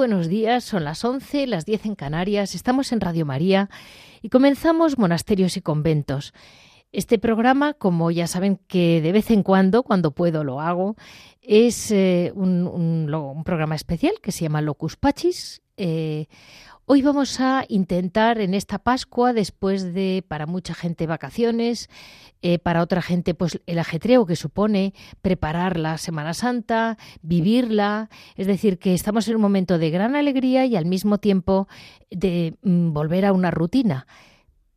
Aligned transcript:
Buenos 0.00 0.28
días, 0.28 0.64
son 0.64 0.84
las 0.84 1.04
11, 1.04 1.46
las 1.46 1.66
10 1.66 1.84
en 1.84 1.94
Canarias, 1.94 2.54
estamos 2.54 2.90
en 2.92 3.02
Radio 3.02 3.26
María 3.26 3.68
y 4.22 4.30
comenzamos 4.30 4.96
Monasterios 4.96 5.58
y 5.58 5.60
Conventos. 5.60 6.32
Este 6.90 7.18
programa, 7.18 7.74
como 7.74 8.10
ya 8.10 8.26
saben 8.26 8.58
que 8.66 9.02
de 9.02 9.12
vez 9.12 9.30
en 9.30 9.42
cuando, 9.42 9.82
cuando 9.82 10.12
puedo, 10.12 10.42
lo 10.42 10.62
hago, 10.62 10.96
es 11.42 11.90
eh, 11.90 12.32
un, 12.34 13.42
programa 13.44 13.74
especial 13.74 14.14
que 14.22 14.32
se 14.32 14.44
llama 14.44 14.62
Locus 14.62 14.96
Pachis. 14.96 15.60
Eh, 15.82 16.26
Hoy 16.92 17.02
vamos 17.02 17.38
a 17.38 17.64
intentar 17.68 18.40
en 18.40 18.52
esta 18.52 18.80
Pascua, 18.80 19.32
después 19.32 19.94
de 19.94 20.24
para 20.26 20.46
mucha 20.46 20.74
gente 20.74 21.06
vacaciones, 21.06 21.88
eh, 22.42 22.58
para 22.58 22.82
otra 22.82 23.00
gente 23.00 23.32
pues 23.32 23.60
el 23.66 23.78
ajetreo 23.78 24.26
que 24.26 24.34
supone 24.34 24.92
preparar 25.22 25.78
la 25.78 25.98
Semana 25.98 26.34
Santa, 26.34 26.98
vivirla, 27.22 28.10
es 28.34 28.48
decir, 28.48 28.80
que 28.80 28.92
estamos 28.92 29.28
en 29.28 29.36
un 29.36 29.40
momento 29.40 29.78
de 29.78 29.90
gran 29.90 30.16
alegría 30.16 30.66
y 30.66 30.74
al 30.74 30.84
mismo 30.84 31.18
tiempo 31.18 31.68
de 32.10 32.56
mm, 32.62 32.92
volver 32.92 33.24
a 33.24 33.32
una 33.32 33.52
rutina. 33.52 34.08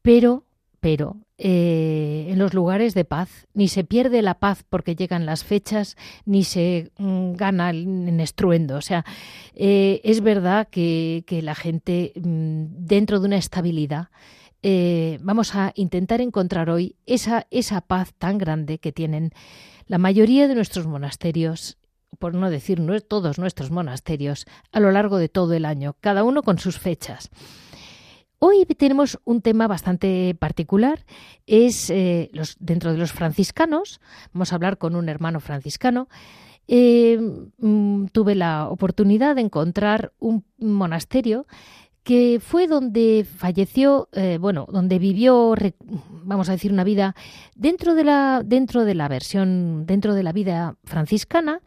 Pero, 0.04 0.46
pero 0.80 1.18
eh, 1.38 2.28
en 2.30 2.38
los 2.38 2.54
lugares 2.54 2.94
de 2.94 3.06
paz. 3.06 3.48
Ni 3.54 3.68
se 3.68 3.84
pierde 3.84 4.22
la 4.22 4.40
paz 4.40 4.64
porque 4.70 4.96
llegan 4.96 5.26
las 5.26 5.44
fechas, 5.44 5.98
ni 6.26 6.44
se 6.44 6.92
mm, 6.98 7.34
gana 7.34 7.72
en 7.72 8.20
estruendo. 8.20 8.78
O 8.78 8.82
sea, 8.82 9.04
eh, 9.56 10.00
es 10.04 10.22
verdad 10.22 10.68
que, 10.70 11.24
la 11.44 11.56
gente, 11.56 12.14
mm, 12.16 12.86
dentro 12.86 13.20
de 13.20 13.26
una 13.26 13.38
estabilidad, 13.38 14.10
eh, 14.62 15.20
vamos 15.22 15.56
a 15.56 15.74
intentar 15.76 16.22
encontrar 16.22 16.70
hoy 16.70 16.96
esa, 17.06 17.48
esa 17.52 17.82
paz 17.82 18.14
tan 18.18 18.38
grande 18.38 18.78
que 18.78 18.92
tienen 18.92 19.32
la 19.88 19.98
mayoría 19.98 20.48
de 20.48 20.56
nuestros 20.56 20.88
monasterios 20.88 21.78
por 22.20 22.36
no 22.36 22.50
decir 22.50 22.80
todos 23.08 23.40
nuestros 23.40 23.72
monasterios, 23.72 24.46
a 24.72 24.80
lo 24.80 24.92
largo 24.92 25.18
de 25.18 25.30
todo 25.30 25.54
el 25.54 25.66
año, 25.66 25.96
cada 26.00 26.24
uno 26.24 26.44
con 26.44 26.60
sus 26.60 26.78
fechas. 26.78 27.32
Hoy 28.46 28.66
tenemos 28.66 29.22
un 29.24 29.42
tema 29.42 29.68
bastante 29.68 30.36
particular, 30.38 31.06
es 31.48 31.90
eh, 31.90 32.30
dentro 32.60 32.92
de 32.92 32.98
los 32.98 33.14
franciscanos, 33.14 34.02
vamos 34.34 34.52
a 34.52 34.56
hablar 34.56 34.78
con 34.78 34.98
un 34.98 35.08
hermano 35.08 35.40
franciscano. 35.40 36.10
Eh, 36.68 37.18
mm, 37.60 38.08
tuve 38.08 38.36
la 38.36 38.68
oportunidad 38.68 39.36
de 39.36 39.44
encontrar 39.44 40.12
un 40.20 40.44
monasterio 40.58 41.48
que 42.04 42.42
fue 42.42 42.68
donde 42.68 43.26
falleció, 43.26 44.10
eh, 44.12 44.38
bueno, 44.42 44.68
donde 44.70 45.00
vivió, 45.00 45.56
vamos 46.26 46.50
a 46.50 46.52
decir, 46.52 46.74
una 46.74 46.84
vida 46.84 47.16
dentro 47.56 47.96
de 47.96 48.04
la, 48.04 48.42
dentro 48.44 48.84
de 48.84 48.94
la 48.94 49.08
versión, 49.08 49.86
dentro 49.86 50.14
de 50.16 50.24
la 50.24 50.34
vida 50.34 50.76
franciscana, 50.84 51.62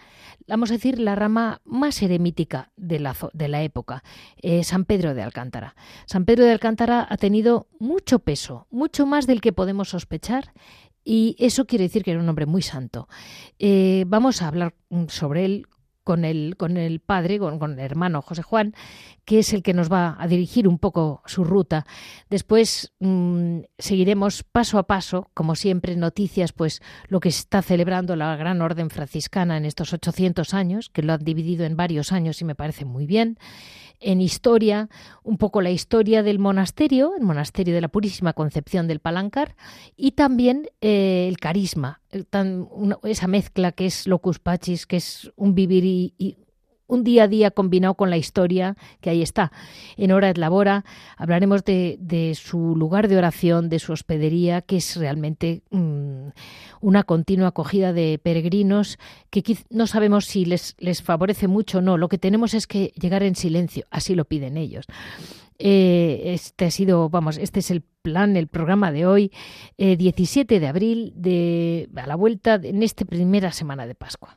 vamos 0.49 0.71
a 0.71 0.75
decir, 0.75 0.99
la 0.99 1.15
rama 1.15 1.61
más 1.65 2.03
eremítica 2.03 2.73
de 2.77 2.99
la, 3.01 3.17
de 3.33 3.49
la 3.49 3.63
época, 3.63 4.03
eh, 4.37 4.65
San 4.65 4.85
Pedro 4.85 5.15
de 5.15 5.23
Alcántara. 5.23 5.75
San 6.07 6.25
Pedro 6.25 6.45
de 6.45 6.53
Alcántara 6.53 7.07
ha 7.09 7.17
tenido 7.17 7.69
mucho 7.79 8.19
peso, 8.21 8.67
mucho 8.71 9.07
más 9.07 9.27
del 9.27 9.41
que 9.41 9.53
podemos 9.53 9.89
sospechar, 9.89 10.53
y 11.05 11.37
eso 11.39 11.67
quiere 11.67 11.85
decir 11.85 12.03
que 12.03 12.11
era 12.11 12.21
un 12.21 12.29
hombre 12.29 12.47
muy 12.47 12.63
santo. 12.63 13.09
Eh, 13.59 14.05
vamos 14.09 14.43
a 14.43 14.49
hablar 14.49 14.75
sobre 15.09 15.45
él 15.45 15.67
con 16.07 16.25
el, 16.25 16.57
con 16.57 16.77
el 16.77 17.01
padre, 17.01 17.41
con, 17.41 17.59
con, 17.59 17.73
el 17.73 17.81
hermano 17.81 18.23
José 18.23 18.43
Juan, 18.43 18.75
que 19.25 19.41
es 19.41 19.53
el 19.53 19.65
que 19.65 19.75
nos 19.75 19.91
va 19.91 20.17
a 20.21 20.29
dirigir 20.29 20.69
un 20.69 20.79
poco 20.79 21.21
su 21.27 21.43
ruta. 21.43 21.85
Después 22.31 22.93
mm, 23.01 23.63
seguiremos 23.77 24.45
paso 24.45 24.79
a 24.79 24.87
paso, 24.87 25.33
como 25.35 25.57
siempre, 25.57 25.97
noticias, 25.97 26.53
pues 26.53 26.81
lo 27.09 27.19
que 27.19 27.29
está 27.29 27.61
celebrando 27.61 28.15
la 28.15 28.37
Gran 28.37 28.63
Orden 28.63 28.89
Franciscana 28.89 29.57
en 29.57 29.65
estos 29.65 29.93
800 29.93 30.55
años, 30.55 30.91
que 30.91 31.03
lo 31.03 31.13
han 31.13 31.25
dividido 31.25 31.65
en 31.65 31.77
varios 31.77 32.13
años 32.13 32.41
y 32.41 32.45
me 32.45 32.55
parece 32.55 32.85
muy 32.85 33.07
bien 33.07 33.37
en 34.01 34.21
historia, 34.21 34.89
un 35.23 35.39
poco 35.39 35.61
la 35.61 35.71
historia 35.71 36.23
del 36.23 36.39
monasterio, 36.39 37.13
el 37.19 37.25
monasterio 37.25 37.75
de 37.75 37.81
la 37.81 37.89
Purísima 37.89 38.33
Concepción 38.33 38.87
del 38.87 39.01
Palancar, 39.01 39.57
y 39.97 40.13
también 40.13 40.69
eh, 40.81 41.27
el 41.29 41.39
carisma, 41.39 42.01
esa 43.03 43.27
mezcla 43.27 43.73
que 43.73 43.87
es 43.87 44.07
locus 44.07 44.39
pachis, 44.39 44.87
que 44.87 44.97
es 44.97 45.31
un 45.37 45.55
vivir 45.55 45.85
y 45.85 46.37
un 46.87 47.05
día 47.05 47.25
a 47.25 47.29
día 47.29 47.51
combinado 47.51 47.95
con 47.95 48.11
la 48.11 48.17
historia 48.17 48.77
que 49.01 49.11
ahí 49.11 49.23
está. 49.23 49.53
En 49.97 50.13
Hora 50.13 50.31
et 50.31 50.39
Labora 50.39 50.85
hablaremos 51.17 51.65
de, 51.65 52.33
su 52.41 52.77
lugar 52.77 53.09
de 53.09 53.17
oración, 53.17 53.69
de 53.69 53.79
su 53.79 53.93
hospedería, 53.93 54.63
que 54.63 54.77
es 54.77 54.97
realmente 54.97 55.63
mm, 55.71 56.29
una 56.81 57.03
continua 57.03 57.49
acogida 57.49 57.93
de 57.93 58.21
peregrinos 58.23 58.99
que 59.31 59.43
no 59.71 59.87
sabemos 59.87 60.27
si 60.27 60.45
les, 60.45 60.75
favorece 61.03 61.49
mucho 61.49 61.79
o 61.79 61.83
no. 61.83 61.99
Lo 61.99 62.09
que 62.09 62.19
tenemos 62.19 62.55
es 62.55 62.67
que 62.67 62.93
llegar 63.01 63.23
en 63.23 63.37
silencio, 63.37 63.85
así 63.91 64.15
lo 64.15 64.25
piden 64.25 64.57
ellos. 64.57 64.87
Eh, 65.59 66.35
este 66.35 66.67
ha 66.67 66.71
sido, 66.71 67.09
vamos, 67.09 67.39
este 67.39 67.61
es 67.61 67.71
el 67.71 67.83
plan, 68.03 68.37
el 68.37 68.47
programa 68.47 68.93
de 68.93 69.07
hoy, 69.07 69.33
17 69.79 70.55
eh, 70.55 70.61
de 70.61 70.67
abril, 70.67 71.13
de, 71.17 71.89
a 71.97 72.07
la 72.07 72.15
vuelta 72.15 72.61
en 72.63 72.83
esta 72.83 73.05
primera 73.05 73.53
semana 73.53 73.87
de 73.87 73.95
Pascua. 73.95 74.37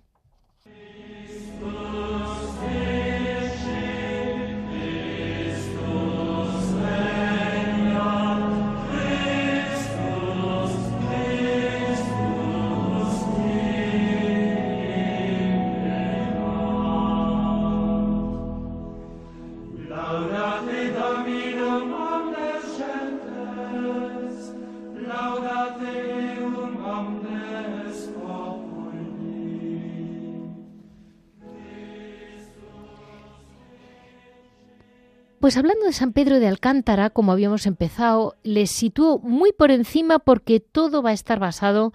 Pues 35.39 35.55
hablando 35.55 35.85
de 35.85 35.93
San 35.93 36.11
Pedro 36.11 36.41
de 36.41 36.47
Alcántara, 36.47 37.11
como 37.11 37.31
habíamos 37.31 37.65
empezado, 37.65 38.35
les 38.43 38.71
sitúo 38.71 39.19
muy 39.19 39.53
por 39.53 39.71
encima 39.71 40.19
porque 40.19 40.59
todo 40.59 41.01
va 41.01 41.11
a 41.11 41.13
estar 41.13 41.39
basado 41.39 41.93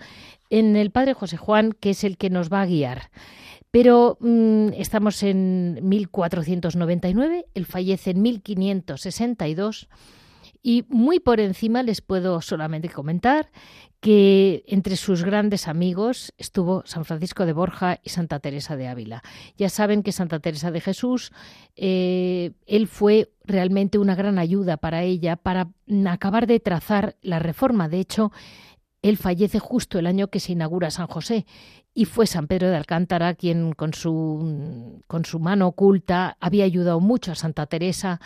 en 0.48 0.76
el 0.76 0.90
Padre 0.90 1.12
José 1.12 1.36
Juan, 1.36 1.72
que 1.72 1.90
es 1.90 2.04
el 2.04 2.16
que 2.16 2.30
nos 2.30 2.50
va 2.50 2.62
a 2.62 2.66
guiar. 2.66 3.10
Pero 3.70 4.16
mm, 4.20 4.68
estamos 4.78 5.22
en 5.22 5.78
1499, 5.82 7.44
él 7.52 7.66
fallece 7.66 8.12
en 8.12 8.22
1562 8.22 9.88
Y 10.66 10.86
muy 10.88 11.20
por 11.20 11.40
encima 11.40 11.82
les 11.82 12.00
puedo 12.00 12.40
solamente 12.40 12.88
comentar 12.88 13.50
que 14.00 14.64
entre 14.66 14.96
sus 14.96 15.22
grandes 15.22 15.68
amigos 15.68 16.32
estuvo 16.38 16.82
San 16.86 17.04
Francisco 17.04 17.44
de 17.44 17.52
Borja 17.52 18.00
y 18.02 18.08
Santa 18.08 18.40
Teresa 18.40 18.74
de 18.74 18.88
Ávila. 18.88 19.22
Ya 19.58 19.68
saben 19.68 20.02
que 20.02 20.10
Santa 20.10 20.40
Teresa 20.40 20.70
de 20.70 20.80
Jesús, 20.80 21.32
eh, 21.76 22.52
él 22.66 22.88
fue 22.88 23.34
realmente 23.44 23.98
una 23.98 24.14
gran 24.14 24.38
ayuda 24.38 24.78
para 24.78 25.02
ella 25.02 25.36
para 25.36 25.68
acabar 26.08 26.46
de 26.46 26.60
trazar 26.60 27.16
la 27.20 27.40
reforma. 27.40 27.90
De 27.90 28.00
hecho, 28.00 28.32
él 29.04 29.18
fallece 29.18 29.58
justo 29.58 29.98
el 29.98 30.06
año 30.06 30.28
que 30.28 30.40
se 30.40 30.52
inaugura 30.52 30.90
San 30.90 31.08
José 31.08 31.44
y 31.92 32.06
fue 32.06 32.26
San 32.26 32.46
Pedro 32.46 32.70
de 32.70 32.76
Alcántara 32.76 33.34
quien 33.34 33.74
con 33.74 33.92
su, 33.92 35.02
con 35.06 35.26
su 35.26 35.38
mano 35.40 35.68
oculta 35.68 36.38
había 36.40 36.64
ayudado 36.64 37.00
mucho 37.00 37.30
a 37.30 37.34
Santa 37.34 37.66
Teresa 37.66 38.18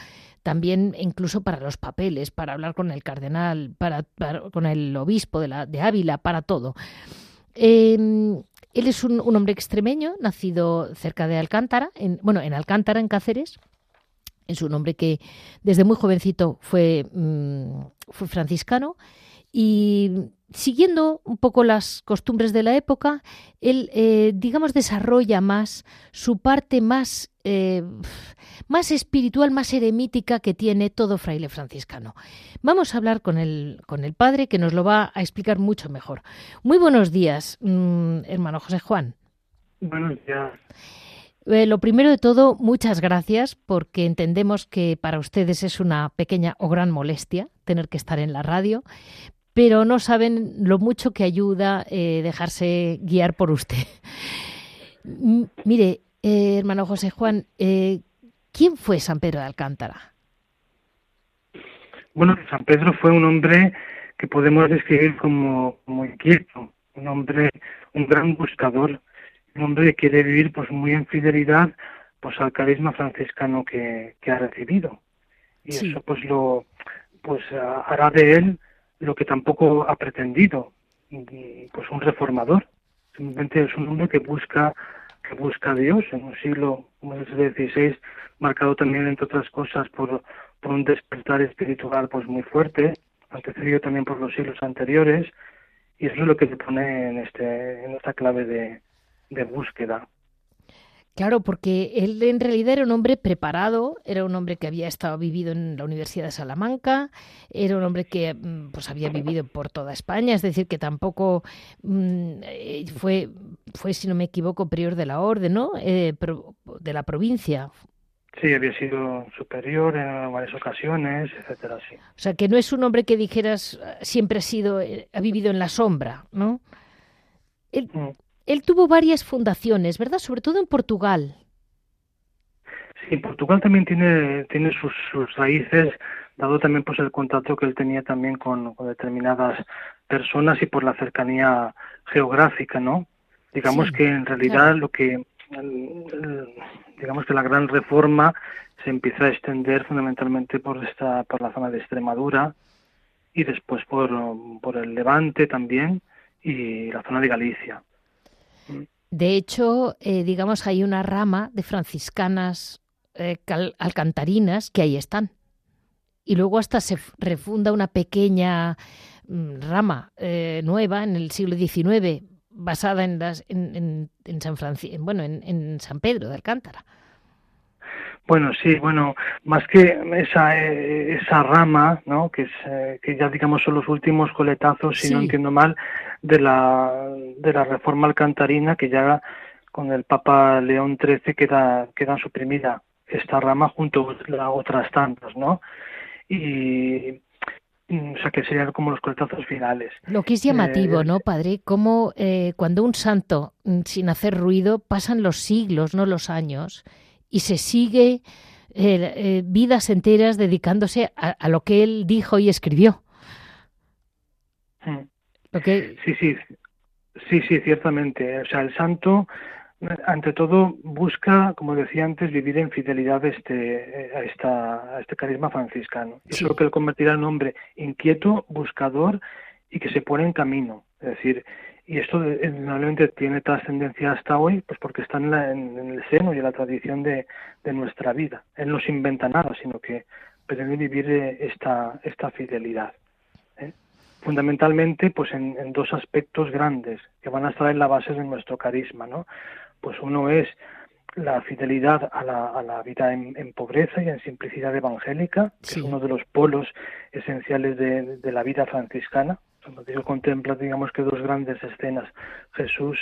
también 0.44 0.94
incluso 0.96 1.40
para 1.40 1.58
los 1.58 1.76
papeles, 1.78 2.30
para 2.30 2.52
hablar 2.52 2.75
con 2.75 2.92
el 2.92 3.02
cardenal, 3.02 3.75
para, 3.76 4.04
con 4.52 4.66
el 4.66 4.96
obispo 4.96 5.40
de, 5.40 5.48
la, 5.48 5.66
de 5.66 5.80
Ávila, 5.80 6.19
para 6.19 6.42
todo. 6.42 6.76
Em, 7.54 8.36
él 8.72 8.86
es 8.86 9.02
un, 9.02 9.20
hombre 9.20 9.52
extremeño, 9.52 10.14
nacido 10.20 10.94
cerca 10.94 11.26
de 11.26 11.38
Alcántara, 11.38 11.90
en, 11.96 12.20
bueno, 12.22 12.40
en 12.40 12.54
Alcántara, 12.54 13.00
en 13.00 13.08
Cáceres. 13.08 13.58
Es 14.46 14.62
un 14.62 14.72
hombre 14.72 14.94
que 14.94 15.19
desde 15.64 15.82
muy 15.82 15.96
jovencito 15.96 16.56
fue, 16.62 17.04
mm, 17.12 17.80
fue 18.10 18.28
franciscano 18.28 18.96
y 19.52 20.30
siguiendo 20.52 21.20
un 21.24 21.36
poco 21.36 21.64
las 21.64 22.02
costumbres 22.02 22.52
de 22.52 22.62
la 22.62 22.76
época, 22.76 23.22
él, 23.60 23.90
eh, 23.92 24.32
digamos, 24.34 24.72
desarrolla 24.72 25.40
más 25.40 25.84
su 26.12 26.38
parte 26.38 26.80
más, 26.80 27.30
eh, 27.44 27.82
más 28.66 28.90
espiritual, 28.90 29.50
más 29.50 29.72
eremítica 29.72 30.40
que 30.40 30.54
tiene 30.54 30.90
todo 30.90 31.18
fraile 31.18 31.48
franciscano. 31.48 32.14
Vamos 32.62 32.94
a 32.94 32.98
hablar 32.98 33.20
con 33.20 33.38
el, 33.38 33.80
con 33.86 34.04
el 34.04 34.14
padre 34.14 34.48
que 34.48 34.58
nos 34.58 34.72
lo 34.72 34.84
va 34.84 35.12
a 35.14 35.20
explicar 35.20 35.58
mucho 35.58 35.88
mejor. 35.88 36.22
Muy 36.62 36.78
buenos 36.78 37.12
días, 37.12 37.58
mm, 37.60 38.20
hermano 38.26 38.60
José 38.60 38.78
Juan. 38.80 39.14
Buenos 39.80 40.18
días. 40.26 40.52
Eh, 41.46 41.64
lo 41.64 41.78
primero 41.78 42.10
de 42.10 42.18
todo, 42.18 42.56
muchas 42.56 43.00
gracias 43.00 43.54
porque 43.54 44.04
entendemos 44.04 44.66
que 44.66 44.98
para 45.00 45.18
ustedes 45.18 45.62
es 45.62 45.80
una 45.80 46.10
pequeña 46.10 46.54
o 46.58 46.68
gran 46.68 46.90
molestia 46.90 47.48
tener 47.64 47.88
que 47.88 47.96
estar 47.96 48.18
en 48.18 48.34
la 48.34 48.42
radio, 48.42 48.82
pero 49.54 49.84
no 49.84 49.98
saben 49.98 50.54
lo 50.60 50.78
mucho 50.78 51.12
que 51.12 51.24
ayuda 51.24 51.84
eh, 51.90 52.20
dejarse 52.22 52.98
guiar 53.02 53.34
por 53.34 53.50
usted. 53.50 53.86
mire, 55.64 56.00
eh, 56.22 56.58
hermano 56.58 56.86
José 56.86 57.10
Juan, 57.10 57.46
eh, 57.58 58.00
¿quién 58.52 58.76
fue 58.76 59.00
San 59.00 59.20
Pedro 59.20 59.40
de 59.40 59.46
Alcántara? 59.46 60.14
Bueno, 62.14 62.36
San 62.50 62.64
Pedro 62.64 62.92
fue 62.94 63.10
un 63.10 63.24
hombre 63.24 63.72
que 64.18 64.26
podemos 64.26 64.68
describir 64.68 65.16
como, 65.16 65.78
inquieto, 65.86 66.72
un 66.94 67.06
hombre, 67.06 67.50
un 67.94 68.06
gran 68.06 68.34
buscador, 68.34 69.00
un 69.54 69.62
hombre 69.62 69.86
que 69.86 69.94
quiere 69.94 70.22
vivir 70.24 70.52
pues 70.52 70.70
muy 70.70 70.92
en 70.92 71.06
fidelidad 71.06 71.70
pues 72.20 72.38
al 72.40 72.52
carisma 72.52 72.92
franciscano 72.92 73.64
que, 73.64 74.16
ha 74.26 74.38
recibido. 74.38 75.00
Y 75.62 75.70
eso 75.70 76.00
pues 76.02 76.24
lo 76.24 76.66
pues 77.22 77.42
hará 77.52 78.10
de 78.10 78.32
él 78.34 78.58
lo 79.00 79.14
que 79.14 79.24
tampoco 79.24 79.88
ha 79.88 79.96
pretendido 79.96 80.72
pues 81.08 81.90
un 81.90 82.00
reformador. 82.00 82.66
Simplemente 83.16 83.64
es 83.64 83.74
un 83.76 83.88
hombre 83.88 84.08
que 84.08 84.18
busca 84.18 84.74
que 85.28 85.34
busca 85.34 85.72
a 85.72 85.74
Dios 85.74 86.04
en 86.12 86.24
un 86.24 86.34
siglo 86.36 86.88
como 87.00 87.14
el 87.14 87.26
XVI 87.26 87.98
marcado 88.38 88.74
también 88.76 89.06
entre 89.06 89.26
otras 89.26 89.48
cosas 89.50 89.88
por, 89.90 90.22
por 90.60 90.72
un 90.72 90.84
despertar 90.84 91.42
espiritual 91.42 92.08
pues 92.08 92.26
muy 92.26 92.42
fuerte 92.42 92.94
antecedido 93.30 93.80
también 93.80 94.06
por 94.06 94.18
los 94.20 94.32
siglos 94.32 94.56
anteriores 94.62 95.30
y 95.98 96.06
eso 96.06 96.14
es 96.14 96.26
lo 96.26 96.36
que 96.36 96.46
se 96.46 96.56
pone 96.56 97.10
en 97.10 97.18
este 97.18 97.84
en 97.84 97.90
esta 97.92 98.14
clave 98.14 98.80
de 99.28 99.44
búsqueda 99.44 100.08
Claro, 101.18 101.40
porque 101.40 101.94
él 101.96 102.22
en 102.22 102.38
realidad 102.38 102.74
era 102.74 102.84
un 102.84 102.92
hombre 102.92 103.16
preparado, 103.16 103.96
era 104.04 104.24
un 104.24 104.36
hombre 104.36 104.56
que 104.56 104.68
había 104.68 104.86
estado 104.86 105.18
vivido 105.18 105.50
en 105.50 105.76
la 105.76 105.82
Universidad 105.82 106.26
de 106.26 106.30
Salamanca, 106.30 107.10
era 107.50 107.76
un 107.76 107.82
hombre 107.82 108.04
que 108.04 108.34
mm, 108.34 108.70
pues 108.70 108.88
había 108.88 109.08
vivido 109.08 109.42
por 109.42 109.68
toda 109.68 109.92
España, 109.92 110.36
es 110.36 110.42
decir, 110.42 110.68
que 110.68 110.78
tampoco 110.78 111.42
mm, 111.82 112.42
eh, 112.44 112.84
fue, 112.96 113.30
fue, 113.74 113.94
si 113.94 114.06
no 114.06 114.14
me 114.14 114.22
equivoco, 114.22 114.68
prior 114.68 114.94
de 114.94 115.06
la 115.06 115.20
orden, 115.20 115.54
¿no? 115.54 115.72
Eh, 115.80 116.14
de 116.78 116.92
la 116.92 117.02
provincia. 117.02 117.68
Sí, 118.40 118.54
había 118.54 118.78
sido 118.78 119.26
superior 119.36 119.96
en 119.96 120.32
varias 120.32 120.54
ocasiones, 120.54 121.32
etcétera, 121.36 121.80
sí. 121.90 121.96
O 121.96 122.00
sea, 122.14 122.34
que 122.34 122.46
no 122.46 122.56
es 122.56 122.72
un 122.72 122.84
hombre 122.84 123.02
que 123.02 123.16
dijeras 123.16 123.80
siempre 124.02 124.38
ha 124.38 124.42
sido, 124.42 124.80
eh, 124.80 125.08
ha 125.12 125.20
vivido 125.20 125.50
en 125.50 125.58
la 125.58 125.68
sombra, 125.68 126.26
¿no? 126.30 126.60
Mm 127.72 128.10
él 128.48 128.62
tuvo 128.62 128.88
varias 128.88 129.24
fundaciones, 129.24 129.98
¿verdad? 129.98 130.18
Sobre 130.18 130.40
todo 130.40 130.58
en 130.58 130.66
Portugal. 130.66 131.36
Sí, 133.08 133.18
Portugal 133.18 133.60
también 133.60 133.84
tiene, 133.84 134.44
tiene 134.44 134.72
sus, 134.72 134.92
raíces, 135.36 135.92
dado 136.36 136.58
también 136.58 136.82
pues 136.82 136.98
el 136.98 137.10
contacto 137.10 137.56
que 137.56 137.66
él 137.66 137.74
tenía 137.74 138.02
también 138.02 138.36
con, 138.36 138.74
determinadas 138.80 139.64
personas 140.06 140.60
y 140.62 140.66
por 140.66 140.82
la 140.82 140.94
cercanía 140.94 141.74
geográfica, 142.06 142.80
¿no? 142.80 143.06
Digamos 143.52 143.92
que 143.92 144.06
en 144.08 144.24
realidad 144.24 144.74
lo 144.76 144.88
que 144.88 145.22
digamos 146.98 147.24
que 147.24 147.34
la 147.34 147.42
gran 147.42 147.68
reforma 147.68 148.34
se 148.84 148.90
empieza 148.90 149.24
a 149.24 149.28
extender 149.28 149.84
fundamentalmente 149.84 150.58
por 150.58 150.84
esta 150.84 151.24
por 151.24 151.40
la 151.40 151.52
zona 151.52 151.70
de 151.70 151.78
Extremadura 151.78 152.54
y 153.32 153.44
después 153.44 153.84
por, 153.86 154.10
por 154.60 154.76
el 154.76 154.94
Levante 154.94 155.46
también 155.46 156.02
y 156.42 156.92
la 156.92 157.02
zona 157.02 157.20
de 157.20 157.28
Galicia. 157.28 157.82
De 159.10 159.36
hecho, 159.36 159.96
eh, 160.00 160.24
digamos, 160.24 160.66
hay 160.66 160.84
una 160.84 161.02
rama 161.02 161.50
de 161.54 161.62
franciscanas 161.62 162.82
eh, 163.14 163.38
alcantarinas 163.78 164.70
que 164.70 164.82
ahí 164.82 164.96
están. 164.96 165.32
Y 166.24 166.36
luego 166.36 166.58
hasta 166.58 166.80
se 166.80 166.98
refunda 167.16 167.72
una 167.72 167.88
pequeña 167.88 168.76
mm, 169.26 169.60
rama 169.60 170.12
eh, 170.16 170.60
nueva 170.62 171.04
en 171.04 171.16
el 171.16 171.30
siglo 171.30 171.56
XIX 171.56 172.22
basada 172.50 173.04
en, 173.04 173.18
las, 173.18 173.44
en, 173.48 174.10
San 174.40 174.56
bueno, 175.00 175.22
en, 175.22 175.80
San 175.80 176.00
Pedro 176.00 176.28
de 176.28 176.34
Alcántara. 176.34 176.84
Bueno, 178.28 178.52
sí, 178.62 178.75
bueno, 178.75 179.14
más 179.44 179.66
que 179.68 179.99
esa, 180.18 180.54
esa 180.56 181.42
rama, 181.42 182.02
¿no? 182.04 182.28
que, 182.28 182.42
es, 182.42 183.00
que 183.00 183.16
ya 183.16 183.30
digamos 183.30 183.62
son 183.62 183.75
los 183.75 183.88
últimos 183.88 184.30
coletazos, 184.32 185.00
si 185.00 185.14
no 185.14 185.20
entiendo 185.20 185.50
mal, 185.50 185.75
de 186.20 186.38
la, 186.38 186.92
de 187.38 187.52
la 187.54 187.64
reforma 187.64 188.06
alcantarina 188.06 188.76
que 188.76 188.90
ya 188.90 189.23
con 189.73 189.92
el 189.92 190.04
Papa 190.04 190.61
León 190.61 190.99
XIII 191.00 191.35
queda, 191.35 191.88
queda 191.97 192.18
suprimida 192.18 192.82
esta 193.06 193.40
rama 193.40 193.70
junto 193.70 194.14
a 194.38 194.50
otras 194.50 194.90
tantas, 194.90 195.35
¿no? 195.35 195.62
Y 196.28 197.23
o 197.90 198.18
sea 198.20 198.30
que 198.30 198.44
serían 198.44 198.73
como 198.73 198.90
los 198.90 199.00
coletazos 199.00 199.47
finales. 199.47 199.92
Lo 200.06 200.23
que 200.23 200.35
es 200.35 200.42
llamativo, 200.42 201.00
eh, 201.00 201.04
¿no, 201.04 201.20
padre? 201.20 201.61
Como 201.64 202.12
eh, 202.16 202.52
cuando 202.56 202.85
un 202.85 202.94
santo, 202.94 203.54
mm, 203.64 203.80
sin 203.87 204.11
hacer 204.11 204.37
ruido, 204.37 204.78
pasan 204.78 205.23
los 205.23 205.38
siglos, 205.38 205.94
no 205.94 206.04
los 206.04 206.28
años, 206.28 206.85
y 207.30 207.40
se 207.40 207.58
sigue 207.58 208.23
eh, 208.75 209.42
vidas 209.44 209.90
enteras 209.90 210.37
dedicándose 210.37 211.11
a, 211.16 211.49
lo 211.49 211.62
que 211.62 211.82
él 211.82 212.04
dijo 212.06 212.38
y 212.38 212.49
escribió. 212.49 213.02
Mm. 214.85 215.00
Sí, 215.64 216.14
sí, 216.20 216.37
sí, 217.28 217.40
sí, 217.42 217.61
ciertamente. 217.61 218.40
O 218.40 218.44
sea, 218.47 218.61
el 218.61 218.75
santo, 218.75 219.26
ante 220.06 220.32
todo, 220.32 220.76
busca, 220.82 221.54
como 221.56 221.75
decía 221.75 222.04
antes, 222.04 222.30
vivir 222.30 222.58
en 222.58 222.70
fidelidad 222.70 223.25
este, 223.25 224.12
a, 224.14 224.23
esta, 224.23 224.97
a 224.97 225.00
este 225.00 225.16
carisma 225.16 225.50
franciscano. 225.50 226.20
Y 226.26 226.35
es 226.35 226.42
lo 226.42 226.54
que 226.54 226.64
le 226.64 226.70
convertirá 226.70 227.12
en 227.12 227.18
un 227.18 227.25
hombre 227.25 227.54
inquieto, 227.76 228.44
buscador 228.49 229.20
y 229.70 229.80
que 229.80 229.90
se 229.90 230.02
pone 230.02 230.25
en 230.25 230.32
camino. 230.32 230.85
Es 231.00 231.11
decir, 231.11 231.44
y 231.88 231.99
esto 231.99 232.18
normalmente 232.21 233.09
tiene 233.09 233.40
trascendencia 233.40 234.12
hasta 234.12 234.38
hoy, 234.38 234.61
pues 234.61 234.78
porque 234.78 235.02
está 235.02 235.18
en, 235.18 235.35
en, 235.35 235.90
el 235.95 236.04
seno 236.11 236.33
y 236.33 236.38
en 236.38 236.45
la 236.45 236.52
tradición 236.52 237.02
de, 237.02 237.26
de, 237.64 237.73
nuestra 237.73 238.12
vida. 238.12 238.45
Él 238.57 238.68
no 238.68 238.78
se 238.78 238.92
inventa 238.92 239.28
nada, 239.28 239.52
sino 239.61 239.80
que 239.80 240.04
pretende 240.47 240.76
vivir 240.76 241.11
eh, 241.11 241.38
esta, 241.40 241.99
esta 242.04 242.30
fidelidad 242.30 242.92
fundamentalmente 244.21 245.11
pues 245.11 245.33
en, 245.33 245.73
dos 245.73 245.92
aspectos 245.92 246.50
grandes 246.50 247.00
que 247.23 247.30
van 247.30 247.47
a 247.47 247.50
estar 247.50 247.71
en 247.71 247.78
la 247.78 247.87
base 247.87 248.12
de 248.12 248.25
nuestro 248.25 248.57
carisma, 248.57 249.07
¿no? 249.07 249.26
Pues 249.80 249.99
uno 250.00 250.28
es 250.28 250.49
la 251.14 251.40
fidelidad 251.42 252.09
a 252.12 252.25
la, 252.25 252.49
a 252.49 252.62
la 252.62 252.83
vida 252.83 253.12
en, 253.12 253.52
pobreza 253.52 254.02
y 254.02 254.09
en 254.09 254.21
simplicidad 254.21 254.75
evangélica, 254.76 255.52
que 255.62 255.80
es 255.80 255.83
uno 255.83 256.00
de 256.00 256.09
los 256.09 256.25
polos 256.26 256.68
esenciales 257.12 257.76
de, 257.76 258.18
de 258.18 258.33
la 258.33 258.42
vida 258.42 258.66
franciscana. 258.66 259.38
Contempla, 260.04 260.54
digamos 260.54 260.92
que 260.92 261.02
dos 261.02 261.20
grandes 261.22 261.62
escenas. 261.62 262.08
Jesús 262.52 262.98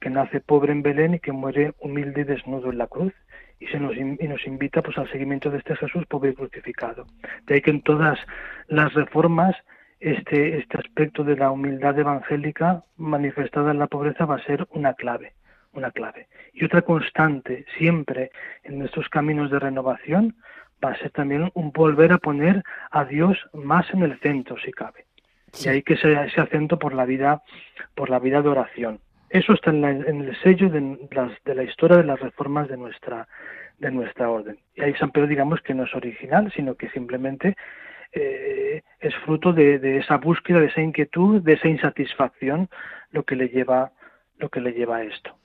que 0.00 0.10
nace 0.10 0.40
pobre 0.40 0.72
en 0.72 0.82
Belén 0.82 1.14
y 1.14 1.20
que 1.20 1.32
muere 1.32 1.74
humilde 1.78 2.22
y 2.22 2.24
desnudo 2.24 2.70
en 2.70 2.78
la 2.78 2.86
cruz. 2.86 3.12
y 3.60 3.66
se 3.68 3.78
nos, 3.78 3.96
y 3.96 4.28
nos 4.28 4.46
invita 4.46 4.82
pues 4.82 4.98
al 4.98 5.10
seguimiento 5.10 5.50
de 5.50 5.58
este 5.58 5.76
Jesús 5.76 6.04
pobre 6.06 6.30
y 6.30 6.34
crucificado. 6.34 7.06
De 7.46 7.54
ahí 7.54 7.60
que 7.60 7.70
en 7.70 7.82
todas 7.82 8.18
las 8.66 8.92
reformas 8.94 9.54
este, 10.00 10.58
este 10.58 10.78
aspecto 10.78 11.24
de 11.24 11.36
la 11.36 11.50
humildad 11.50 11.98
evangélica 11.98 12.84
manifestada 12.96 13.70
en 13.70 13.78
la 13.78 13.86
pobreza 13.86 14.26
va 14.26 14.36
a 14.36 14.44
ser 14.44 14.66
una 14.70 14.94
clave, 14.94 15.32
una 15.72 15.92
clave. 15.92 16.28
Y 16.52 16.64
otra 16.64 16.82
constante 16.82 17.64
siempre 17.78 18.30
en 18.64 18.80
nuestros 18.80 19.08
caminos 19.08 19.50
de 19.50 19.60
renovación 19.60 20.36
va 20.84 20.90
a 20.90 20.98
ser 20.98 21.10
también 21.10 21.50
un 21.54 21.72
volver 21.72 22.12
a 22.12 22.18
poner 22.18 22.62
a 22.90 23.04
Dios 23.04 23.38
más 23.54 23.86
en 23.94 24.02
el 24.02 24.18
centro, 24.20 24.56
si 24.58 24.72
cabe. 24.72 25.06
Y 25.62 25.68
ahí 25.68 25.82
que 25.82 25.96
sea 25.96 26.24
ese 26.24 26.40
acento 26.40 26.78
por 26.78 26.94
la 26.94 27.04
vida, 27.04 27.42
por 27.94 28.10
la 28.10 28.18
vida 28.18 28.42
de 28.42 28.48
oración. 28.48 29.00
Eso 29.30 29.52
está 29.52 29.70
en, 29.70 29.84
el 29.84 30.36
sello 30.42 30.68
de, 30.68 30.80
de, 31.44 31.54
la 31.54 31.64
historia 31.64 31.96
de 31.96 32.04
las 32.04 32.20
reformas 32.20 32.68
de 32.68 32.76
nuestra, 32.76 33.26
de 33.78 33.90
nuestra 33.90 34.30
orden. 34.30 34.58
Y 34.76 34.82
ahí 34.82 34.94
San 34.94 35.10
Pedro 35.10 35.26
digamos 35.26 35.60
que 35.62 35.74
no 35.74 35.84
es 35.84 35.94
original, 35.94 36.52
sino 36.54 36.76
que 36.76 36.88
simplemente 36.90 37.56
eh, 38.12 38.82
es 39.00 39.14
fruto 39.24 39.52
de, 39.52 39.78
de, 39.78 39.98
esa 39.98 40.18
búsqueda, 40.18 40.60
de 40.60 40.66
esa 40.66 40.82
inquietud, 40.82 41.42
de 41.42 41.54
esa 41.54 41.68
insatisfacción, 41.68 42.68
lo 43.10 43.24
que 43.24 43.34
le 43.34 43.48
lleva, 43.48 43.92
lo 44.38 44.48
que 44.50 44.60
le 44.60 44.72
lleva 44.72 44.98
a 44.98 45.02
esto. 45.02 45.36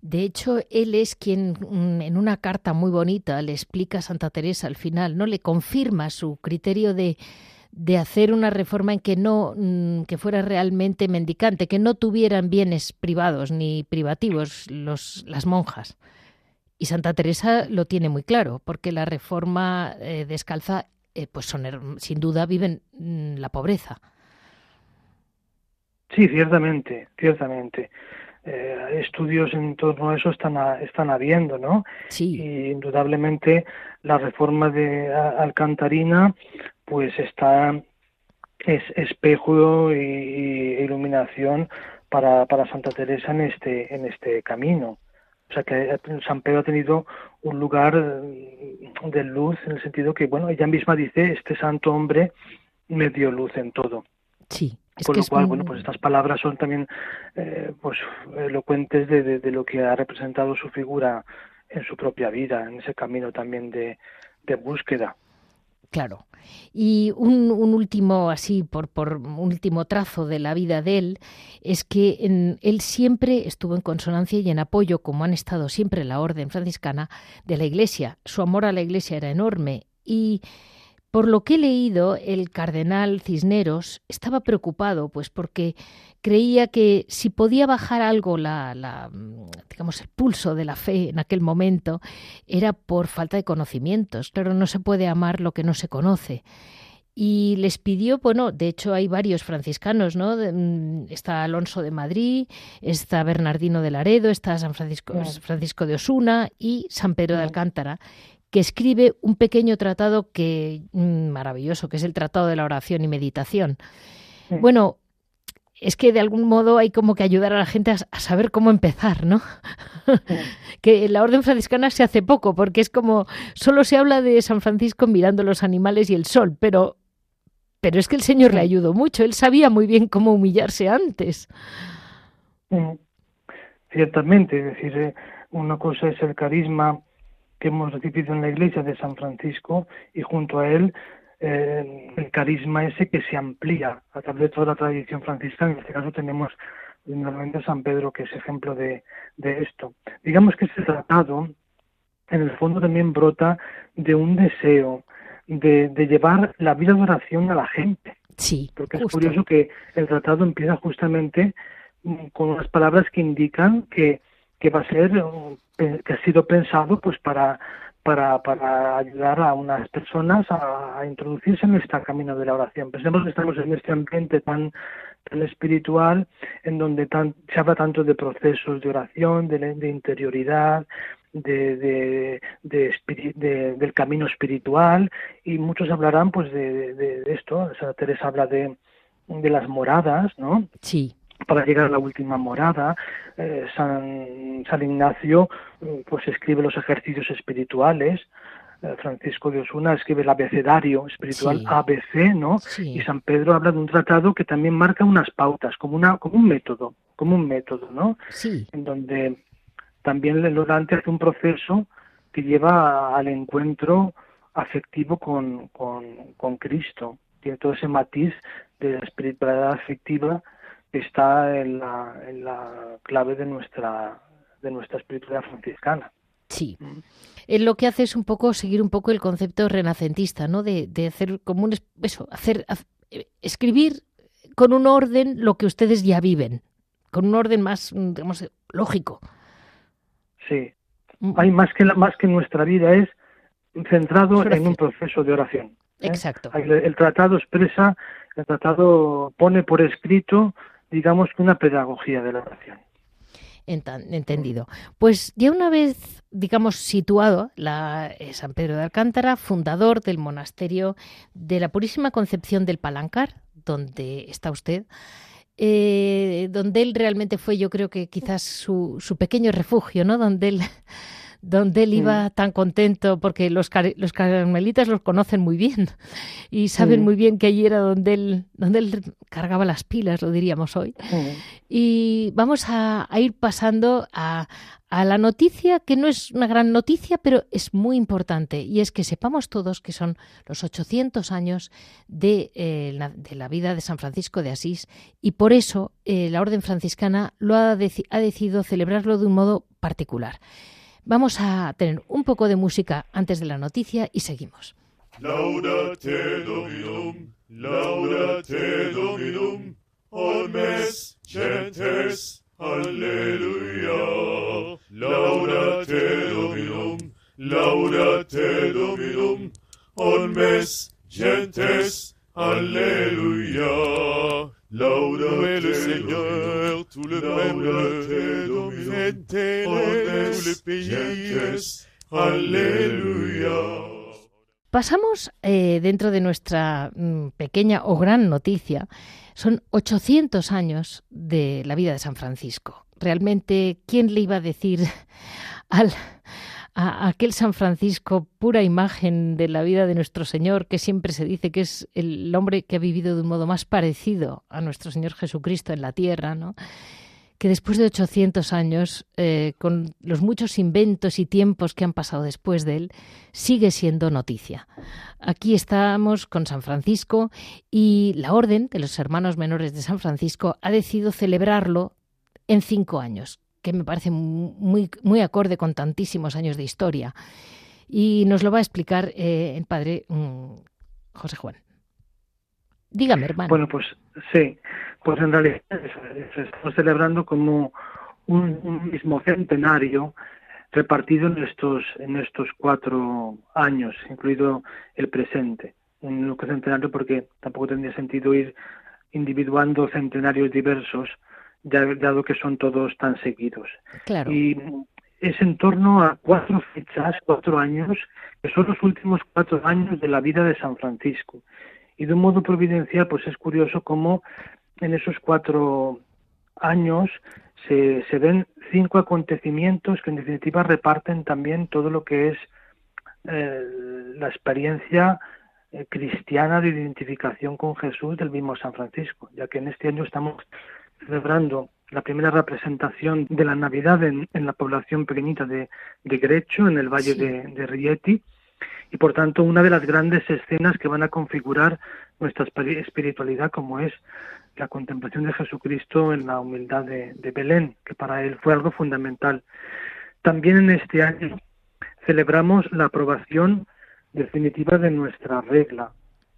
De 0.00 0.22
hecho, 0.22 0.58
él 0.70 0.94
es 0.94 1.14
quien 1.14 1.52
mm, 1.52 2.02
en 2.02 2.16
una 2.16 2.38
carta 2.38 2.72
muy 2.72 2.90
bonita 2.90 3.40
le 3.42 3.52
explica 3.52 3.98
a 3.98 4.02
Santa 4.02 4.30
Teresa 4.30 4.66
al 4.66 4.76
final, 4.76 5.16
¿no? 5.16 5.26
Le 5.26 5.38
confirma 5.38 6.08
su 6.10 6.36
criterio 6.36 6.94
de, 6.94 7.16
de 7.76 7.98
hacer 7.98 8.32
una 8.32 8.50
reforma 8.50 8.92
en 8.92 9.00
que 9.00 9.16
no 9.16 9.54
mm, 9.56 10.04
que 10.04 10.16
fuera 10.16 10.42
realmente 10.42 11.08
mendicante, 11.08 11.66
que 11.66 11.80
no 11.80 11.94
tuvieran 11.94 12.48
bienes 12.48 12.92
privados 12.92 13.50
ni 13.50 13.84
privativos 13.88 14.70
los, 14.70 15.24
las 15.26 15.44
monjas. 15.44 15.98
Y 16.78 16.86
Santa 16.86 17.14
Teresa 17.14 17.66
lo 17.68 17.84
tiene 17.84 18.08
muy 18.08 18.22
claro, 18.22 18.60
porque 18.64 18.92
la 18.92 19.04
reforma 19.04 19.94
eh, 20.00 20.24
descalza 20.24 20.86
eh, 21.14 21.26
pues 21.30 21.46
son, 21.46 21.96
sin 21.98 22.20
duda 22.20 22.46
viven 22.46 22.80
mm, 22.92 23.36
la 23.36 23.48
pobreza. 23.48 24.00
Sí, 26.14 26.28
ciertamente, 26.28 27.08
ciertamente. 27.18 27.90
Eh, 28.46 29.00
estudios 29.00 29.54
en 29.54 29.74
torno 29.76 30.10
a 30.10 30.16
eso 30.16 30.30
están, 30.30 30.56
están 30.82 31.10
habiendo, 31.10 31.56
¿no? 31.56 31.84
Sí. 32.08 32.40
Y 32.40 32.70
indudablemente 32.70 33.64
la 34.02 34.18
reforma 34.18 34.68
de 34.70 35.12
Alcantarina, 35.14 36.34
pues 36.84 37.18
está 37.18 37.74
es 38.66 38.82
espejo 38.96 39.92
y, 39.92 39.96
y 39.96 40.82
iluminación 40.82 41.68
para, 42.08 42.46
para 42.46 42.66
Santa 42.70 42.90
Teresa 42.90 43.32
en 43.32 43.42
este 43.42 43.94
en 43.94 44.06
este 44.06 44.42
camino. 44.42 44.98
O 45.50 45.52
sea 45.52 45.62
que 45.62 45.98
San 46.26 46.40
Pedro 46.42 46.60
ha 46.60 46.64
tenido 46.64 47.06
un 47.42 47.58
lugar 47.58 47.94
mm, 47.94 49.10
de 49.10 49.24
luz 49.24 49.56
en 49.66 49.72
el 49.72 49.82
sentido 49.82 50.14
que, 50.14 50.26
bueno, 50.26 50.48
ella 50.48 50.66
misma 50.66 50.96
dice, 50.96 51.32
este 51.32 51.56
santo 51.56 51.92
hombre 51.92 52.32
me 52.88 53.10
dio 53.10 53.30
luz 53.30 53.52
en 53.56 53.72
todo. 53.72 54.04
Sí. 54.48 54.78
Es 54.96 55.06
Con 55.06 55.16
lo 55.16 55.24
cual, 55.24 55.46
bueno, 55.46 55.64
pues 55.64 55.80
estas 55.80 55.98
palabras 55.98 56.40
son 56.40 56.56
también 56.56 56.86
eh, 57.34 57.72
pues 57.80 57.98
elocuentes 58.36 59.08
de, 59.08 59.40
de, 59.40 59.50
lo 59.50 59.64
que 59.64 59.82
ha 59.82 59.96
representado 59.96 60.54
su 60.54 60.68
figura 60.70 61.24
en 61.68 61.82
su 61.84 61.96
propia 61.96 62.30
vida, 62.30 62.68
en 62.68 62.80
ese 62.80 62.94
camino 62.94 63.32
también 63.32 63.70
de, 63.70 63.98
de 64.44 64.54
búsqueda. 64.54 65.16
Claro. 65.90 66.26
Y 66.72 67.12
un, 67.16 67.50
último, 67.52 68.30
así, 68.30 68.64
por, 68.64 68.88
por, 68.88 69.16
un 69.16 69.38
último 69.38 69.84
trazo 69.84 70.26
de 70.26 70.38
la 70.38 70.52
vida 70.52 70.82
de 70.82 70.98
él, 70.98 71.18
es 71.62 71.84
que 71.84 72.18
en, 72.20 72.58
él 72.62 72.80
siempre 72.80 73.46
estuvo 73.46 73.74
en 73.76 73.80
consonancia 73.80 74.38
y 74.40 74.50
en 74.50 74.58
apoyo, 74.58 74.98
como 74.98 75.24
han 75.24 75.32
estado 75.32 75.68
siempre 75.68 76.04
la 76.04 76.20
orden 76.20 76.50
franciscana, 76.50 77.08
de 77.44 77.56
la 77.56 77.64
Iglesia. 77.64 78.18
Su 78.24 78.42
amor 78.42 78.64
a 78.64 78.72
la 78.72 78.82
Iglesia 78.82 79.16
era 79.16 79.30
enorme 79.30 79.86
y 80.04 80.42
por 81.14 81.28
lo 81.28 81.44
que 81.44 81.54
he 81.54 81.58
leído, 81.58 82.16
el 82.16 82.50
cardenal 82.50 83.20
Cisneros 83.20 84.02
estaba 84.08 84.40
preocupado, 84.40 85.10
pues 85.10 85.30
porque 85.30 85.76
creía 86.22 86.66
que 86.66 87.06
si 87.08 87.30
podía 87.30 87.68
bajar 87.68 88.02
algo 88.02 88.36
la, 88.36 89.08
digamos, 89.70 90.00
el 90.00 90.08
pulso 90.08 90.56
de 90.56 90.64
la 90.64 90.74
fe 90.74 91.10
en 91.10 91.20
aquel 91.20 91.40
momento, 91.40 92.00
era 92.48 92.72
por 92.72 93.06
falta 93.06 93.36
de 93.36 93.44
conocimientos. 93.44 94.32
Claro, 94.32 94.54
no 94.54 94.66
se 94.66 94.80
puede 94.80 95.06
amar 95.06 95.40
lo 95.40 95.52
que 95.52 95.62
no 95.62 95.72
se 95.72 95.86
conoce. 95.86 96.42
Y 97.14 97.54
les 97.58 97.78
pidió, 97.78 98.18
bueno, 98.18 98.50
de 98.50 98.66
hecho 98.66 98.92
hay 98.92 99.06
varios 99.06 99.44
franciscanos, 99.44 100.16
¿no? 100.16 100.36
Mm, 100.36 101.06
está 101.10 101.44
Alonso 101.44 101.80
de 101.82 101.92
Madrid, 101.92 102.48
está 102.80 103.22
Bernardino 103.22 103.82
de 103.82 103.92
Laredo, 103.92 104.30
está 104.30 104.58
San 104.58 104.74
Francisco, 104.74 105.14
Francisco 105.40 105.86
de 105.86 105.94
Osuna 105.94 106.48
y 106.58 106.88
San 106.90 107.14
Pedro 107.14 107.36
de 107.36 107.44
Alcántara, 107.44 108.00
que 108.54 108.60
escribe 108.60 109.14
un 109.20 109.34
pequeño 109.34 109.76
tratado 109.76 110.30
que 110.30 110.82
mm, 110.92 111.30
maravilloso, 111.30 111.88
que 111.88 111.96
es 111.96 112.04
el 112.04 112.14
Tratado 112.14 112.46
de 112.46 112.54
la 112.54 112.64
Oración 112.64 113.02
y 113.02 113.08
Meditación. 113.08 113.78
Bueno, 114.48 114.98
es 115.80 115.96
que 115.96 116.12
de 116.12 116.20
algún 116.20 116.44
modo 116.44 116.78
hay 116.78 116.90
como 116.90 117.16
que 117.16 117.24
ayudar 117.24 117.52
a 117.52 117.58
la 117.58 117.66
gente 117.66 117.90
a, 117.90 118.20
saber 118.20 118.52
cómo 118.52 118.70
empezar, 118.70 119.26
¿no? 119.26 119.42
que 120.82 121.08
la 121.08 121.24
orden 121.24 121.42
franciscana 121.42 121.90
se 121.90 122.04
hace 122.04 122.22
poco, 122.22 122.54
porque 122.54 122.80
es 122.80 122.90
como 122.90 123.26
solo 123.54 123.82
se 123.82 123.96
habla 123.96 124.22
de 124.22 124.40
San 124.40 124.60
Francisco 124.60 125.08
mirando 125.08 125.42
los 125.42 125.64
animales 125.64 126.08
y 126.08 126.14
el 126.14 126.24
sol, 126.24 126.56
pero 126.56 126.96
pero 127.80 127.98
es 127.98 128.06
que 128.06 128.14
el 128.14 128.22
Señor 128.22 128.54
le 128.54 128.60
ayudó 128.60 128.94
mucho, 128.94 129.24
él 129.24 129.32
sabía 129.32 129.68
muy 129.68 129.88
bien 129.88 130.06
cómo 130.06 130.32
humillarse 130.32 130.88
antes. 130.88 131.48
Ciertamente, 133.90 134.60
es 134.60 134.64
decir, 134.76 134.96
eh, 134.96 135.14
una 135.50 135.76
cosa 135.76 136.06
es 136.06 136.22
el 136.22 136.36
carisma 136.36 137.00
que 137.64 137.68
hemos 137.68 137.90
recibido 137.90 138.34
en 138.34 138.42
la 138.42 138.50
iglesia 138.50 138.82
de 138.82 138.94
San 138.98 139.16
Francisco 139.16 139.86
y 140.12 140.20
junto 140.20 140.58
a 140.58 140.68
él 140.68 140.92
eh, 141.40 142.12
el 142.14 142.30
carisma 142.30 142.84
ese 142.84 143.08
que 143.08 143.22
se 143.22 143.38
amplía 143.38 144.02
a 144.12 144.20
través 144.20 144.42
de 144.42 144.48
toda 144.50 144.66
la 144.66 144.74
tradición 144.74 145.22
franciscana. 145.22 145.72
En 145.72 145.78
este 145.78 145.94
caso 145.94 146.12
tenemos 146.12 146.52
normalmente 147.06 147.62
San 147.62 147.82
Pedro 147.82 148.12
que 148.12 148.24
es 148.24 148.32
ejemplo 148.34 148.74
de, 148.74 149.02
de 149.38 149.62
esto. 149.62 149.94
Digamos 150.22 150.56
que 150.56 150.66
este 150.66 150.82
tratado 150.82 151.48
en 152.28 152.42
el 152.42 152.50
fondo 152.58 152.82
también 152.82 153.14
brota 153.14 153.56
de 153.96 154.14
un 154.14 154.36
deseo 154.36 155.04
de, 155.46 155.88
de 155.88 156.06
llevar 156.06 156.54
la 156.58 156.74
vida 156.74 156.92
de 156.92 157.00
oración 157.00 157.50
a 157.50 157.54
la 157.54 157.66
gente. 157.68 158.14
Sí, 158.36 158.70
porque 158.76 158.98
es 158.98 159.04
curioso 159.04 159.42
que 159.42 159.70
el 159.94 160.06
tratado 160.06 160.44
empieza 160.44 160.76
justamente 160.76 161.54
mm, 162.02 162.26
con 162.34 162.50
unas 162.50 162.68
palabras 162.68 163.06
que 163.10 163.22
indican 163.22 163.84
que 163.84 164.20
que 164.64 164.70
va 164.70 164.80
a 164.80 164.88
ser 164.88 165.10
que 165.76 166.12
ha 166.14 166.24
sido 166.24 166.46
pensado 166.46 166.98
pues 166.98 167.18
para 167.18 167.60
para, 168.02 168.42
para 168.42 168.96
ayudar 168.98 169.38
a 169.40 169.52
unas 169.52 169.88
personas 169.90 170.46
a, 170.50 171.04
introducirse 171.06 171.66
en 171.66 171.74
este 171.74 172.00
camino 172.02 172.34
de 172.36 172.46
la 172.46 172.54
oración. 172.54 172.90
Pensemos 172.90 173.24
que 173.24 173.30
estamos 173.30 173.56
en 173.58 173.72
este 173.74 173.92
ambiente 173.92 174.40
tan, 174.40 174.72
tan 175.28 175.42
espiritual, 175.42 176.26
en 176.64 176.76
donde 176.78 177.06
tan, 177.06 177.34
se 177.52 177.60
habla 177.60 177.74
tanto 177.74 178.04
de 178.04 178.14
procesos 178.14 178.82
de 178.82 178.88
oración, 178.90 179.48
de, 179.48 179.58
de 179.58 179.88
interioridad, 179.88 180.86
de, 181.32 181.76
de, 181.76 182.40
de, 182.62 183.74
del 183.74 183.92
camino 183.94 184.26
espiritual, 184.26 185.10
y 185.42 185.56
muchos 185.56 185.90
hablarán 185.90 186.30
pues 186.30 186.52
de, 186.52 187.22
esto. 187.26 187.70
Santa 187.80 187.94
Teresa 187.94 188.28
habla 188.28 188.46
de, 188.46 188.76
de 189.28 189.50
las 189.50 189.66
moradas, 189.66 190.38
¿no? 190.38 190.68
Sí 190.82 191.16
para 191.46 191.64
llegar 191.64 191.86
a 191.86 191.88
la 191.88 191.98
última 191.98 192.36
morada. 192.36 192.96
Eh, 193.36 193.66
San, 193.76 194.64
San, 194.68 194.82
Ignacio 194.82 195.48
mm, 195.80 196.02
pues 196.06 196.26
escribe 196.28 196.62
los 196.62 196.76
ejercicios 196.76 197.28
espirituales. 197.30 198.20
Eh, 198.82 198.94
Francisco 198.98 199.50
de 199.50 199.60
Osuna 199.60 199.94
escribe 199.94 200.22
el 200.22 200.28
abecedario 200.28 201.06
espiritual 201.06 201.64
ABC, 201.66 202.34
¿no? 202.34 202.58
Y 202.78 203.00
San 203.02 203.20
Pedro 203.20 203.54
habla 203.54 203.72
de 203.72 203.78
un 203.78 203.86
tratado 203.86 204.34
que 204.34 204.44
también 204.44 204.74
marca 204.74 205.04
unas 205.04 205.30
pautas, 205.30 205.76
como 205.76 205.96
una, 205.96 206.18
como 206.18 206.36
un 206.36 206.46
método, 206.46 206.94
como 207.16 207.36
un 207.36 207.48
método, 207.48 207.90
¿no? 207.90 208.18
Sí. 208.28 208.66
En 208.72 208.84
donde 208.84 209.38
también 210.02 210.44
el 210.44 210.58
orante 210.58 210.96
hace 210.96 211.10
un 211.10 211.18
proceso 211.18 211.86
que 212.32 212.42
lleva 212.42 213.16
al 213.16 213.28
encuentro 213.28 214.12
afectivo 214.52 215.18
con, 215.18 215.68
con, 215.68 216.34
con 216.36 216.56
Cristo. 216.58 217.18
Tiene 217.40 217.58
todo 217.58 217.72
ese 217.72 217.88
matiz 217.88 218.32
de 218.80 218.92
la 218.92 218.98
espiritualidad 218.98 219.72
afectiva 219.72 220.42
está 220.98 221.60
en 221.60 221.78
la, 221.78 222.14
en 222.26 222.44
la 222.44 222.98
clave 223.02 223.34
de 223.36 223.46
nuestra, 223.46 224.20
de 224.62 224.70
nuestra 224.70 224.98
espiritualidad 224.98 225.42
franciscana. 225.42 226.12
Sí. 226.48 226.78
Él 227.46 227.64
lo 227.64 227.74
que 227.74 227.86
hace 227.86 228.02
es 228.02 228.16
un 228.16 228.24
poco 228.24 228.52
seguir 228.54 228.82
un 228.82 228.90
poco 228.90 229.10
el 229.10 229.20
concepto 229.20 229.68
renacentista, 229.68 230.46
¿no? 230.46 230.62
De, 230.62 230.86
de 230.86 231.06
hacer 231.06 231.40
como 231.42 231.64
un 231.64 231.74
eso, 232.02 232.28
hacer, 232.30 232.64
escribir 233.42 234.02
con 234.54 234.72
un 234.72 234.86
orden 234.86 235.44
lo 235.44 235.54
que 235.54 235.66
ustedes 235.66 236.04
ya 236.04 236.20
viven, 236.20 236.62
con 237.10 237.26
un 237.26 237.34
orden 237.34 237.62
más, 237.62 237.92
digamos, 237.94 238.50
lógico. 238.70 239.20
Sí. 240.48 240.72
Mm. 241.20 241.32
Hay 241.36 241.50
más 241.50 241.72
que 241.74 241.84
más 241.84 242.16
que 242.16 242.26
nuestra 242.26 242.64
vida 242.64 242.94
es 242.94 243.08
centrado 243.88 244.44
en 244.44 244.66
un 244.66 244.76
proceso 244.76 245.24
de 245.24 245.32
oración. 245.32 245.76
¿eh? 246.00 246.08
Exacto. 246.08 246.50
el, 246.54 246.94
tratado 246.94 247.36
expresa, 247.36 247.96
el 248.36 248.46
tratado 248.46 249.32
pone 249.36 249.62
por 249.62 249.80
escrito 249.80 250.54
digamos 250.94 251.28
que 251.36 251.42
una 251.42 251.58
pedagogía 251.58 252.22
de 252.22 252.32
la 252.32 252.40
oración. 252.40 252.78
Entendido. 253.66 254.68
Pues 254.98 255.32
ya 255.36 255.50
una 255.50 255.70
vez, 255.70 256.22
digamos, 256.30 256.76
situado 256.76 257.50
la, 257.56 258.14
eh, 258.18 258.34
San 258.34 258.52
Pedro 258.52 258.76
de 258.76 258.82
Alcántara, 258.82 259.36
fundador 259.36 260.00
del 260.02 260.18
monasterio 260.18 260.96
de 261.32 261.60
la 261.60 261.70
Purísima 261.70 262.10
Concepción 262.10 262.66
del 262.66 262.78
Palancar, 262.78 263.40
donde 263.64 264.26
está 264.28 264.50
usted, 264.50 264.84
eh, 265.56 266.48
donde 266.50 266.82
él 266.82 266.94
realmente 266.94 267.38
fue, 267.38 267.56
yo 267.56 267.70
creo 267.70 267.88
que 267.88 268.08
quizás 268.08 268.42
su, 268.42 268.98
su 269.00 269.16
pequeño 269.16 269.50
refugio, 269.50 270.04
¿no? 270.04 270.18
Donde 270.18 270.48
él 270.48 270.60
donde 271.44 271.82
él 271.82 271.92
iba 271.94 272.30
tan 272.30 272.52
contento, 272.52 273.20
porque 273.20 273.50
los, 273.50 273.70
los 273.96 274.12
carmelitas 274.12 274.88
los 274.88 275.02
conocen 275.02 275.40
muy 275.40 275.56
bien 275.56 275.90
y 276.50 276.68
saben 276.68 277.02
muy 277.02 277.16
bien 277.16 277.38
que 277.38 277.48
allí 277.48 277.66
era 277.66 277.78
donde 277.78 278.14
él, 278.14 278.44
donde 278.54 278.78
él 278.78 279.14
cargaba 279.28 279.64
las 279.64 279.84
pilas, 279.84 280.22
lo 280.22 280.30
diríamos 280.30 280.76
hoy. 280.76 280.94
Y 281.68 282.32
vamos 282.34 282.64
a, 282.68 283.08
ir 283.16 283.34
pasando 283.34 284.08
a, 284.12 284.48
a, 284.88 285.04
la 285.04 285.18
noticia, 285.18 285.80
que 285.80 285.96
no 285.96 286.08
es 286.08 286.30
una 286.30 286.46
gran 286.46 286.72
noticia, 286.72 287.18
pero 287.18 287.44
es 287.50 287.74
muy 287.74 287.96
importante, 287.96 288.62
y 288.62 288.80
es 288.80 288.90
que 288.90 289.04
sepamos 289.04 289.50
todos 289.50 289.82
que 289.82 289.92
son 289.92 290.16
los 290.46 290.64
800 290.64 291.30
años 291.30 291.70
de, 292.08 292.52
eh, 292.54 292.92
la, 292.94 293.10
de 293.10 293.34
la, 293.36 293.48
vida 293.48 293.74
de 293.74 293.82
San 293.82 293.98
Francisco 293.98 294.42
de 294.42 294.50
Asís, 294.50 294.86
y 295.20 295.32
por 295.32 295.52
eso 295.52 295.92
eh, 296.06 296.30
la 296.30 296.40
Orden 296.40 296.62
Franciscana 296.62 297.34
lo 297.38 297.54
ha, 297.54 297.72
ha 297.72 297.76
decidido 298.18 298.62
celebrarlo 298.62 299.18
de 299.18 299.26
un 299.26 299.34
modo 299.34 299.66
particular. 299.80 300.40
Vamos 301.06 301.38
a 301.38 301.74
tener 301.76 302.02
un 302.08 302.24
poco 302.24 302.48
de 302.48 302.56
música 302.56 303.04
antes 303.12 303.38
de 303.38 303.44
la 303.44 303.58
noticia 303.58 304.08
y 304.12 304.20
seguimos. 304.20 304.74
Laudate 305.20 306.40
Dominum, 306.44 307.30
laudate 307.50 308.90
Dominum, 308.90 309.74
omnes 310.08 311.18
gentes, 311.26 312.42
alleluia. 312.58 313.92
Laudate 314.90 316.30
Dominum, 316.30 316.98
laudate 317.36 318.72
Dominum, 318.72 319.52
omnes 319.94 320.96
gentes, 321.10 322.16
alleluia. 322.34 323.68
Louez 324.76 325.60
le 325.60 325.72
Seigneur, 325.72 326.84
tout 326.86 327.04
le 327.04 327.20
peuple, 327.20 327.70
fêtez 328.90 329.62
tout 329.64 330.40
le 330.48 330.54
pays. 330.64 331.60
Aleluya. 332.10 333.50
Pasamos 334.70 335.30
eh, 335.42 335.78
dentro 335.80 336.10
de 336.10 336.20
nuestra 336.20 336.90
mm, 336.96 337.28
pequeña 337.36 337.82
o 337.84 337.96
gran 337.98 338.28
noticia. 338.28 338.88
Son 339.34 339.62
800 339.70 340.50
años 340.50 341.04
de 341.08 341.62
la 341.64 341.76
vida 341.76 341.92
de 341.92 342.00
San 342.00 342.16
Francisco. 342.16 342.84
Realmente, 342.98 343.78
¿quién 343.86 344.12
le 344.12 344.22
iba 344.22 344.36
a 344.36 344.40
decir 344.40 344.80
al, 345.68 345.92
a 346.74 347.08
aquel 347.08 347.32
San 347.32 347.54
Francisco, 347.54 348.26
pura 348.38 348.62
imagen 348.62 349.36
de 349.36 349.48
la 349.48 349.62
vida 349.62 349.86
de 349.86 349.94
nuestro 349.94 350.24
Señor, 350.24 350.66
que 350.66 350.78
siempre 350.78 351.12
se 351.12 351.24
dice 351.24 351.50
que 351.50 351.60
es 351.60 351.88
el 351.94 352.34
hombre 352.34 352.62
que 352.62 352.76
ha 352.76 352.80
vivido 352.80 353.14
de 353.14 353.22
un 353.22 353.28
modo 353.28 353.46
más 353.46 353.64
parecido 353.64 354.44
a 354.48 354.60
nuestro 354.60 354.90
Señor 354.90 355.14
Jesucristo 355.14 355.72
en 355.72 355.80
la 355.80 355.92
tierra, 355.92 356.34
¿no? 356.34 356.54
que 357.38 357.48
después 357.48 357.76
de 357.78 357.84
800 357.84 358.52
años, 358.52 359.06
eh, 359.16 359.52
con 359.58 359.94
los 360.00 360.22
muchos 360.22 360.58
inventos 360.58 361.18
y 361.18 361.26
tiempos 361.26 361.74
que 361.74 361.84
han 361.84 361.92
pasado 361.92 362.22
después 362.22 362.64
de 362.64 362.76
él, 362.76 362.92
sigue 363.32 363.70
siendo 363.70 364.10
noticia. 364.10 364.66
Aquí 365.18 365.54
estamos 365.54 366.26
con 366.26 366.46
San 366.46 366.62
Francisco 366.62 367.30
y 367.70 368.14
la 368.16 368.32
Orden 368.32 368.68
de 368.70 368.78
los 368.78 368.98
Hermanos 368.98 369.36
Menores 369.36 369.74
de 369.74 369.82
San 369.82 369.98
Francisco 369.98 370.56
ha 370.62 370.70
decidido 370.70 371.12
celebrarlo 371.12 371.92
en 372.46 372.62
cinco 372.62 373.00
años, 373.00 373.40
que 373.64 373.72
me 373.72 373.82
parece 373.82 374.10
muy, 374.10 374.90
muy 375.02 375.20
acorde 375.22 375.56
con 375.56 375.74
tantísimos 375.74 376.36
años 376.36 376.56
de 376.56 376.62
historia. 376.62 377.14
Y 377.88 378.24
nos 378.28 378.42
lo 378.42 378.50
va 378.50 378.58
a 378.58 378.60
explicar 378.60 379.10
eh, 379.16 379.54
el 379.56 379.64
padre 379.64 380.04
mm, 380.08 380.54
José 381.14 381.36
Juan. 381.36 381.56
Dígame, 382.90 383.24
hermano. 383.24 383.48
Bueno, 383.48 383.66
pues 383.66 383.86
sí, 384.32 384.56
pues 385.02 385.18
en 385.18 385.32
realidad 385.32 385.62
estamos 386.36 386.74
celebrando 386.76 387.24
como 387.24 387.72
un, 388.26 388.90
mismo 388.92 389.20
centenario 389.22 390.14
repartido 390.70 391.26
en 391.28 391.42
estos, 391.42 391.82
en 391.98 392.16
estos 392.16 392.48
cuatro 392.58 393.38
años, 393.54 393.96
incluido 394.10 394.62
el 394.94 395.08
presente. 395.08 395.74
Un 396.02 396.36
centenario 396.38 396.90
porque 396.90 397.26
tampoco 397.40 397.68
tendría 397.68 397.94
sentido 397.94 398.34
ir 398.34 398.54
individuando 399.12 399.88
centenarios 399.88 400.50
diversos, 400.50 401.08
dado 401.64 402.22
que 402.22 402.34
son 402.34 402.56
todos 402.56 402.96
tan 402.98 403.20
seguidos. 403.22 403.68
Y 404.28 404.56
es 405.20 405.40
en 405.40 405.56
torno 405.56 406.02
a 406.02 406.16
cuatro 406.16 406.62
fechas, 406.74 407.16
cuatro 407.24 407.58
años, 407.58 407.96
que 408.42 408.50
son 408.50 408.66
los 408.68 408.82
últimos 408.82 409.20
cuatro 409.32 409.60
años 409.64 409.98
de 410.00 410.08
la 410.08 410.20
vida 410.20 410.44
de 410.44 410.56
San 410.56 410.76
Francisco. 410.76 411.42
Y 411.96 412.06
de 412.06 412.14
un 412.14 412.20
modo 412.20 412.42
providencial, 412.42 413.08
pues 413.08 413.26
es 413.26 413.36
curioso 413.36 413.80
cómo 413.80 414.22
en 414.80 414.94
esos 414.94 415.16
cuatro 415.20 416.00
años 416.60 417.10
se, 417.66 418.04
se 418.10 418.18
ven 418.18 418.46
cinco 418.70 418.98
acontecimientos 418.98 420.00
que 420.02 420.10
en 420.10 420.16
definitiva 420.16 420.62
reparten 420.62 421.24
también 421.24 421.68
todo 421.68 421.90
lo 421.90 422.04
que 422.04 422.28
es 422.28 422.38
eh, 423.26 423.62
la 424.16 424.28
experiencia 424.28 425.18
eh, 425.72 425.86
cristiana 425.88 426.60
de 426.60 426.68
identificación 426.68 427.56
con 427.56 427.74
Jesús 427.76 428.16
del 428.16 428.30
mismo 428.30 428.54
San 428.56 428.74
Francisco, 428.74 429.30
ya 429.34 429.46
que 429.48 429.58
en 429.58 429.68
este 429.68 429.88
año 429.88 430.04
estamos 430.04 430.36
celebrando 431.06 431.70
la 431.90 432.02
primera 432.02 432.30
representación 432.30 433.26
de 433.30 433.44
la 433.44 433.54
Navidad 433.54 434.02
en, 434.02 434.28
la 434.32 434.52
población 434.52 435.06
pequeñita 435.06 435.44
de, 435.44 435.68
de, 436.02 436.18
Grecho, 436.18 436.66
en 436.66 436.78
el 436.78 436.88
valle 436.88 437.14
de, 437.14 437.42
de, 437.42 437.66
Rieti, 437.66 438.22
y 438.90 438.96
por 438.96 439.12
tanto 439.12 439.42
una 439.42 439.62
de 439.62 439.70
las 439.70 439.86
grandes 439.86 440.28
escenas 440.28 440.76
que 440.78 440.88
van 440.88 441.02
a 441.02 441.08
configurar 441.08 441.78
nuestra 442.18 442.46
espiritualidad, 442.46 443.50
como 443.50 443.80
es 443.80 443.92
la 444.56 444.68
contemplación 444.68 445.24
de 445.24 445.32
Jesucristo 445.32 446.12
en 446.12 446.26
la 446.26 446.40
humildad 446.40 446.84
de, 446.84 447.12
de 447.14 447.30
Belén, 447.30 447.76
que 447.84 447.94
para 447.94 448.24
él 448.24 448.38
fue 448.42 448.52
algo 448.52 448.70
fundamental. 448.70 449.42
También 450.22 450.56
en 450.56 450.70
este 450.70 451.02
año 451.02 451.36
celebramos 452.06 452.70
la 452.72 452.86
aprobación 452.86 453.66
definitiva 454.12 454.78
de 454.78 454.90
nuestra 454.90 455.40
regla 455.42 455.92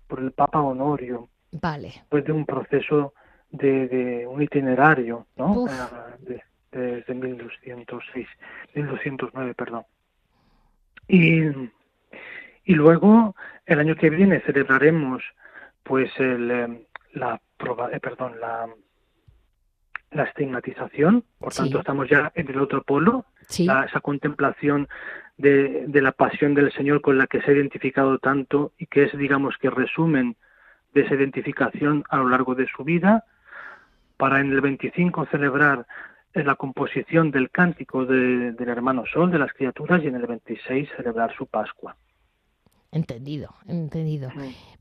por 0.08 0.20
el 0.20 0.32
Papa 0.32 0.60
Honorio, 0.60 1.28
vale. 1.52 1.88
después 1.88 2.24
de 2.24 2.32
un 2.32 2.46
proceso 2.46 3.12
de, 3.56 4.26
un 4.28 4.42
itinerario, 4.42 5.26
¿no? 5.36 5.66
De, 6.20 6.42
desde 6.70 7.14
1206, 7.14 8.26
1209, 8.74 9.54
perdón. 9.54 9.84
Y, 11.08 11.44
y 12.64 12.74
luego 12.74 13.34
el 13.64 13.78
año 13.78 13.96
que 13.96 14.10
viene 14.10 14.40
celebraremos 14.40 15.22
pues 15.82 16.10
el, 16.18 16.50
em, 16.50 16.80
la 17.12 17.40
eh, 17.92 18.00
perdón 18.00 18.40
la 18.40 18.68
la 20.10 20.24
estigmatización, 20.24 21.24
por 21.38 21.52
tanto 21.52 21.80
estamos 21.80 22.08
ya 22.08 22.32
en 22.34 22.48
el 22.48 22.60
otro 22.60 22.82
polo, 22.82 23.26
esa 23.48 24.00
contemplación 24.00 24.88
de, 25.36 25.84
de, 25.86 26.00
la 26.00 26.12
pasión 26.12 26.54
del 26.54 26.72
Señor 26.72 27.02
con 27.02 27.18
la 27.18 27.26
que 27.26 27.42
se 27.42 27.50
ha 27.50 27.54
identificado 27.54 28.18
tanto 28.18 28.72
y 28.78 28.86
que 28.86 29.04
es, 29.04 29.18
digamos, 29.18 29.56
que 29.58 29.68
resumen 29.68 30.36
de 30.94 31.02
esa 31.02 31.14
identificación 31.14 32.04
a 32.08 32.18
lo 32.18 32.28
largo 32.28 32.54
de 32.54 32.66
su 32.68 32.84
vida, 32.84 33.24
para 34.16 34.40
en 34.40 34.52
el 34.52 34.60
25 34.60 35.26
celebrar 35.30 35.86
la 36.34 36.54
composición 36.54 37.30
del 37.30 37.50
cántico 37.50 38.04
del 38.04 38.56
hermano 38.60 39.04
Sol, 39.12 39.30
de 39.30 39.38
las 39.38 39.52
criaturas, 39.52 40.02
y 40.02 40.08
en 40.08 40.16
el 40.16 40.26
26 40.26 40.88
celebrar 40.96 41.34
su 41.34 41.46
Pascua. 41.46 41.96
Entendido, 42.92 43.54
entendido. 43.66 44.30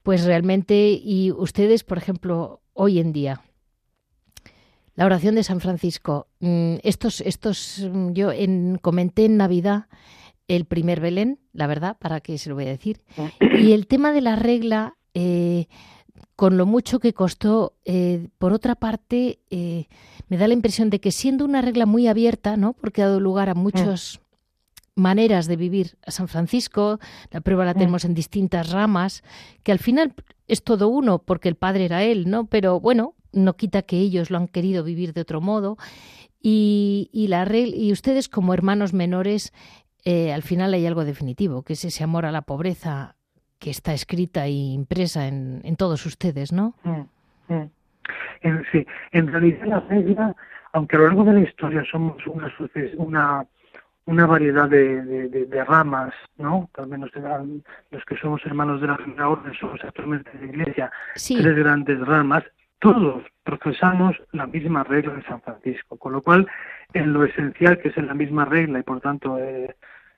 Pues 0.04 0.26
realmente, 0.26 1.00
y 1.02 1.32
ustedes, 1.32 1.84
por 1.84 1.98
ejemplo, 1.98 2.62
hoy 2.74 3.00
en 3.00 3.14
día, 3.14 3.42
la 4.96 5.06
oración 5.06 5.36
de 5.36 5.44
San 5.44 5.60
Francisco, 5.60 6.28
mm, 6.40 6.76
estos, 6.84 7.22
estos, 7.22 7.90
mm, 7.92 8.14
yo 8.14 8.32
en, 8.32 8.78
comenté 8.82 9.26
en 9.26 9.38
Navidad 9.38 9.88
el 10.48 10.66
primer 10.66 11.02
Belén, 11.02 11.40
la 11.54 11.68
verdad, 11.68 11.98
para 12.00 12.22
qué 12.22 12.38
se 12.38 12.50
lo 12.50 12.56
voy 12.56 12.66
a 12.66 12.70
decir, 12.70 13.02
y 13.58 13.74
el 13.74 13.88
tema 13.88 14.12
de 14.12 14.22
la 14.22 14.36
regla, 14.36 14.96
eh, 15.14 15.68
con 16.36 16.58
lo 16.58 16.66
mucho 16.66 17.00
que 17.00 17.14
costó, 17.14 17.74
eh, 17.86 18.28
por 18.38 18.52
otra 18.54 18.76
parte, 18.76 19.40
eh, 19.50 19.88
me 20.28 20.38
da 20.38 20.48
la 20.48 20.54
impresión 20.54 20.90
de 20.90 21.00
que 21.00 21.12
siendo 21.12 21.46
una 21.46 21.62
regla 21.62 21.86
muy 21.86 22.08
abierta, 22.08 22.58
¿no? 22.58 22.74
Porque 22.74 23.02
ha 23.02 23.08
dado 23.08 23.20
lugar 23.20 23.50
a 23.50 23.54
muchas 23.54 24.20
maneras 24.96 25.48
de 25.48 25.56
vivir 25.56 25.98
a 26.06 26.12
San 26.12 26.28
Francisco, 26.28 27.00
la 27.32 27.42
prueba 27.42 27.66
la 27.66 27.74
tenemos 27.74 28.06
en 28.06 28.14
distintas 28.14 28.72
ramas, 28.72 29.24
que 29.64 29.72
al 29.72 29.80
final 29.80 30.14
es 30.48 30.64
todo 30.64 30.88
uno, 30.88 31.20
porque 31.20 31.50
el 31.50 31.56
padre 31.56 31.86
era 31.86 32.04
él, 32.04 32.30
¿no? 32.30 32.46
Pero 32.48 32.80
bueno, 32.80 33.14
no 33.32 33.56
quita 33.56 33.82
que 33.82 33.98
ellos 33.98 34.30
lo 34.30 34.38
han 34.38 34.48
querido 34.48 34.84
vivir 34.84 35.14
de 35.14 35.22
otro 35.22 35.42
modo. 35.42 35.78
Y, 36.42 37.10
y, 37.12 37.28
la, 37.28 37.50
y 37.54 37.92
ustedes 37.92 38.30
como 38.30 38.54
hermanos 38.54 38.94
menores, 38.94 39.52
eh, 40.04 40.32
al 40.32 40.44
final 40.44 40.74
hay 40.74 40.86
algo 40.86 41.04
definitivo, 41.04 41.64
que 41.64 41.74
es 41.74 41.84
ese 41.84 42.04
amor 42.04 42.26
a 42.26 42.32
la 42.32 42.44
pobreza, 42.44 43.15
que 43.60 43.70
está 43.70 43.94
escrita 43.94 44.46
e 44.46 44.52
impresa 44.52 45.28
en, 45.28 45.76
todos 45.78 46.06
ustedes, 46.06 46.52
¿no? 46.52 46.76
Mm, 46.84 47.54
mm. 47.54 47.70
sí, 48.72 48.86
en 49.12 49.28
realidad 49.28 49.66
la 49.66 49.80
regla 49.82 50.36
aunque 50.76 50.98
a 50.98 51.00
lo 51.00 51.06
largo 51.06 51.24
de 51.24 51.34
la 51.34 51.40
historia 51.40 51.86
somos 51.90 52.18
una, 52.28 52.54
una, 52.98 53.46
una 54.08 54.26
variedad 54.26 54.68
de, 54.68 55.30
de, 55.30 55.64
ramas, 55.64 56.14
¿no? 56.38 56.70
Al 56.78 56.88
menos 56.88 57.12
los 57.92 58.04
que 58.04 58.18
somos 58.18 58.46
hermanos 58.46 58.82
de 58.82 58.88
la 58.88 58.98
primera 58.98 59.30
orden 59.30 59.54
somos 59.54 59.82
actualmente 59.86 60.38
de 60.38 60.48
la 60.48 60.52
Iglesia, 60.52 60.92
tres 61.14 61.56
grandes 61.56 61.98
ramas, 62.06 62.44
todos 62.80 63.24
profesamos 63.46 64.18
la 64.34 64.48
misma 64.48 64.84
regla 64.84 65.14
de 65.14 65.24
San 65.24 65.42
Francisco, 65.42 65.98
con 65.98 66.12
lo 66.12 66.22
cual 66.22 66.46
en 66.94 67.14
lo 67.14 67.24
esencial 67.24 67.78
que 67.78 67.88
es 67.88 67.98
en 67.98 68.08
la 68.08 68.14
misma 68.14 68.44
regla 68.44 68.80
y 68.80 68.84
por 68.84 69.00
tanto 69.00 69.38
eh, 69.40 69.74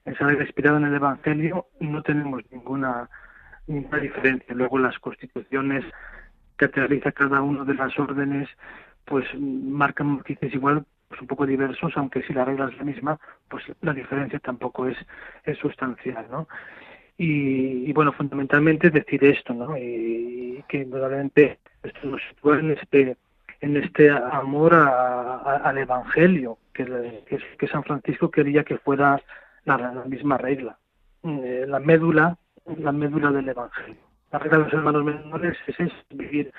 esa 0.06 0.26
regla 0.26 0.44
inspirada 0.44 0.80
en 0.80 0.86
el 0.86 0.96
Evangelio 0.96 1.68
no 1.80 2.02
tenemos 2.02 2.42
ninguna 2.50 3.08
ninguna 3.68 4.00
diferencia. 4.00 4.56
Luego 4.56 4.80
las 4.80 4.98
constituciones 5.00 5.86
que 6.58 6.68
realiza 6.68 7.12
cada 7.12 7.42
una 7.42 7.64
de 7.64 7.76
las 7.76 7.98
órdenes 8.00 8.50
pues 9.06 9.26
marcan 9.40 10.18
matices 10.18 10.54
igual 10.54 10.86
pues 11.08 11.22
un 11.22 11.28
poco 11.28 11.46
diversos, 11.46 11.94
aunque 11.96 12.22
si 12.24 12.34
la 12.34 12.44
regla 12.44 12.68
es 12.70 12.78
la 12.78 12.84
misma, 12.84 13.20
pues 13.50 13.64
la 13.82 13.94
diferencia 13.94 14.40
tampoco 14.40 14.88
es, 14.88 14.98
es 15.46 15.58
sustancial, 15.58 16.26
¿no? 16.30 16.48
Y, 17.18 17.92
bueno, 17.94 18.12
fundamentalmente 18.12 18.92
decir 18.92 19.24
esto, 19.24 19.54
¿no? 19.54 19.76
Y, 19.78 20.64
que 20.68 20.80
indudablemente 20.80 21.60
esto 21.82 22.08
nos 22.08 22.22
sitúa 22.30 22.60
en 22.60 22.72
este, 22.72 23.18
en 23.62 23.78
este 23.78 24.10
amor 24.10 24.74
al 24.76 25.78
Evangelio, 25.78 26.58
que, 26.74 27.24
que, 27.58 27.68
San 27.68 27.84
Francisco 27.84 28.30
quería 28.30 28.64
que 28.64 28.78
fuera 28.78 29.22
la, 29.66 30.04
misma 30.06 30.38
regla, 30.38 30.78
eh, 31.24 31.66
la 31.68 31.80
médula, 31.80 32.38
la 32.78 32.92
médula 32.92 33.32
del 33.32 33.50
Evangelio. 33.50 34.02
La 34.32 34.40
regla 34.40 34.58
de 34.58 34.64
los 34.66 34.74
hermanos 34.74 35.04
menores 35.04 35.58
es, 35.68 35.80
es 35.80 35.92
vivir 36.10 36.52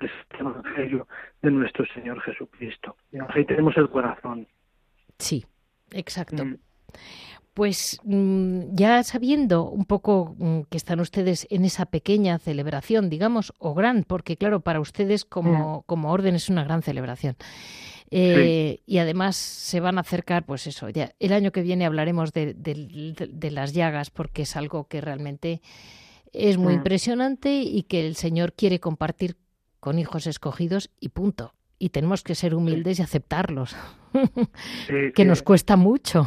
el 0.00 0.10
Evangelio 0.38 1.08
de 1.42 1.50
nuestro 1.50 1.86
Señor 1.86 2.20
Jesucristo. 2.22 2.96
Y 3.12 3.18
ahí 3.28 3.44
tenemos 3.44 3.76
el 3.76 3.88
corazón. 3.88 4.46
Sí, 5.18 5.46
exacto. 5.92 6.44
Mm. 6.44 6.58
Pues 7.56 7.98
mm, 8.04 8.74
ya 8.74 9.02
sabiendo 9.02 9.64
un 9.64 9.86
poco 9.86 10.36
mm, 10.36 10.60
que 10.68 10.76
están 10.76 11.00
ustedes 11.00 11.46
en 11.48 11.64
esa 11.64 11.86
pequeña 11.86 12.38
celebración, 12.38 13.08
digamos, 13.08 13.54
o 13.56 13.72
gran, 13.72 14.04
porque 14.04 14.36
claro, 14.36 14.60
para 14.60 14.78
ustedes 14.78 15.24
como, 15.24 15.82
como 15.86 16.12
orden 16.12 16.34
es 16.34 16.50
una 16.50 16.64
gran 16.64 16.82
celebración. 16.82 17.34
Eh, 18.10 18.82
y 18.84 18.98
además 18.98 19.36
se 19.36 19.80
van 19.80 19.96
a 19.96 20.02
acercar, 20.02 20.44
pues 20.44 20.66
eso, 20.66 20.90
ya 20.90 21.14
el 21.18 21.32
año 21.32 21.50
que 21.50 21.62
viene 21.62 21.86
hablaremos 21.86 22.34
de, 22.34 22.52
de 22.52 23.50
las 23.50 23.72
llagas, 23.72 24.10
porque 24.10 24.42
es 24.42 24.54
algo 24.54 24.86
que 24.86 25.00
realmente 25.00 25.62
es 26.34 26.58
muy 26.58 26.74
impresionante 26.74 27.62
y 27.62 27.84
que 27.84 28.06
el 28.06 28.16
Señor 28.16 28.52
quiere 28.52 28.80
compartir 28.80 29.38
con 29.80 29.98
hijos 29.98 30.26
escogidos 30.26 30.90
y 31.00 31.08
punto. 31.08 31.54
Y 31.78 31.90
tenemos 31.90 32.22
que 32.22 32.34
ser 32.34 32.54
humildes 32.54 32.98
y 32.98 33.02
aceptarlos, 33.02 33.76
que 35.14 35.24
nos 35.24 35.42
cuesta 35.42 35.76
mucho. 35.76 36.26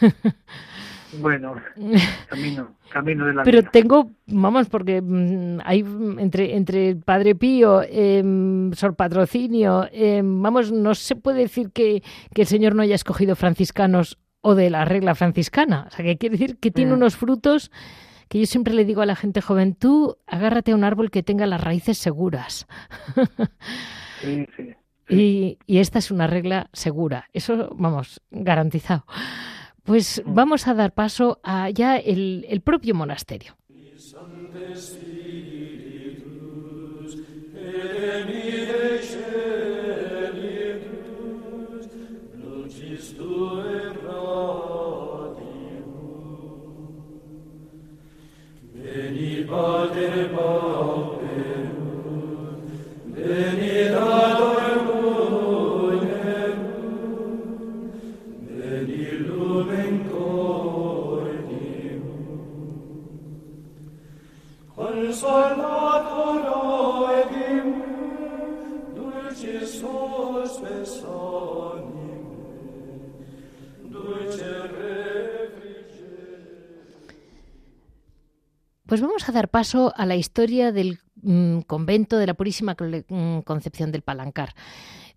Bueno, 1.20 1.54
camino, 2.28 2.76
camino 2.90 3.26
de 3.26 3.34
la 3.34 3.42
Pero 3.42 3.62
tengo, 3.62 4.10
vamos, 4.26 4.68
porque 4.68 5.00
mm, 5.00 5.60
hay 5.64 5.84
entre, 6.18 6.56
entre 6.56 6.90
el 6.90 6.98
Padre 6.98 7.34
Pío, 7.34 7.82
eh, 7.82 8.22
Sor 8.72 8.96
Patrocinio, 8.96 9.88
em, 9.92 10.42
vamos, 10.42 10.72
no 10.72 10.94
se 10.94 11.16
puede 11.16 11.40
decir 11.40 11.70
que, 11.70 12.02
que, 12.34 12.42
el 12.42 12.48
Señor 12.48 12.74
no 12.74 12.82
haya 12.82 12.94
escogido 12.94 13.36
franciscanos 13.36 14.18
o 14.40 14.54
de 14.54 14.70
la 14.70 14.84
regla 14.84 15.14
franciscana. 15.14 15.86
O 15.88 15.90
sea, 15.90 16.04
que 16.04 16.18
quiere 16.18 16.36
decir 16.36 16.58
que 16.58 16.70
tiene 16.70 16.92
mm. 16.92 16.96
unos 16.96 17.16
frutos 17.16 17.70
que 18.28 18.40
yo 18.40 18.46
siempre 18.46 18.74
le 18.74 18.84
digo 18.84 19.02
a 19.02 19.06
la 19.06 19.16
gente 19.16 19.40
joven, 19.40 19.74
tú 19.74 20.18
agárrate 20.26 20.72
a 20.72 20.74
un 20.74 20.84
árbol 20.84 21.10
que 21.10 21.22
tenga 21.22 21.46
las 21.46 21.62
raíces 21.62 21.98
seguras. 21.98 22.66
Sí, 24.22 24.46
sí. 24.56 24.74
Y, 25.08 25.58
y, 25.66 25.78
esta 25.78 25.98
es 26.00 26.10
una 26.10 26.26
regla 26.26 26.68
segura, 26.72 27.28
eso 27.32 27.70
vamos, 27.76 28.20
garantizado. 28.30 29.04
Pues 29.84 30.20
mm. 30.24 30.34
vamos 30.34 30.66
a 30.66 30.74
dar 30.74 30.92
paso 30.92 31.40
a 31.44 31.70
ya 31.70 31.96
el, 31.96 32.44
el 32.48 32.60
propio 32.60 32.94
monasterio. 32.94 33.56
Pater 49.46 50.30
Pues 78.86 79.00
vamos 79.00 79.28
a 79.28 79.32
dar 79.32 79.48
paso 79.48 79.92
a 79.96 80.06
la 80.06 80.14
historia 80.14 80.70
del 80.70 81.00
mm, 81.16 81.60
convento 81.66 82.18
de 82.18 82.26
la 82.26 82.34
Purísima 82.34 82.76
mm, 82.78 83.40
Concepción 83.40 83.90
del 83.90 84.02
Palancar. 84.02 84.54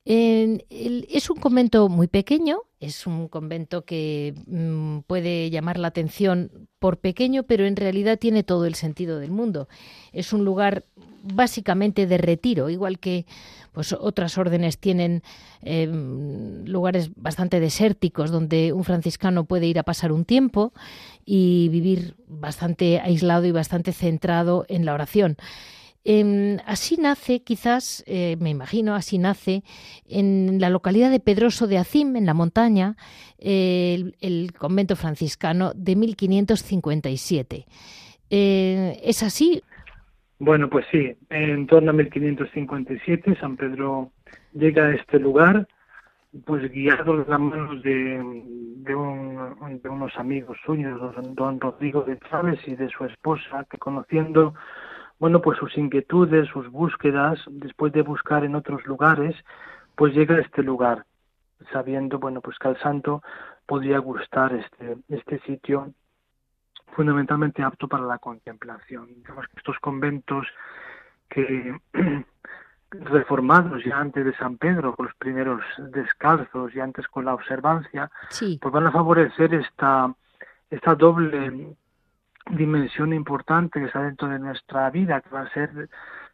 Es 0.05 1.29
un 1.29 1.37
convento 1.37 1.87
muy 1.89 2.07
pequeño, 2.07 2.61
es 2.79 3.05
un 3.05 3.27
convento 3.27 3.83
que 3.83 4.33
mm, 4.47 4.99
puede 4.99 5.49
llamar 5.49 5.77
la 5.77 5.89
atención 5.89 6.67
por 6.79 6.97
pequeño, 6.97 7.43
pero 7.43 7.65
en 7.65 7.75
realidad 7.75 8.17
tiene 8.17 8.43
todo 8.43 8.65
el 8.65 8.75
sentido 8.75 9.19
del 9.19 9.31
mundo. 9.31 9.67
Es 10.13 10.33
un 10.33 10.45
lugar 10.45 10.85
básicamente 11.23 12.07
de 12.07 12.17
retiro, 12.17 12.69
igual 12.69 12.99
que 12.99 13.25
pues 13.73 13.93
otras 13.93 14.37
órdenes 14.37 14.77
tienen 14.77 15.21
em, 15.61 16.65
lugares 16.65 17.11
bastante 17.15 17.59
desérticos 17.59 18.31
donde 18.31 18.73
un 18.73 18.83
franciscano 18.83 19.43
puede 19.43 19.67
ir 19.67 19.79
a 19.79 19.83
pasar 19.83 20.11
un 20.11 20.25
tiempo 20.25 20.73
y 21.25 21.69
vivir 21.69 22.15
bastante 22.27 22.99
aislado 22.99 23.45
y 23.45 23.51
bastante 23.51 23.91
centrado 23.91 24.65
en 24.69 24.85
la 24.85 24.93
oración. 24.93 25.37
Em, 26.03 26.57
así 26.65 26.97
nace, 26.97 27.43
quizás, 27.43 28.03
eh, 28.07 28.37
me 28.39 28.49
imagino, 28.49 28.95
así 28.95 29.17
nace 29.17 29.63
en 30.07 30.59
la 30.59 30.69
localidad 30.69 31.11
de 31.11 31.19
Pedroso 31.19 31.67
de 31.67 31.77
Acim, 31.77 32.15
en 32.15 32.25
la 32.25 32.33
montaña, 32.33 32.95
el, 33.37 34.53
convento 34.57 34.95
franciscano 34.95 35.71
de 35.75 35.95
1557. 35.95 37.65
Eh, 38.29 38.99
¿Es 39.03 39.23
así? 39.23 39.61
Bueno, 40.39 40.69
pues 40.69 40.85
sí, 40.89 41.15
en 41.29 41.67
torno 41.67 41.91
a 41.91 41.93
1557 41.93 43.35
San 43.41 43.57
Pedro 43.57 44.11
llega 44.53 44.85
a 44.87 44.95
este 44.95 45.19
lugar, 45.19 45.67
pues 46.45 46.71
guiado 46.71 47.17
las 47.17 47.39
manos 47.39 47.83
de, 47.83 48.21
de, 48.77 48.95
unos 48.95 50.15
amigos 50.15 50.57
suyos, 50.65 50.97
don 51.35 51.59
Rodrigo 51.59 52.03
de 52.03 52.17
Chávez 52.29 52.59
y 52.67 52.75
de 52.75 52.87
su 52.89 53.03
esposa, 53.03 53.65
que 53.69 53.77
conociendo, 53.77 54.53
bueno, 55.19 55.41
pues 55.41 55.59
sus 55.59 55.77
inquietudes, 55.77 56.47
sus 56.47 56.69
búsquedas, 56.69 57.39
después 57.47 57.91
de 57.91 58.01
buscar 58.01 58.45
en 58.45 58.55
otros 58.55 58.85
lugares, 58.85 59.35
pues 59.95 60.13
llega 60.13 60.35
a 60.35 60.41
este 60.41 60.63
lugar, 60.63 61.05
sabiendo, 61.73 62.19
bueno, 62.19 62.39
pues 62.39 62.57
que 62.57 62.69
al 62.69 62.79
santo 62.79 63.21
podía 63.65 63.99
gustar 63.99 64.53
este, 64.53 64.97
este 65.09 65.39
sitio 65.39 65.93
fundamentalmente 66.93 67.61
apto 67.61 67.87
para 67.87 68.05
la 68.05 68.17
contemplación. 68.17 69.07
Digamos 69.15 69.47
que 69.47 69.57
estos 69.57 69.77
conventos 69.79 70.47
que 71.29 71.77
reformados 72.91 73.83
ya 73.83 73.99
antes 73.99 74.25
de 74.25 74.35
San 74.35 74.57
Pedro, 74.57 74.95
con 74.95 75.07
los 75.07 75.15
primeros 75.15 75.61
descalzos 75.77 76.73
y 76.73 76.79
antes 76.79 77.07
con 77.07 77.25
la 77.25 77.33
observancia, 77.33 78.09
pues 78.59 78.73
van 78.73 78.87
a 78.87 78.91
favorecer 78.91 79.53
esta, 79.53 80.13
esta 80.69 80.95
doble 80.95 81.75
dimensión 82.51 83.13
importante 83.13 83.79
que 83.79 83.85
está 83.85 84.01
dentro 84.01 84.27
de 84.27 84.39
nuestra 84.39 84.89
vida, 84.89 85.21
que 85.21 85.29
va 85.29 85.41
a 85.41 85.53
ser 85.53 85.89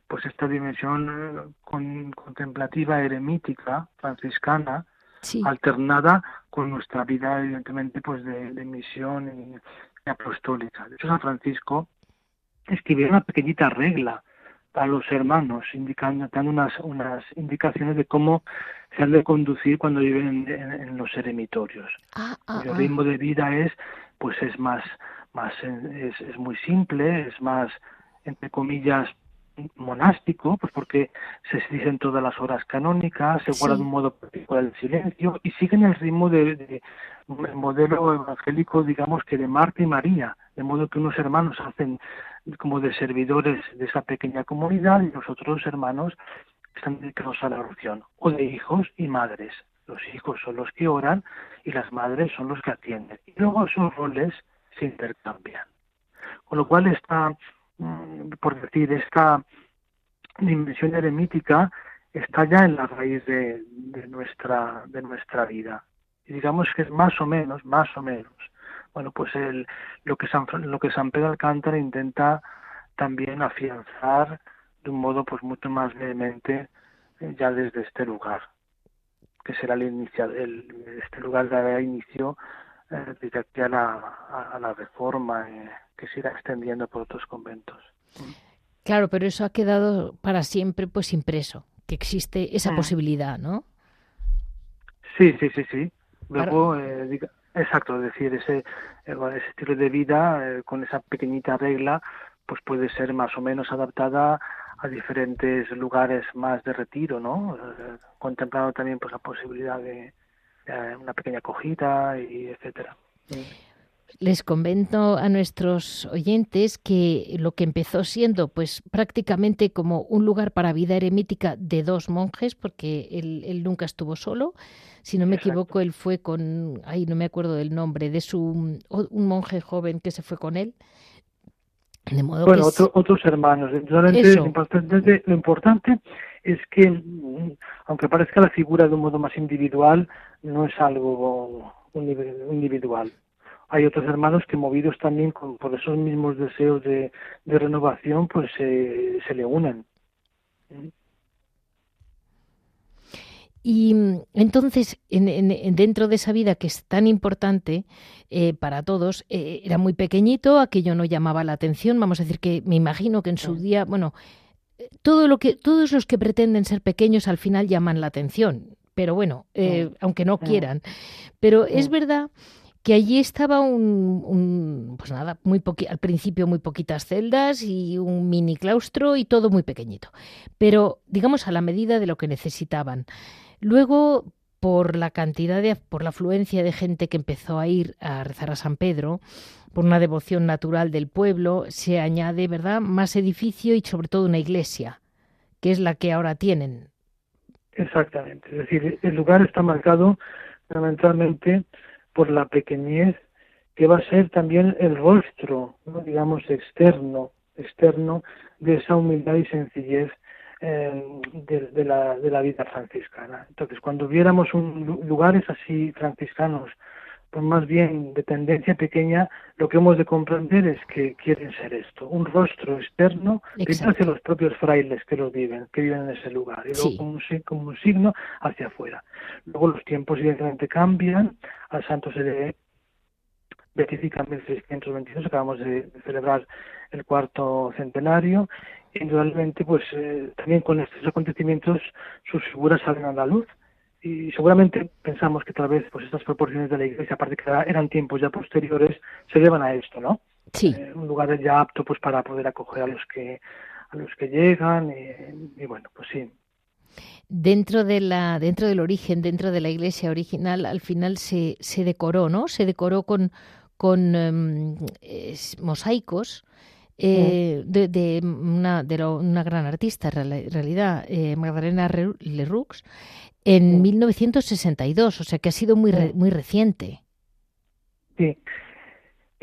pues 0.07 0.25
esta 0.25 0.47
dimensión 0.47 1.55
contemplativa 1.63 3.01
eremítica 3.01 3.87
franciscana, 3.97 4.85
alternada 5.43 6.23
con 6.51 6.69
nuestra 6.69 7.03
vida 7.03 7.39
evidentemente 7.41 8.01
pues 8.01 8.23
de, 8.23 8.53
de 8.53 8.65
misión 8.65 9.27
y, 9.27 9.55
apostólica. 10.07 10.87
De 10.87 10.95
hecho, 10.95 11.07
San 11.07 11.19
Francisco 11.19 11.87
escribió 12.67 13.09
una 13.09 13.21
pequeñita 13.21 13.69
regla 13.69 14.23
a 14.75 14.85
los 14.85 15.03
hermanos, 15.11 15.65
indicando, 15.73 16.27
dando 16.31 16.51
unas, 16.51 16.73
unas 16.79 17.23
indicaciones 17.35 17.95
de 17.95 18.05
cómo 18.05 18.43
se 18.95 19.03
han 19.03 19.11
de 19.11 19.23
conducir 19.23 19.77
cuando 19.77 20.01
viven 20.01 20.45
en, 20.47 20.97
los 20.97 21.11
eremitorios. 21.15 21.91
Ah, 22.15 22.35
ah, 22.47 22.61
el 22.63 22.71
ah. 22.71 22.77
ritmo 22.77 23.03
de 23.03 23.17
vida 23.17 23.55
es, 23.55 23.71
pues 24.17 24.41
es 24.41 24.59
más, 24.59 24.83
más 25.35 25.53
es, 25.63 26.19
es 26.21 26.37
muy 26.37 26.55
simple, 26.57 27.27
es 27.27 27.41
más, 27.41 27.71
entre 28.23 28.49
comillas, 28.49 29.07
monástico, 29.75 30.57
pues 30.57 30.71
porque 30.73 31.11
se 31.49 31.61
dicen 31.69 31.97
todas 31.97 32.21
las 32.21 32.39
horas 32.39 32.63
canónicas, 32.65 33.41
se 33.43 33.51
guarda 33.51 33.75
de 33.75 33.81
un 33.81 33.89
modo 33.89 34.11
particular 34.11 34.65
el 34.65 34.73
silencio 34.79 35.39
y 35.43 35.51
siguen 35.51 35.83
el 35.83 35.95
ritmo 35.95 36.29
de, 36.29 36.81
modelo 37.27 38.13
evangélico, 38.13 38.83
digamos 38.83 39.23
que 39.23 39.37
de 39.37 39.47
Marta 39.47 39.81
y 39.81 39.85
María, 39.85 40.37
de 40.55 40.63
modo 40.63 40.87
que 40.87 40.99
unos 40.99 41.17
hermanos 41.17 41.57
hacen 41.59 41.99
como 42.57 42.79
de 42.79 42.93
servidores 42.93 43.63
de 43.75 43.85
esa 43.85 44.01
pequeña 44.01 44.43
comunidad 44.43 45.01
y 45.01 45.11
los 45.11 45.27
otros 45.29 45.65
hermanos 45.65 46.13
están 46.75 46.99
dedicados 46.99 47.37
a 47.41 47.49
la 47.49 47.59
oración, 47.59 48.03
o 48.17 48.29
de 48.31 48.43
hijos 48.43 48.87
y 48.97 49.07
madres. 49.07 49.53
Los 49.87 50.01
hijos 50.13 50.39
son 50.43 50.57
los 50.57 50.69
que 50.71 50.87
oran 50.87 51.23
y 51.63 51.71
las 51.71 51.91
madres 51.91 52.31
son 52.35 52.47
los 52.47 52.61
que 52.61 52.71
atienden. 52.71 53.19
Y 53.25 53.33
luego 53.37 53.65
esos 53.65 53.95
roles 53.95 54.33
se 54.77 54.85
intercambian. 54.85 55.65
Con 56.45 56.57
lo 56.57 56.67
cual 56.67 56.87
está, 56.87 57.35
mm, 57.77 58.29
por 58.39 58.59
decir, 58.59 58.91
esta 58.93 59.43
dimensión 60.39 60.95
eremítica 60.95 61.71
está 62.13 62.45
ya 62.45 62.65
en 62.65 62.75
la 62.75 62.87
raíz 62.87 63.25
de, 63.25 63.63
nuestra, 64.07 64.83
de 64.87 65.01
nuestra 65.01 65.45
vida. 65.45 65.83
Y 66.25 66.33
digamos 66.33 66.67
que 66.75 66.83
es 66.83 66.89
más 66.89 67.19
o 67.19 67.25
menos, 67.25 67.63
más 67.65 67.89
o 67.97 68.01
menos. 68.01 68.33
Bueno, 68.93 69.11
pues 69.11 69.35
el, 69.35 69.67
lo, 70.05 70.15
que 70.15 70.27
San, 70.27 70.45
lo 70.61 70.79
que 70.79 70.91
San 70.91 71.11
Pedro 71.11 71.29
Alcántara 71.29 71.77
intenta 71.77 72.41
también 72.95 73.41
afianzar 73.41 74.39
de 74.83 74.89
un 74.89 75.01
modo 75.01 75.25
pues 75.25 75.43
mucho 75.43 75.69
más 75.69 75.93
vehemente 75.93 76.69
eh, 77.19 77.35
ya 77.37 77.51
desde 77.51 77.81
este 77.81 78.05
lugar 78.05 78.41
que 79.45 79.53
será 79.53 79.75
el 79.75 79.83
inicio, 79.83 80.25
el, 80.25 80.67
este 81.03 81.21
lugar 81.21 81.47
dará 81.49 81.79
inicio 81.79 82.35
eh, 82.91 83.61
a 83.63 83.69
la, 83.69 83.93
a, 84.53 84.59
la 84.59 84.73
reforma 84.73 85.49
eh, 85.49 85.69
que 85.97 86.07
se 86.07 86.19
irá 86.19 86.31
extendiendo 86.31 86.87
por 86.87 87.03
otros 87.03 87.25
conventos. 87.25 87.77
Claro, 88.83 89.07
pero 89.07 89.25
eso 89.25 89.43
ha 89.43 89.49
quedado 89.49 90.15
para 90.21 90.43
siempre 90.43 90.87
pues 90.87 91.13
impreso, 91.13 91.65
que 91.87 91.95
existe 91.95 92.55
esa 92.55 92.71
mm. 92.71 92.75
posibilidad, 92.75 93.39
¿no? 93.39 93.63
Sí, 95.17 95.35
sí, 95.39 95.49
sí, 95.49 95.65
sí. 95.71 95.91
Luego, 96.29 96.75
eh, 96.77 97.19
exacto, 97.55 97.95
es 97.97 98.13
decir, 98.13 98.33
ese, 98.33 98.63
ese 99.05 99.47
estilo 99.49 99.75
de 99.75 99.89
vida 99.89 100.61
con 100.65 100.83
esa 100.83 100.99
pequeñita 100.99 101.57
regla, 101.57 102.01
pues 102.45 102.61
puede 102.63 102.89
ser 102.89 103.13
más 103.13 103.35
o 103.37 103.41
menos 103.41 103.71
adaptada 103.71 104.39
a 104.77 104.87
diferentes 104.87 105.69
lugares 105.71 106.25
más 106.33 106.63
de 106.63 106.73
retiro, 106.73 107.19
¿no? 107.19 107.57
contemplando 108.19 108.73
también 108.73 108.99
pues 108.99 109.11
la 109.11 109.19
posibilidad 109.19 109.79
de, 109.79 110.13
una 110.99 111.13
pequeña 111.13 111.41
cogida 111.41 112.19
y 112.19 112.47
etcétera. 112.47 112.95
Les 114.19 114.43
convento 114.43 115.17
a 115.17 115.27
nuestros 115.27 116.05
oyentes 116.05 116.77
que 116.77 117.35
lo 117.37 117.51
que 117.51 117.65
empezó 117.65 118.03
siendo 118.03 118.47
pues 118.47 118.81
prácticamente 118.89 119.71
como 119.71 120.01
un 120.03 120.23
lugar 120.23 120.51
para 120.51 120.71
vida 120.71 120.95
eremítica 120.95 121.55
de 121.57 121.83
dos 121.83 122.09
monjes, 122.09 122.55
porque 122.55 123.09
él, 123.11 123.63
nunca 123.63 123.83
estuvo 123.83 124.15
solo, 124.15 124.53
si 125.01 125.17
no 125.17 125.25
me 125.25 125.35
equivoco, 125.35 125.81
él 125.81 125.91
fue 125.91 126.19
con, 126.19 126.81
ay, 126.85 127.05
no 127.05 127.15
me 127.15 127.25
acuerdo 127.25 127.55
del 127.55 127.75
nombre, 127.75 128.09
de 128.09 128.21
su 128.21 128.41
un 128.41 129.27
monje 129.27 129.59
joven 129.59 129.99
que 129.99 130.11
se 130.11 130.21
fue 130.21 130.37
con 130.37 130.55
él. 130.55 130.73
De 132.11 132.21
modo 132.21 132.45
bueno, 132.45 132.67
otros 132.93 133.19
hermanos. 133.25 133.71
lo 133.71 135.33
importante 135.33 135.99
es 136.43 136.59
que, 136.69 137.01
aunque 137.87 138.07
parezca 138.07 138.41
la 138.41 138.49
figura 138.51 138.87
de 138.87 138.93
un 138.93 139.01
modo 139.01 139.17
más 139.17 139.35
individual, 139.35 140.07
no 140.45 140.65
es 140.65 140.73
algo 140.79 141.73
individual. 141.93 143.11
Hay 143.67 143.85
otros 143.85 144.05
hermanos 144.05 144.43
que 144.47 144.57
movidos 144.57 144.95
también 144.99 145.31
por 145.31 145.73
esos 145.73 145.97
mismos 145.97 146.37
deseos 146.37 146.83
de, 146.83 147.11
renovación, 147.45 148.27
pues 148.27 148.51
se 148.57 149.33
le 149.33 149.45
unen. 149.45 149.85
Y 153.63 153.95
entonces, 154.35 154.99
en, 155.09 155.75
dentro 155.75 156.07
de 156.07 156.15
esa 156.15 156.31
vida 156.31 156.53
que 156.53 156.67
es 156.67 156.85
tan 156.85 157.07
importante 157.07 157.85
eh, 158.29 158.53
para 158.53 158.83
todos, 158.83 159.25
eh, 159.29 159.61
era 159.63 159.79
muy 159.79 159.93
pequeñito, 159.93 160.59
aquello 160.59 160.93
no 160.93 161.03
llamaba 161.03 161.43
la 161.43 161.53
atención. 161.53 161.99
Vamos 161.99 162.19
a 162.19 162.23
decir 162.23 162.39
que 162.39 162.61
me 162.63 162.75
imagino 162.75 163.23
que 163.23 163.31
en 163.31 163.39
su 163.39 163.55
día, 163.55 163.83
bueno, 163.83 164.13
todo 165.01 165.27
lo 165.27 165.39
que, 165.39 165.55
todos 165.55 165.91
los 165.91 166.05
que 166.05 166.19
pretenden 166.19 166.65
ser 166.65 166.81
pequeños 166.81 167.27
al 167.27 167.39
final 167.39 167.67
llaman 167.67 168.01
la 168.01 168.07
atención, 168.07 168.77
pero 168.95 169.13
bueno, 169.13 169.45
eh, 169.53 169.91
aunque 169.99 170.25
no 170.25 170.39
quieran. 170.39 170.81
Pero 171.39 171.65
es 171.65 171.89
verdad 171.89 172.31
que 172.81 172.93
allí 172.93 173.19
estaba 173.19 173.61
un, 173.61 174.95
pues 174.97 175.11
nada, 175.11 175.39
muy 175.43 175.61
al 175.89 175.97
principio 175.97 176.45
muy 176.45 176.59
poquitas 176.59 177.05
celdas 177.05 177.63
y 177.63 177.97
un 177.97 178.29
mini 178.29 178.55
claustro 178.55 179.15
y 179.15 179.25
todo 179.25 179.49
muy 179.49 179.63
pequeñito, 179.63 180.09
pero 180.59 180.99
digamos 181.07 181.47
a 181.47 181.51
la 181.51 181.61
medida 181.61 181.99
de 181.99 182.05
lo 182.05 182.15
que 182.15 182.27
necesitaban. 182.27 183.05
Luego, 183.59 184.25
por 184.59 184.95
la 184.95 185.09
cantidad 185.09 185.63
de, 185.63 185.75
por 185.75 186.03
la 186.03 186.09
afluencia 186.09 186.63
de 186.63 186.71
gente 186.71 187.07
que 187.07 187.17
empezó 187.17 187.57
a 187.57 187.67
ir 187.67 187.95
a 187.99 188.23
rezar 188.23 188.51
a 188.51 188.55
San 188.55 188.77
Pedro, 188.77 189.19
por 189.73 189.83
una 189.83 189.99
devoción 189.99 190.45
natural 190.45 190.91
del 190.91 191.07
pueblo, 191.07 191.65
se 191.69 191.99
añade, 191.99 192.47
¿verdad?, 192.47 192.81
más 192.81 193.15
edificio 193.15 193.73
y 193.73 193.81
sobre 193.81 194.07
todo 194.07 194.25
una 194.25 194.37
iglesia, 194.37 195.01
que 195.59 195.71
es 195.71 195.79
la 195.79 195.95
que 195.95 196.13
ahora 196.13 196.35
tienen. 196.35 196.89
Exactamente, 197.95 198.49
es 198.51 198.57
decir, 198.57 198.99
el 199.03 199.15
lugar 199.15 199.41
está 199.41 199.61
marcado 199.61 200.19
fundamentalmente 200.67 201.63
por 202.11 202.29
la 202.29 202.43
pequeñez 202.45 203.15
que 203.73 203.87
va 203.87 203.99
a 203.99 204.09
ser 204.09 204.29
también 204.31 204.75
el 204.81 204.97
rostro, 204.97 205.77
digamos, 206.03 206.43
externo, 206.49 207.31
externo 207.55 208.21
de 208.59 208.75
esa 208.75 208.97
humildad 208.97 209.35
y 209.35 209.45
sencillez 209.45 210.11
eh, 210.59 211.21
de, 211.31 211.85
la, 211.85 212.17
de 212.17 212.31
la 212.31 212.41
vida 212.41 212.65
franciscana. 212.65 213.45
Entonces, 213.47 213.79
cuando 213.79 214.09
viéramos 214.09 214.53
un, 214.53 215.01
lugares 215.07 215.45
así 215.47 215.93
franciscanos, 215.93 216.69
más 217.41 217.67
bien 217.67 218.13
de 218.13 218.23
tendencia 218.23 218.75
pequeña, 218.75 219.29
lo 219.57 219.67
que 219.67 219.77
hemos 219.77 219.97
de 219.97 220.05
comprender 220.05 220.67
es 220.67 220.79
que 220.87 221.15
quieren 221.15 221.51
ser 221.53 221.73
esto, 221.73 222.07
un 222.07 222.25
rostro 222.25 222.77
externo 222.79 223.41
hacia 223.57 224.05
los 224.05 224.19
propios 224.21 224.55
frailes 224.57 225.03
que 225.05 225.17
los 225.17 225.31
viven, 225.31 225.67
que 225.73 225.81
viven 225.81 226.03
en 226.03 226.09
ese 226.11 226.31
lugar, 226.31 226.63
y 226.65 226.73
luego 226.73 226.97
como, 226.97 227.11
un, 227.11 227.21
como 227.45 227.61
un 227.69 227.77
signo 227.77 228.13
hacia 228.41 228.67
afuera. 228.67 229.03
Luego 229.45 229.69
los 229.69 229.83
tiempos 229.85 230.19
evidentemente 230.19 230.67
cambian, 230.67 231.37
al 231.69 231.85
santo 231.87 232.11
se 232.11 232.19
le 232.19 232.55
beatifica 233.73 234.21
en 234.21 234.29
1622, 234.29 235.25
acabamos 235.25 235.59
de 235.59 235.89
celebrar 236.05 236.47
el 236.91 237.05
cuarto 237.05 237.73
centenario, 237.75 238.49
indudablemente, 238.93 239.65
pues 239.65 239.83
eh, 239.93 240.31
también 240.37 240.61
con 240.61 240.79
estos 240.79 241.05
acontecimientos 241.05 241.81
sus 242.31 242.43
figuras 242.45 242.81
salen 242.81 243.05
a 243.05 243.13
la 243.13 243.25
luz 243.25 243.45
y 244.05 244.31
seguramente 244.33 244.91
pensamos 245.01 245.43
que 245.43 245.51
tal 245.51 245.67
vez 245.67 245.83
pues 245.91 246.05
estas 246.05 246.23
proporciones 246.23 246.69
de 246.69 246.77
la 246.77 246.85
iglesia, 246.85 247.15
aparte 247.15 247.35
que 247.35 247.49
eran 247.49 247.89
tiempos 247.89 248.21
ya 248.21 248.29
posteriores, 248.29 249.01
se 249.33 249.39
llevan 249.39 249.63
a 249.63 249.73
esto, 249.73 249.99
¿no? 249.99 250.21
Sí. 250.53 250.75
Eh, 250.77 250.91
un 250.93 251.07
lugar 251.07 251.41
ya 251.41 251.59
apto 251.59 251.83
pues 251.83 251.99
para 251.99 252.21
poder 252.21 252.45
acoger 252.45 252.83
a 252.83 252.87
los 252.87 253.01
que 253.11 253.41
a 253.89 253.97
los 253.97 254.09
que 254.15 254.27
llegan 254.27 254.93
y, 255.57 255.65
bueno, 255.65 255.89
pues 255.95 256.07
sí. 256.11 256.31
Dentro 257.27 257.83
de 257.83 257.99
la 257.99 258.37
dentro 258.37 258.67
del 258.67 258.79
origen, 258.79 259.23
dentro 259.23 259.49
de 259.49 259.61
la 259.61 259.69
iglesia 259.69 260.11
original, 260.11 260.67
al 260.67 260.81
final 260.81 261.17
se, 261.17 261.57
se 261.59 261.83
decoró, 261.83 262.29
¿no? 262.29 262.47
Se 262.47 262.67
decoró 262.67 263.03
con 263.03 263.31
con 263.75 264.15
em, 264.15 264.75
mosaicos 265.61 266.45
eh, 266.97 267.63
de, 267.65 268.21
una, 268.23 268.83
de 268.83 269.05
una 269.05 269.43
gran 269.43 269.65
artista, 269.65 270.09
en 270.13 270.49
realidad, 270.51 271.03
eh, 271.09 271.35
Magdalena 271.35 271.89
Leroux, 272.19 272.83
en 273.45 273.81
1962, 273.81 275.21
o 275.21 275.23
sea 275.23 275.39
que 275.39 275.49
ha 275.49 275.53
sido 275.53 275.75
muy, 275.75 275.93
muy 276.13 276.29
reciente. 276.29 277.01
Sí, 278.17 278.37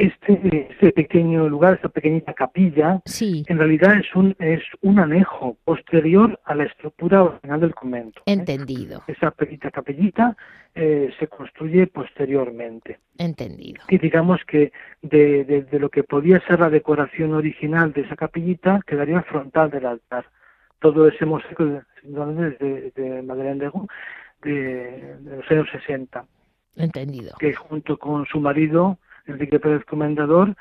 este, 0.03 0.69
este 0.71 0.93
pequeño 0.93 1.49
lugar, 1.49 1.75
esta 1.75 1.89
pequeñita 1.89 2.33
capilla, 2.33 3.01
en 3.21 3.59
realidad 3.59 3.99
es 3.99 4.15
un, 4.17 4.35
es 4.39 4.63
un 4.81 4.99
anejo 4.99 5.59
posterior 5.65 6.41
a 6.45 6.55
la 6.55 6.65
estructura 6.65 7.23
original 7.23 7.61
del 7.61 7.75
convento. 7.75 8.21
¿eh? 8.27 8.33
Entendido. 8.33 9.05
Esa 9.07 9.31
pequeñita 9.31 9.71
capellita 9.71 10.37
eh, 10.75 11.11
se 11.19 11.29
construye 11.29 11.87
posteriormente. 11.87 12.99
Entendido. 13.19 13.85
Y 13.91 13.99
digamos 13.99 14.41
que 14.47 14.73
de, 15.03 15.45
de, 15.45 15.79
lo 15.79 15.91
que 15.91 16.03
podía 16.03 16.41
ser 16.47 16.61
la 16.61 16.71
decoración 16.71 17.35
original 17.35 17.93
de 17.93 18.01
esa 18.01 18.17
capellita 18.17 18.81
quedaría 18.87 19.19
el 19.19 19.25
frontal 19.25 19.71
del 19.71 19.87
altar. 19.87 20.25
Todo 20.83 21.09
ese 21.09 21.25
mosaico 21.25 21.65
de, 21.65 21.83
de, 22.03 22.93
de 22.95 23.23
Madeleine 23.23 23.71
de, 24.43 25.17
de 25.21 25.37
los 25.37 25.51
años 25.51 25.69
60. 25.73 26.25
Entendido. 26.77 27.35
Que 27.39 27.55
junto 27.55 27.97
con 27.99 28.27
su 28.27 28.41
marido 28.41 28.99
Enrique 29.27 29.61
Pérez 29.61 29.85
Comendador, 29.85 30.55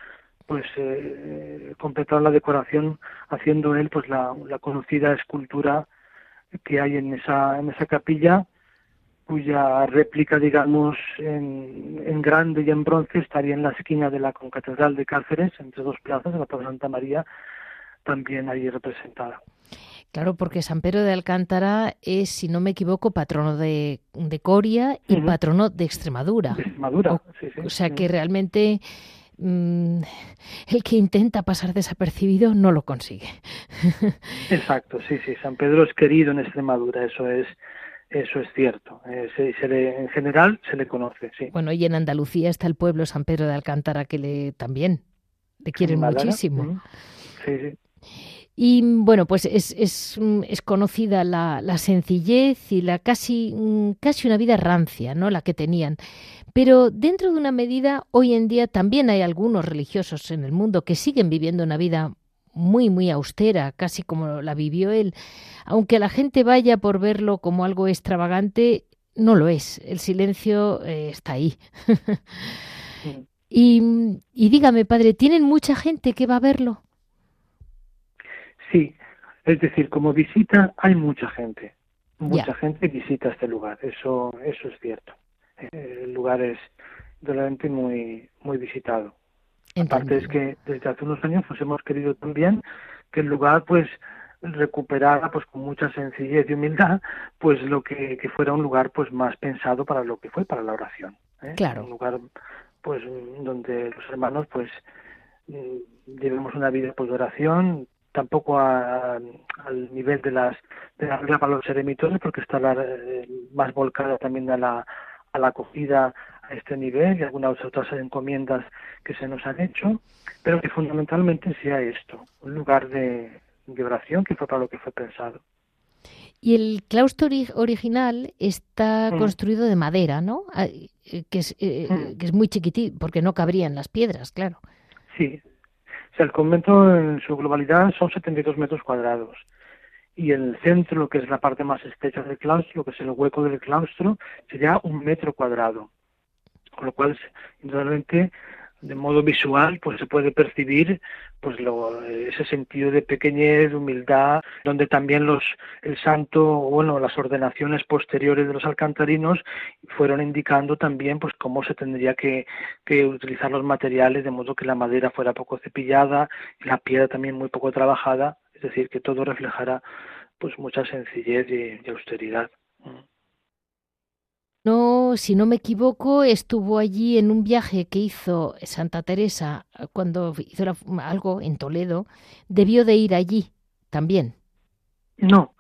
pues 0.46 0.66
eh, 0.76 1.74
completaron 1.80 2.24
la 2.26 2.32
decoración 2.32 3.00
haciendo 3.30 3.76
él 3.76 3.90
pues 3.90 4.10
la, 4.10 4.36
conocida 4.60 5.14
escultura 5.14 5.88
que 6.66 6.82
hay 6.82 6.98
en 6.98 7.14
esa, 7.14 7.58
en 7.58 7.70
esa 7.70 7.86
capilla, 7.86 8.46
cuya 9.26 9.86
réplica, 9.86 10.38
digamos, 10.40 10.98
en, 11.18 12.04
en, 12.06 12.22
grande 12.22 12.64
y 12.64 12.70
en 12.70 12.84
bronce 12.84 13.20
estaría 13.20 13.54
en 13.54 13.64
la 13.64 13.70
esquina 13.70 14.10
de 14.10 14.20
la 14.20 14.34
concatedral 14.34 14.98
de 14.98 15.06
Cáceres, 15.06 15.54
entre 15.60 15.84
dos 15.84 15.96
plazas, 16.04 16.34
de 16.34 16.40
la 16.40 16.46
Plaza 16.46 16.66
Santa 16.66 16.90
María, 16.90 17.26
también 18.04 18.50
ahí 18.50 18.70
representada. 18.70 19.42
Claro, 20.12 20.36
porque 20.36 20.62
San 20.62 20.82
Pedro 20.82 21.04
de 21.04 21.14
Alcántara 21.14 21.96
es, 22.02 22.30
si 22.30 22.50
no 22.50 22.60
me 22.60 22.72
equivoco, 22.72 23.12
patrono 23.12 23.56
de, 23.56 24.02
Coria 24.42 25.00
y 25.08 25.22
patrono 25.22 25.70
de 25.70 25.86
Extremadura. 25.86 26.54
De 26.56 26.64
Extremadura, 26.64 27.14
o, 27.14 27.22
sí, 27.40 27.48
sí. 27.56 27.62
O 27.64 27.70
sea 27.70 27.92
que 27.92 28.10
realmente 28.10 28.82
mm, 29.38 30.02
el 30.68 30.84
que 30.84 30.98
intenta 30.98 31.44
pasar 31.44 31.74
desapercibido 31.74 32.54
no 32.54 32.74
lo 32.74 32.82
consigue. 32.82 33.28
Exacto, 34.50 35.00
sí, 35.08 35.18
sí. 35.26 35.36
San 35.42 35.56
Pedro 35.56 35.84
es 35.84 35.94
querido 35.94 36.32
en 36.32 36.40
Extremadura, 36.40 37.06
eso 37.06 37.30
es, 37.32 37.48
eso 38.10 38.42
es 38.42 38.50
cierto. 38.54 39.02
Eh, 39.10 39.30
se, 39.38 39.54
en 39.98 40.10
general 40.10 40.60
se 40.70 40.76
le 40.76 40.90
conoce, 40.90 41.32
sí. 41.38 41.48
Bueno, 41.54 41.72
y 41.72 41.86
en 41.86 41.96
Andalucía 41.96 42.50
está 42.50 42.68
el 42.68 42.76
pueblo 42.76 43.06
San 43.06 43.24
Pedro 43.24 43.48
de 43.48 43.54
Alcántara 43.54 44.04
que 44.04 44.20
le 44.20 44.52
también 44.52 45.04
le 45.64 45.72
quieren 45.72 46.02
muchísimo. 46.02 46.82
Sí, 47.46 47.58
sí. 47.58 47.78
Y 48.56 48.82
bueno, 48.84 49.26
pues 49.26 49.46
es, 49.46 49.74
es, 49.78 50.18
mm, 50.20 50.42
es 50.48 50.62
conocida 50.62 51.24
la, 51.24 51.62
la, 51.62 51.78
sencillez 51.78 52.72
y 52.72 52.82
la 52.82 53.00
casi, 53.00 53.54
mm, 53.56 53.94
casi 54.00 54.28
una 54.28 54.38
vida 54.38 54.58
rancia, 54.58 55.16
¿no? 55.16 55.30
La 55.30 55.42
que 55.42 55.54
tenían. 55.54 55.98
Pero 56.54 56.92
dentro 56.92 57.32
de 57.32 57.38
una 57.38 57.52
medida, 57.52 58.06
hoy 58.12 58.34
en 58.34 58.48
día 58.48 58.68
también 58.68 59.10
hay 59.10 59.22
algunos 59.22 59.64
religiosos 59.66 60.32
en 60.32 60.44
el 60.44 60.52
mundo 60.52 60.84
que 60.84 60.96
siguen 60.96 61.30
viviendo 61.30 61.64
una 61.64 61.78
vida 61.78 62.14
muy, 62.54 62.90
muy 62.90 63.10
austera, 63.10 63.72
casi 63.72 64.04
como 64.04 64.42
la 64.42 64.54
vivió 64.54 64.92
él. 64.92 65.14
Aunque 65.66 66.00
la 66.00 66.10
gente 66.10 66.44
vaya 66.44 66.78
por 66.78 67.00
verlo 67.00 67.38
como 67.38 67.64
algo 67.64 67.88
extravagante, 67.88 68.86
no 69.16 69.36
lo 69.36 69.48
es. 69.48 69.80
El 69.86 70.00
silencio 70.00 70.84
eh, 70.84 71.10
está 71.10 71.34
ahí. 71.34 71.58
y, 73.50 73.82
y 74.34 74.50
dígame, 74.50 74.84
padre, 74.84 75.14
¿tienen 75.14 75.44
mucha 75.44 75.76
gente 75.76 76.14
que 76.14 76.28
va 76.28 76.38
a 76.38 76.42
verlo? 76.42 76.84
Sí, 78.72 78.96
es 79.46 79.60
decir, 79.60 79.90
como 79.90 80.14
visita 80.14 80.74
hay 80.78 80.96
mucha 80.96 81.28
gente, 81.30 81.76
mucha 82.20 82.54
gente 82.54 82.88
visita 82.88 83.30
este 83.30 83.48
lugar, 83.48 83.80
eso, 83.82 84.34
eso 84.44 84.68
es 84.68 84.80
cierto. 84.80 85.14
El 85.72 86.14
lugar 86.14 86.42
es 86.42 86.58
realmente 87.22 87.70
muy, 87.70 88.30
muy 88.42 88.58
visitado. 88.58 89.16
Aparte 89.80 90.18
es 90.18 90.28
que 90.28 90.58
desde 90.66 90.90
hace 90.90 91.06
unos 91.06 91.24
años 91.24 91.44
pues 91.48 91.62
hemos 91.62 91.82
querido 91.84 92.16
también 92.16 92.62
que 93.12 93.22
el 93.22 93.28
lugar 93.28 93.64
pues 93.66 93.88
recuperara 94.42 95.32
pues 95.32 95.46
con 95.46 95.62
mucha 95.62 95.92
sencillez 95.94 96.50
y 96.50 96.54
humildad 96.54 97.00
pues 97.38 97.62
lo 97.62 97.82
que, 97.82 98.18
que 98.18 98.30
fuera 98.30 98.54
un 98.54 98.64
lugar 98.64 98.90
pues 98.90 99.12
más 99.12 99.38
pensado 99.38 99.86
para 99.86 100.04
lo 100.04 100.18
que 100.18 100.30
fue 100.30 100.46
para 100.46 100.64
la 100.64 100.74
oración 100.74 101.16
¿eh? 101.44 101.54
claro 101.56 101.84
un 101.84 101.92
lugar 101.92 102.20
pues 102.82 103.04
donde 103.44 103.92
los 103.92 104.10
hermanos 104.10 104.48
pues 104.48 104.70
mm, 105.48 106.18
llevemos 106.20 106.56
una 106.56 106.72
vida 106.72 106.94
pues 106.94 107.10
de 107.10 107.16
oración 107.16 107.88
tampoco 108.12 108.60
al 108.60 109.24
nivel 109.92 110.22
de 110.22 110.32
las 110.32 110.58
de 110.98 111.08
la 111.08 111.18
regla 111.18 111.40
para 111.40 111.56
los 111.56 111.66
eremitores 111.68 112.20
porque 112.20 112.42
está 112.42 112.60
eh, 112.60 113.28
más 113.54 113.74
volcada 113.74 114.18
también 114.18 114.50
a 114.50 114.58
la 114.58 114.86
a 115.34 115.40
la 115.40 115.48
acogida 115.48 116.14
a 116.44 116.54
este 116.54 116.76
nivel 116.78 117.20
y 117.20 117.24
algunas 117.24 117.64
otras 117.64 117.92
encomiendas 117.94 118.66
que 119.04 119.14
se 119.16 119.28
nos 119.28 119.46
han 119.46 119.60
hecho, 119.62 120.02
pero 120.44 120.62
que 120.62 120.70
fundamentalmente 120.70 121.56
sea 121.62 121.82
esto, 121.82 122.26
un 122.42 122.54
lugar 122.56 122.90
de, 122.90 123.42
oración 123.82 124.26
que 124.26 124.36
fue 124.36 124.48
para 124.48 124.60
lo 124.60 124.68
que 124.68 124.78
fue 124.80 124.92
pensado. 124.92 125.40
Y 126.42 126.56
el 126.56 126.84
claustro 126.88 127.30
original 127.56 128.34
está 128.40 129.12
mm. 129.12 129.20
construido 129.20 129.66
de 129.66 129.76
madera, 129.76 130.20
¿no? 130.22 130.44
Ah, 130.54 130.66
eh, 130.66 131.24
que 131.30 131.40
es, 131.40 131.56
eh, 131.60 131.88
mm. 131.90 132.18
que 132.18 132.26
es 132.26 132.34
muy 132.34 132.48
chiquitito, 132.48 132.98
porque 133.00 133.22
no 133.22 133.34
cabrían 133.34 133.76
las 133.76 133.88
piedras, 133.88 134.32
claro. 134.32 134.60
Sí, 135.18 135.42
o 136.12 136.16
sea, 136.16 136.26
el 136.26 136.32
convento 136.32 136.96
en 136.96 137.22
su 137.22 137.38
globalidad 137.38 137.94
son 137.98 138.10
72 138.12 138.58
metros 138.58 138.84
cuadrados 138.84 139.38
y 140.16 140.32
el 140.32 140.58
centro, 140.62 141.08
que 141.08 141.20
es 141.20 141.30
la 141.30 141.40
parte 141.40 141.64
más 141.64 141.84
estrecha 141.86 142.22
del 142.22 142.38
claustro, 142.38 142.84
que 142.84 142.92
es 142.92 143.00
el 143.00 143.12
hueco 143.12 143.44
del 143.44 143.60
claustro, 143.60 144.18
sería 144.50 144.80
un 144.84 145.04
metro 145.04 145.34
cuadrado. 145.34 145.90
Con 146.76 146.86
lo 146.86 146.92
cual, 146.92 147.18
realmente, 147.64 148.32
de 148.82 148.96
modo 148.96 149.24
visual, 149.24 149.80
pues 149.82 150.00
se 150.00 150.06
puede 150.06 150.32
percibir 150.32 151.02
pues 151.40 151.60
lo, 151.60 152.04
ese 152.04 152.46
sentido 152.46 152.92
de 152.92 153.02
pequeñez, 153.02 153.74
humildad, 153.74 154.42
donde 154.64 154.88
también 154.88 155.26
los 155.26 155.44
el 155.82 155.98
santo, 155.98 156.44
bueno, 156.46 157.00
las 157.00 157.18
ordenaciones 157.18 157.84
posteriores 157.84 158.48
de 158.48 158.54
los 158.54 158.66
alcantarinos 158.66 159.40
fueron 159.98 160.22
indicando 160.22 160.78
también 160.78 161.20
pues 161.20 161.34
cómo 161.38 161.64
se 161.64 161.74
tendría 161.74 162.14
que, 162.14 162.46
que 162.86 163.06
utilizar 163.06 163.52
los 163.52 163.64
materiales 163.64 164.24
de 164.24 164.32
modo 164.32 164.56
que 164.56 164.66
la 164.66 164.76
madera 164.76 165.12
fuera 165.12 165.34
poco 165.34 165.58
cepillada 165.58 166.30
y 166.60 166.68
la 166.68 166.78
piedra 166.78 167.08
también 167.08 167.36
muy 167.36 167.50
poco 167.50 167.72
trabajada 167.72 168.38
es 168.62 168.70
decir, 168.70 168.90
que 168.90 169.00
todo 169.00 169.26
reflejará 169.26 169.82
pues 170.38 170.58
mucha 170.60 170.86
sencillez 170.86 171.48
y, 171.50 171.90
austeridad. 171.90 172.50
No, 174.64 175.14
si 175.18 175.36
no 175.36 175.46
me 175.48 175.56
equivoco, 175.56 176.24
estuvo 176.24 176.78
allí 176.78 177.18
en 177.18 177.32
un 177.32 177.44
viaje 177.44 177.86
que 177.86 178.00
hizo 178.00 178.56
Santa 178.62 179.02
Teresa 179.02 179.66
cuando 179.92 180.36
hizo 180.38 180.76
algo 181.02 181.42
en 181.42 181.58
Toledo. 181.58 182.06
Debió 182.48 182.86
de 182.86 182.96
ir 182.96 183.16
allí 183.16 183.52
también. 183.90 184.36
No, 185.18 185.56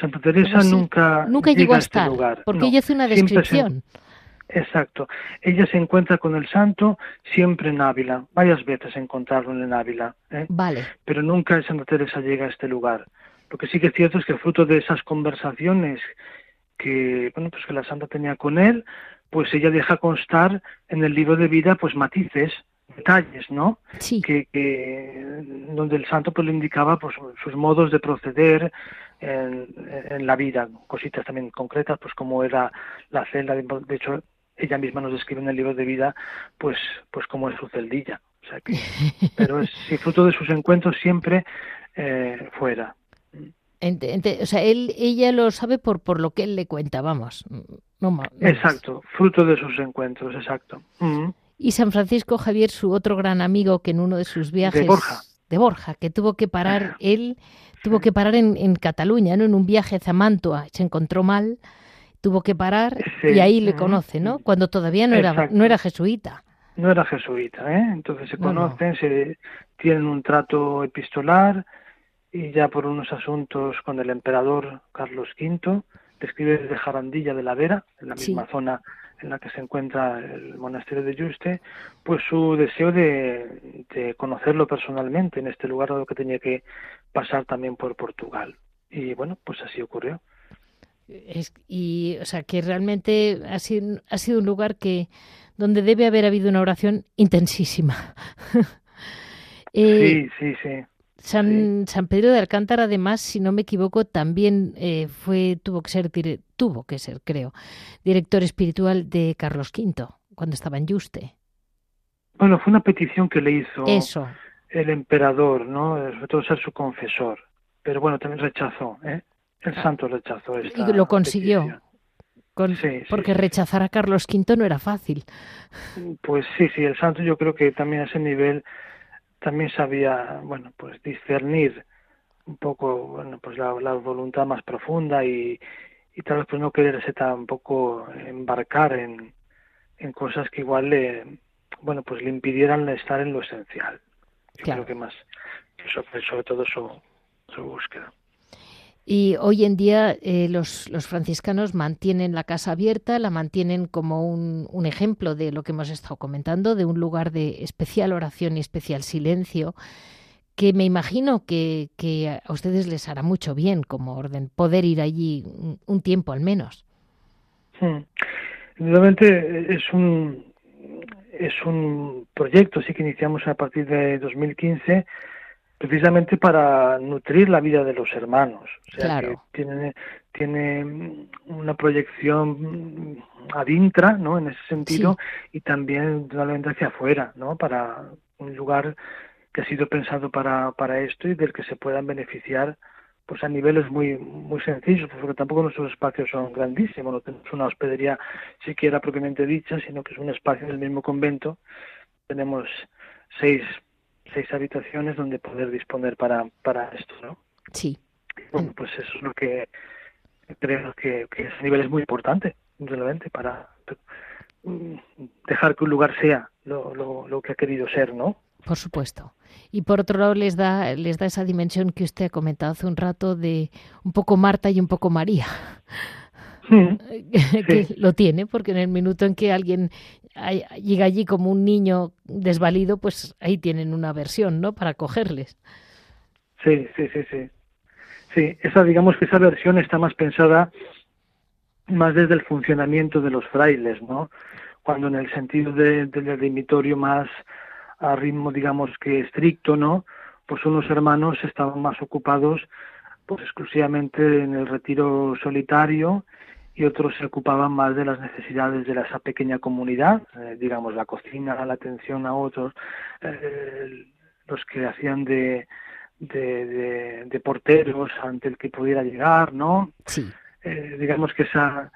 Santa 0.00 0.18
Teresa 0.20 0.62
nunca 0.64 1.26
nunca 1.28 1.52
llegó 1.52 1.74
a 1.74 1.78
este 1.78 2.04
lugar. 2.06 2.42
porque 2.44 2.66
ella 2.66 2.80
hace 2.80 2.92
una 2.92 3.06
descripción. 3.06 3.82
Exacto. 4.48 5.06
Ella 5.42 5.64
se 5.66 5.76
encuentra 5.76 6.18
con 6.18 6.34
el 6.34 6.48
santo 6.48 6.98
siempre 7.34 7.70
en 7.70 7.80
Ávila. 7.80 8.24
Varias 8.32 8.64
veces 8.64 8.96
encontraron 8.96 9.62
en 9.62 9.72
Ávila. 9.72 10.16
¿eh? 10.30 10.46
Vale. 10.48 10.86
Pero 11.04 11.22
nunca 11.22 11.62
Santa 11.62 11.84
Teresa 11.84 12.20
llega 12.20 12.46
a 12.46 12.48
este 12.48 12.66
lugar. 12.66 13.06
Lo 13.48 13.58
que 13.58 13.68
sí 13.68 13.78
que 13.78 13.88
es 13.88 13.94
cierto 13.94 14.18
es 14.18 14.24
que 14.24 14.38
fruto 14.38 14.66
de 14.66 14.78
esas 14.78 15.02
conversaciones 15.04 16.00
que, 16.82 17.32
bueno, 17.34 17.50
pues 17.50 17.64
que 17.66 17.72
la 17.72 17.84
santa 17.84 18.06
tenía 18.06 18.36
con 18.36 18.58
él, 18.58 18.84
pues 19.30 19.52
ella 19.54 19.70
deja 19.70 19.98
constar 19.98 20.62
en 20.88 21.04
el 21.04 21.14
libro 21.14 21.36
de 21.36 21.48
vida, 21.48 21.74
pues 21.76 21.94
matices, 21.94 22.52
detalles, 22.96 23.50
¿no? 23.50 23.78
Sí. 23.98 24.20
Que, 24.20 24.46
que 24.52 25.24
donde 25.70 25.96
el 25.96 26.06
santo 26.06 26.32
pues 26.32 26.46
le 26.46 26.52
indicaba 26.52 26.98
pues 26.98 27.14
sus 27.42 27.54
modos 27.54 27.90
de 27.92 28.00
proceder 28.00 28.72
en, 29.20 29.68
en, 30.10 30.26
la 30.26 30.36
vida, 30.36 30.68
cositas 30.86 31.24
también 31.24 31.50
concretas, 31.50 31.98
pues 31.98 32.14
como 32.14 32.42
era 32.42 32.72
la 33.10 33.24
celda, 33.26 33.54
de 33.54 33.94
hecho 33.94 34.22
ella 34.56 34.78
misma 34.78 35.00
nos 35.00 35.12
describe 35.12 35.40
en 35.40 35.48
el 35.48 35.56
libro 35.56 35.74
de 35.74 35.84
vida, 35.84 36.14
pues, 36.58 36.78
pues 37.10 37.26
como 37.26 37.48
es 37.48 37.56
su 37.58 37.68
celdilla. 37.68 38.20
O 38.42 38.46
sea 38.46 38.60
que, 38.60 38.74
pero 39.36 39.60
es 39.60 39.70
si 39.88 39.96
fruto 39.96 40.24
de 40.24 40.32
sus 40.32 40.48
encuentros 40.50 40.96
siempre 41.00 41.44
eh, 41.94 42.48
fuera. 42.58 42.94
O 43.82 44.46
sea, 44.46 44.62
él, 44.62 44.94
ella 44.98 45.32
lo 45.32 45.50
sabe 45.50 45.78
por, 45.78 46.00
por 46.00 46.20
lo 46.20 46.30
que 46.30 46.44
él 46.44 46.56
le 46.56 46.66
cuenta, 46.66 47.02
vamos. 47.02 47.44
No, 48.00 48.20
exacto, 48.40 49.02
fruto 49.16 49.44
de 49.44 49.56
sus 49.58 49.78
encuentros, 49.78 50.34
exacto. 50.34 50.82
Y 51.58 51.72
San 51.72 51.92
Francisco 51.92 52.38
Javier, 52.38 52.70
su 52.70 52.92
otro 52.92 53.16
gran 53.16 53.40
amigo, 53.42 53.80
que 53.80 53.90
en 53.90 54.00
uno 54.00 54.16
de 54.16 54.24
sus 54.24 54.52
viajes... 54.52 54.82
De 54.82 54.86
Borja. 54.86 55.20
De 55.48 55.58
Borja, 55.58 55.94
que 55.94 56.10
tuvo 56.10 56.34
que 56.34 56.46
parar, 56.46 56.96
él 57.00 57.36
tuvo 57.82 58.00
que 58.00 58.12
parar 58.12 58.34
en, 58.36 58.56
en 58.56 58.76
Cataluña, 58.76 59.36
¿no? 59.36 59.44
En 59.44 59.54
un 59.54 59.66
viaje 59.66 59.98
a 60.04 60.12
Mantua, 60.12 60.66
se 60.72 60.82
encontró 60.82 61.22
mal 61.22 61.58
tuvo 62.20 62.42
que 62.42 62.54
parar 62.54 62.96
y 63.22 63.38
ahí 63.40 63.60
le 63.60 63.74
conoce, 63.74 64.20
¿no? 64.20 64.38
Cuando 64.38 64.68
todavía 64.68 65.06
no 65.06 65.16
era, 65.16 65.48
no 65.50 65.64
era 65.64 65.78
jesuita. 65.78 66.44
No 66.76 66.90
era 66.90 67.04
jesuita, 67.04 67.72
¿eh? 67.72 67.90
Entonces 67.92 68.28
se 68.28 68.38
conocen, 68.38 68.94
se 68.96 69.38
tienen 69.76 70.06
un 70.06 70.22
trato 70.22 70.84
epistolar 70.84 71.64
y 72.32 72.52
ya 72.52 72.68
por 72.68 72.86
unos 72.86 73.12
asuntos 73.12 73.76
con 73.84 73.98
el 74.00 74.10
emperador 74.10 74.80
Carlos 74.92 75.28
V, 75.40 75.82
escribe 76.20 76.58
desde 76.58 76.76
Jarandilla 76.76 77.34
de 77.34 77.42
la 77.42 77.54
Vera, 77.54 77.84
en 78.00 78.08
la 78.08 78.14
misma 78.14 78.46
zona 78.46 78.82
en 79.22 79.30
la 79.30 79.38
que 79.38 79.50
se 79.50 79.60
encuentra 79.60 80.18
el 80.18 80.56
monasterio 80.56 81.04
de 81.04 81.14
Yuste, 81.14 81.60
pues 82.02 82.22
su 82.28 82.56
deseo 82.56 82.90
de, 82.90 83.84
de 83.94 84.14
conocerlo 84.14 84.66
personalmente 84.66 85.40
en 85.40 85.48
este 85.48 85.68
lugar, 85.68 85.90
dado 85.90 86.06
que 86.06 86.14
tenía 86.14 86.38
que 86.38 86.62
pasar 87.12 87.44
también 87.44 87.76
por 87.76 87.96
Portugal. 87.96 88.56
Y 88.90 89.12
bueno, 89.14 89.36
pues 89.44 89.60
así 89.62 89.82
ocurrió 89.82 90.20
y, 91.68 92.18
o 92.20 92.24
sea, 92.24 92.42
que 92.42 92.62
realmente 92.62 93.40
ha 93.48 93.58
sido, 93.58 94.00
ha 94.08 94.18
sido 94.18 94.38
un 94.38 94.46
lugar 94.46 94.76
que 94.76 95.08
donde 95.56 95.82
debe 95.82 96.06
haber 96.06 96.24
habido 96.24 96.48
una 96.48 96.60
oración 96.60 97.04
intensísima. 97.16 98.14
Eh, 99.72 100.28
sí, 100.40 100.52
sí, 100.52 100.56
sí. 100.64 100.84
San, 101.20 101.86
San 101.86 102.08
Pedro 102.08 102.32
de 102.32 102.38
Alcántara, 102.38 102.84
además, 102.84 103.20
si 103.20 103.40
no 103.40 103.52
me 103.52 103.62
equivoco, 103.62 104.04
también 104.04 104.72
eh, 104.76 105.06
fue 105.08 105.58
tuvo 105.62 105.82
que 105.82 105.90
ser 105.90 106.10
tuvo 106.56 106.84
que 106.84 106.98
ser, 106.98 107.20
creo, 107.22 107.52
director 108.04 108.42
espiritual 108.42 109.08
de 109.08 109.34
Carlos 109.38 109.70
V 109.76 110.06
cuando 110.34 110.54
estaba 110.54 110.78
en 110.78 110.86
Yuste. 110.86 111.36
Bueno, 112.34 112.58
fue 112.58 112.70
una 112.70 112.80
petición 112.80 113.28
que 113.28 113.42
le 113.42 113.50
hizo 113.52 113.84
Eso. 113.86 114.26
el 114.70 114.88
emperador, 114.88 115.66
¿no? 115.66 115.96
Sobre 115.96 116.26
todo 116.26 116.42
ser 116.42 116.58
su 116.60 116.72
confesor. 116.72 117.38
Pero 117.82 118.00
bueno, 118.00 118.18
también 118.18 118.40
rechazó, 118.40 118.98
¿eh? 119.04 119.20
El 119.60 119.74
ah. 119.76 119.82
santo 119.82 120.08
rechazó 120.08 120.58
esta 120.58 120.88
Y 120.88 120.92
lo 120.94 121.06
consiguió. 121.06 121.82
porque 123.10 123.34
rechazar 123.34 123.82
a 123.82 123.90
Carlos 123.90 124.26
V 124.26 124.56
no 124.56 124.64
era 124.64 124.78
fácil. 124.78 125.24
Pues 126.22 126.46
sí, 126.56 126.68
sí, 126.74 126.82
el 126.82 126.96
santo 126.98 127.22
yo 127.22 127.36
creo 127.36 127.54
que 127.54 127.72
también 127.72 128.02
a 128.02 128.04
ese 128.06 128.18
nivel 128.18 128.64
también 129.40 129.70
sabía, 129.70 130.40
bueno, 130.42 130.72
pues 130.76 131.02
discernir 131.02 131.84
un 132.46 132.56
poco, 132.56 133.06
bueno, 133.08 133.38
pues 133.38 133.58
la, 133.58 133.72
voluntad 133.72 134.46
más 134.46 134.62
profunda 134.62 135.24
y, 135.24 135.58
y 136.14 136.22
tal 136.22 136.38
vez 136.38 136.46
pues 136.48 136.60
no 136.60 136.70
quererse 136.70 137.12
tampoco 137.12 138.06
embarcar 138.12 138.92
en, 138.92 139.32
en 139.98 140.12
cosas 140.12 140.48
que 140.50 140.62
igual 140.62 140.90
le, 140.90 141.38
bueno, 141.82 142.02
pues 142.02 142.22
le 142.22 142.30
impidieran 142.30 142.88
estar 142.88 143.20
en 143.20 143.32
lo 143.32 143.42
esencial. 143.42 144.00
Yo 144.58 144.64
creo 144.64 144.86
que 144.86 144.94
más, 144.94 145.14
sobre, 145.92 146.22
sobre 146.22 146.44
todo 146.44 146.64
su, 146.64 146.90
su 147.48 147.62
búsqueda. 147.62 148.12
Y 149.12 149.34
hoy 149.40 149.64
en 149.64 149.76
día 149.76 150.16
eh, 150.22 150.46
los, 150.48 150.88
los, 150.88 151.08
franciscanos 151.08 151.74
mantienen 151.74 152.32
la 152.32 152.44
casa 152.44 152.70
abierta, 152.70 153.18
la 153.18 153.28
mantienen 153.28 153.86
como 153.86 154.30
un, 154.30 154.68
un, 154.70 154.86
ejemplo 154.86 155.34
de 155.34 155.50
lo 155.50 155.64
que 155.64 155.72
hemos 155.72 155.90
estado 155.90 156.14
comentando, 156.14 156.76
de 156.76 156.84
un 156.84 157.00
lugar 157.00 157.32
de 157.32 157.64
especial 157.64 158.12
oración 158.12 158.56
y 158.56 158.60
especial 158.60 159.02
silencio, 159.02 159.74
que 160.54 160.72
me 160.72 160.84
imagino 160.84 161.44
que, 161.44 161.88
que 161.96 162.38
a 162.44 162.52
ustedes 162.52 162.86
les 162.86 163.08
hará 163.08 163.24
mucho 163.24 163.56
bien 163.56 163.82
como 163.82 164.16
orden 164.16 164.48
poder 164.54 164.84
ir 164.84 165.00
allí 165.00 165.42
un, 165.88 166.02
tiempo 166.02 166.32
al 166.32 166.40
menos. 166.40 166.86
Hmm. 167.80 168.04
Realmente 168.76 169.74
es 169.74 169.92
un, 169.92 170.44
es 171.32 171.54
un 171.66 172.28
proyecto 172.32 172.80
sí 172.82 172.94
que 172.94 173.02
iniciamos 173.02 173.44
a 173.48 173.54
partir 173.54 173.86
de 173.88 174.20
2015 174.20 175.04
precisamente 175.80 176.36
para 176.36 176.98
nutrir 176.98 177.48
la 177.48 177.58
vida 177.58 177.82
de 177.84 177.94
los 177.94 178.12
hermanos. 178.12 178.68
O 178.86 179.00
sea, 179.00 179.22
que 179.22 179.34
tiene, 179.50 179.94
tiene 180.30 181.26
una 181.46 181.72
proyección 181.72 183.24
adintra, 183.54 184.12
¿no? 184.12 184.36
En 184.36 184.48
ese 184.48 184.60
sentido, 184.68 185.16
y 185.52 185.62
también 185.62 186.28
realmente 186.28 186.68
hacia 186.68 186.88
afuera, 186.88 187.32
¿no? 187.34 187.56
Para 187.56 188.10
un 188.36 188.54
lugar 188.54 188.94
que 189.54 189.62
ha 189.62 189.64
sido 189.64 189.86
pensado 189.86 190.28
para, 190.28 190.72
para 190.72 191.00
esto 191.00 191.28
y 191.28 191.34
del 191.34 191.54
que 191.54 191.64
se 191.64 191.76
puedan 191.76 192.06
beneficiar 192.06 192.76
pues 193.24 193.42
a 193.42 193.48
niveles 193.48 193.90
muy 193.90 194.18
muy 194.18 194.60
sencillos, 194.60 195.08
porque 195.18 195.34
tampoco 195.34 195.62
nuestros 195.62 195.90
espacios 195.90 196.28
son 196.28 196.52
grandísimos, 196.52 197.10
no 197.10 197.20
tenemos 197.22 197.50
una 197.54 197.66
hospedería 197.66 198.18
siquiera 198.66 199.00
propiamente 199.00 199.46
dicha, 199.46 199.78
sino 199.86 200.02
que 200.02 200.12
es 200.12 200.18
un 200.18 200.28
espacio 200.28 200.66
del 200.66 200.78
mismo 200.78 201.00
convento. 201.00 201.56
Tenemos 202.26 202.68
seis 203.40 203.62
seis 204.34 204.46
habitaciones 204.52 205.16
donde 205.16 205.38
poder 205.38 205.70
disponer 205.70 206.16
para, 206.16 206.46
para 206.62 206.88
esto, 206.88 207.14
¿no? 207.22 207.38
Sí. 207.72 207.98
Bueno, 208.52 208.72
pues 208.76 208.90
eso 208.98 209.12
es 209.16 209.22
lo 209.22 209.32
que 209.34 209.68
creo 210.58 210.92
que, 210.94 211.26
que 211.30 211.42
ese 211.42 211.62
nivel 211.62 211.82
es 211.82 211.90
muy 211.90 212.02
importante, 212.02 212.56
realmente, 212.78 213.30
para 213.30 213.68
dejar 215.46 215.76
que 215.76 215.84
un 215.84 215.90
lugar 215.90 216.14
sea 216.20 216.50
lo, 216.64 216.94
lo, 216.94 217.28
lo 217.28 217.42
que 217.42 217.52
ha 217.52 217.54
querido 217.54 217.88
ser, 217.88 218.14
¿no? 218.14 218.36
Por 218.64 218.76
supuesto. 218.76 219.32
Y 219.70 219.82
por 219.82 220.00
otro 220.00 220.18
lado 220.18 220.34
les 220.34 220.56
da, 220.56 220.94
les 220.94 221.18
da 221.18 221.26
esa 221.26 221.44
dimensión 221.44 221.90
que 221.90 222.04
usted 222.04 222.26
ha 222.26 222.30
comentado 222.30 222.72
hace 222.72 222.86
un 222.86 222.96
rato 222.96 223.36
de 223.36 223.70
un 224.04 224.12
poco 224.12 224.36
Marta 224.36 224.70
y 224.70 224.80
un 224.80 224.88
poco 224.88 225.10
María. 225.10 225.46
que 226.70 227.86
lo 227.96 228.12
tiene, 228.12 228.46
porque 228.46 228.70
en 228.70 228.76
el 228.76 228.88
minuto 228.88 229.24
en 229.24 229.34
que 229.34 229.52
alguien 229.52 229.90
llega 230.82 231.04
allí 231.04 231.24
como 231.24 231.50
un 231.50 231.64
niño 231.64 232.12
desvalido, 232.24 232.96
pues 232.96 233.34
ahí 233.40 233.58
tienen 233.58 233.94
una 233.94 234.12
versión, 234.12 234.60
¿no? 234.60 234.72
Para 234.72 234.94
cogerles. 234.94 235.56
Sí, 236.62 236.88
sí, 236.96 237.08
sí, 237.12 237.24
sí. 237.30 237.50
Sí, 238.34 238.58
esa, 238.62 238.84
digamos 238.84 239.16
que 239.16 239.24
esa 239.24 239.38
versión 239.38 239.78
está 239.78 239.98
más 239.98 240.14
pensada 240.14 240.70
más 241.88 242.14
desde 242.14 242.34
el 242.34 242.42
funcionamiento 242.42 243.20
de 243.20 243.30
los 243.30 243.44
frailes, 243.48 244.00
¿no? 244.02 244.30
Cuando 244.82 245.08
en 245.08 245.16
el 245.16 245.30
sentido 245.32 245.72
del 245.72 246.10
de, 246.10 246.94
más 246.96 247.28
a 247.98 248.16
ritmo, 248.16 248.52
digamos 248.52 248.90
que 249.00 249.20
estricto, 249.20 249.76
¿no? 249.76 250.04
Pues 250.46 250.64
unos 250.64 250.88
hermanos 250.88 251.38
estaban 251.42 251.82
más 251.82 252.00
ocupados 252.00 252.60
pues 253.26 253.42
exclusivamente 253.42 254.42
en 254.42 254.54
el 254.54 254.66
retiro 254.66 255.34
solitario 255.42 256.24
y 256.74 256.84
otros 256.84 257.14
se 257.18 257.26
ocupaban 257.26 257.72
más 257.72 257.96
de 257.96 258.04
las 258.04 258.20
necesidades 258.20 258.86
de 258.86 258.92
esa 258.92 259.18
pequeña 259.18 259.58
comunidad, 259.58 260.22
eh, 260.36 260.56
digamos 260.58 260.94
la 260.94 261.04
cocina, 261.04 261.64
la 261.64 261.74
atención 261.74 262.26
a 262.26 262.34
otros, 262.34 262.72
eh, 263.20 264.06
los 264.46 264.64
que 264.66 264.86
hacían 264.86 265.24
de, 265.24 265.66
de, 266.18 267.40
porteros 267.44 268.10
ante 268.22 268.48
el 268.48 268.56
que 268.56 268.68
pudiera 268.68 269.02
llegar, 269.02 269.52
¿no? 269.52 269.92
Sí. 270.06 270.30
Eh, 270.62 270.96
digamos 270.98 271.32
que 271.34 271.44
esa, 271.44 271.90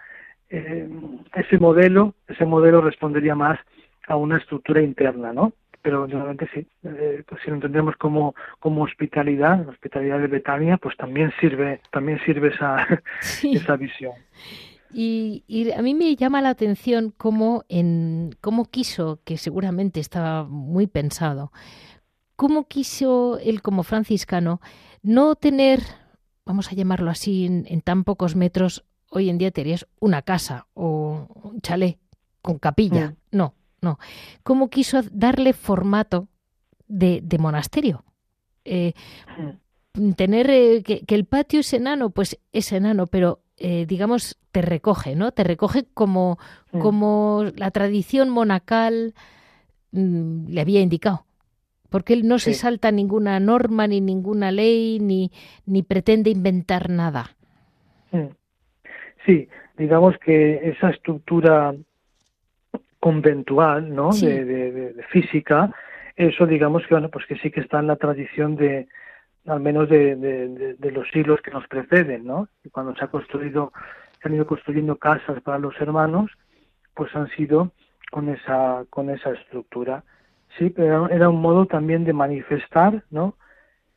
ese 0.49 1.59
modelo, 1.59 2.15
ese 2.29 2.45
modelo 2.45 2.81
respondería 2.81 3.35
más 3.35 3.59
a 4.07 4.17
una 4.17 4.39
estructura 4.39 4.81
interna, 4.83 5.33
¿no? 5.33 5.53
Pero 5.85 6.07
realmente 6.07 6.49
sí, 6.55 6.67
pues 6.81 7.43
si 7.43 7.51
lo 7.51 7.57
entendemos 7.57 7.95
como, 7.97 8.35
como 8.59 8.85
hospitalidad, 8.85 9.67
la 9.67 9.71
hospitalidad 9.71 10.19
de 10.19 10.29
Betania, 10.29 10.79
pues 10.79 10.97
también 10.97 11.31
sirve, 11.39 11.83
también 11.93 12.19
sirve 12.25 12.49
esa, 12.49 13.03
esa 13.43 13.77
visión. 13.77 14.15
Y, 14.95 15.71
a 15.77 15.83
mí 15.83 15.93
me 15.93 16.17
llama 16.17 16.41
la 16.41 16.49
atención 16.49 17.13
cómo, 17.15 17.65
en, 17.69 18.35
cómo 18.41 18.65
quiso, 18.65 19.21
que 19.25 19.37
seguramente 19.37 20.01
estaba 20.01 20.45
muy 20.45 20.87
pensado, 20.87 21.53
cómo 22.35 22.67
quiso 22.67 23.39
él 23.39 23.61
como 23.61 23.83
franciscano 23.83 24.63
no 25.03 25.35
tener, 25.35 25.81
vamos 26.47 26.73
a 26.73 26.75
llamarlo 26.75 27.11
así, 27.11 27.45
en, 27.45 27.81
tan 27.83 28.05
pocos 28.05 28.37
metros, 28.37 28.87
hoy 29.11 29.29
en 29.29 29.37
día 29.37 29.51
tenías 29.51 29.87
una 30.01 30.23
casa 30.23 30.67
o 30.73 31.29
un 31.43 31.61
chalet 31.61 31.99
con 32.41 32.59
capilla. 32.59 33.11
Mm. 33.11 33.37
No, 33.37 33.55
no. 33.85 33.99
¿Cómo 34.43 34.71
quiso 34.71 35.03
darle 35.13 35.53
formato 35.53 36.29
de, 36.89 37.23
monasterio? 37.39 38.05
Eh, 38.65 38.95
tener 40.17 40.51
eh, 40.51 40.83
que, 40.83 41.05
que, 41.05 41.15
el 41.15 41.27
patio 41.27 41.61
es 41.61 41.73
enano, 41.73 42.11
pues 42.11 42.41
es 42.53 42.73
enano, 42.73 43.07
pero 43.07 43.45
eh, 43.57 43.87
digamos, 43.87 44.37
te 44.51 44.63
recoge, 44.63 45.15
¿no? 45.15 45.31
Te 45.31 45.45
recoge 45.45 45.85
como, 45.95 46.39
como 46.73 47.45
la 47.57 47.71
tradición 47.71 48.29
monacal 48.29 49.15
mm, 49.93 50.49
le 50.49 50.61
había 50.61 50.81
indicado. 50.81 51.27
Porque 51.89 52.15
él 52.15 52.27
no 52.27 52.41
se 52.41 52.55
salta 52.55 52.91
ninguna 52.91 53.39
norma, 53.39 53.87
ni 53.87 54.01
ninguna 54.01 54.51
ley, 54.51 54.99
ni, 55.01 55.31
ni 55.65 55.85
pretende 55.85 56.31
inventar 56.31 56.91
nada. 56.91 57.37
Sí, 59.25 59.49
digamos 59.79 60.17
que 60.19 60.71
esa 60.71 60.91
estructura 60.91 61.73
conventual, 63.05 63.95
¿no? 63.95 64.13
De, 64.13 64.97
física, 65.11 65.71
eso 66.17 66.47
digamos 66.47 66.87
que 66.87 66.95
bueno, 66.95 67.11
pues 67.11 67.27
que 67.27 67.37
sí 67.37 67.51
que 67.51 67.61
está 67.61 67.81
en 67.81 67.89
la 67.89 67.97
tradición 67.97 68.57
de, 68.57 68.89
al 69.47 69.61
menos 69.61 69.91
de, 69.91 70.17
de, 70.17 70.91
los 70.91 71.07
siglos 71.11 71.43
que 71.43 71.51
nos 71.51 71.69
preceden, 71.69 72.25
¿no? 72.25 72.49
Y 72.65 72.71
cuando 72.71 72.97
se 72.97 73.05
ha 73.05 73.09
construido, 73.09 73.75
se 74.23 74.29
han 74.29 74.35
ido 74.35 74.47
construyendo 74.47 74.97
casas 74.97 75.43
para 75.43 75.59
los 75.59 75.79
hermanos, 75.83 76.31
pues 76.95 77.15
han 77.15 77.29
sido 77.37 77.73
con 78.11 78.31
esa, 78.31 78.87
con 78.89 79.11
esa 79.11 79.33
estructura. 79.33 80.03
Sí, 80.57 80.71
pero 80.71 81.11
era 81.11 81.29
un 81.29 81.43
modo 81.43 81.67
también 81.67 82.07
de 82.07 82.15
manifestar, 82.15 83.05
¿no? 83.11 83.37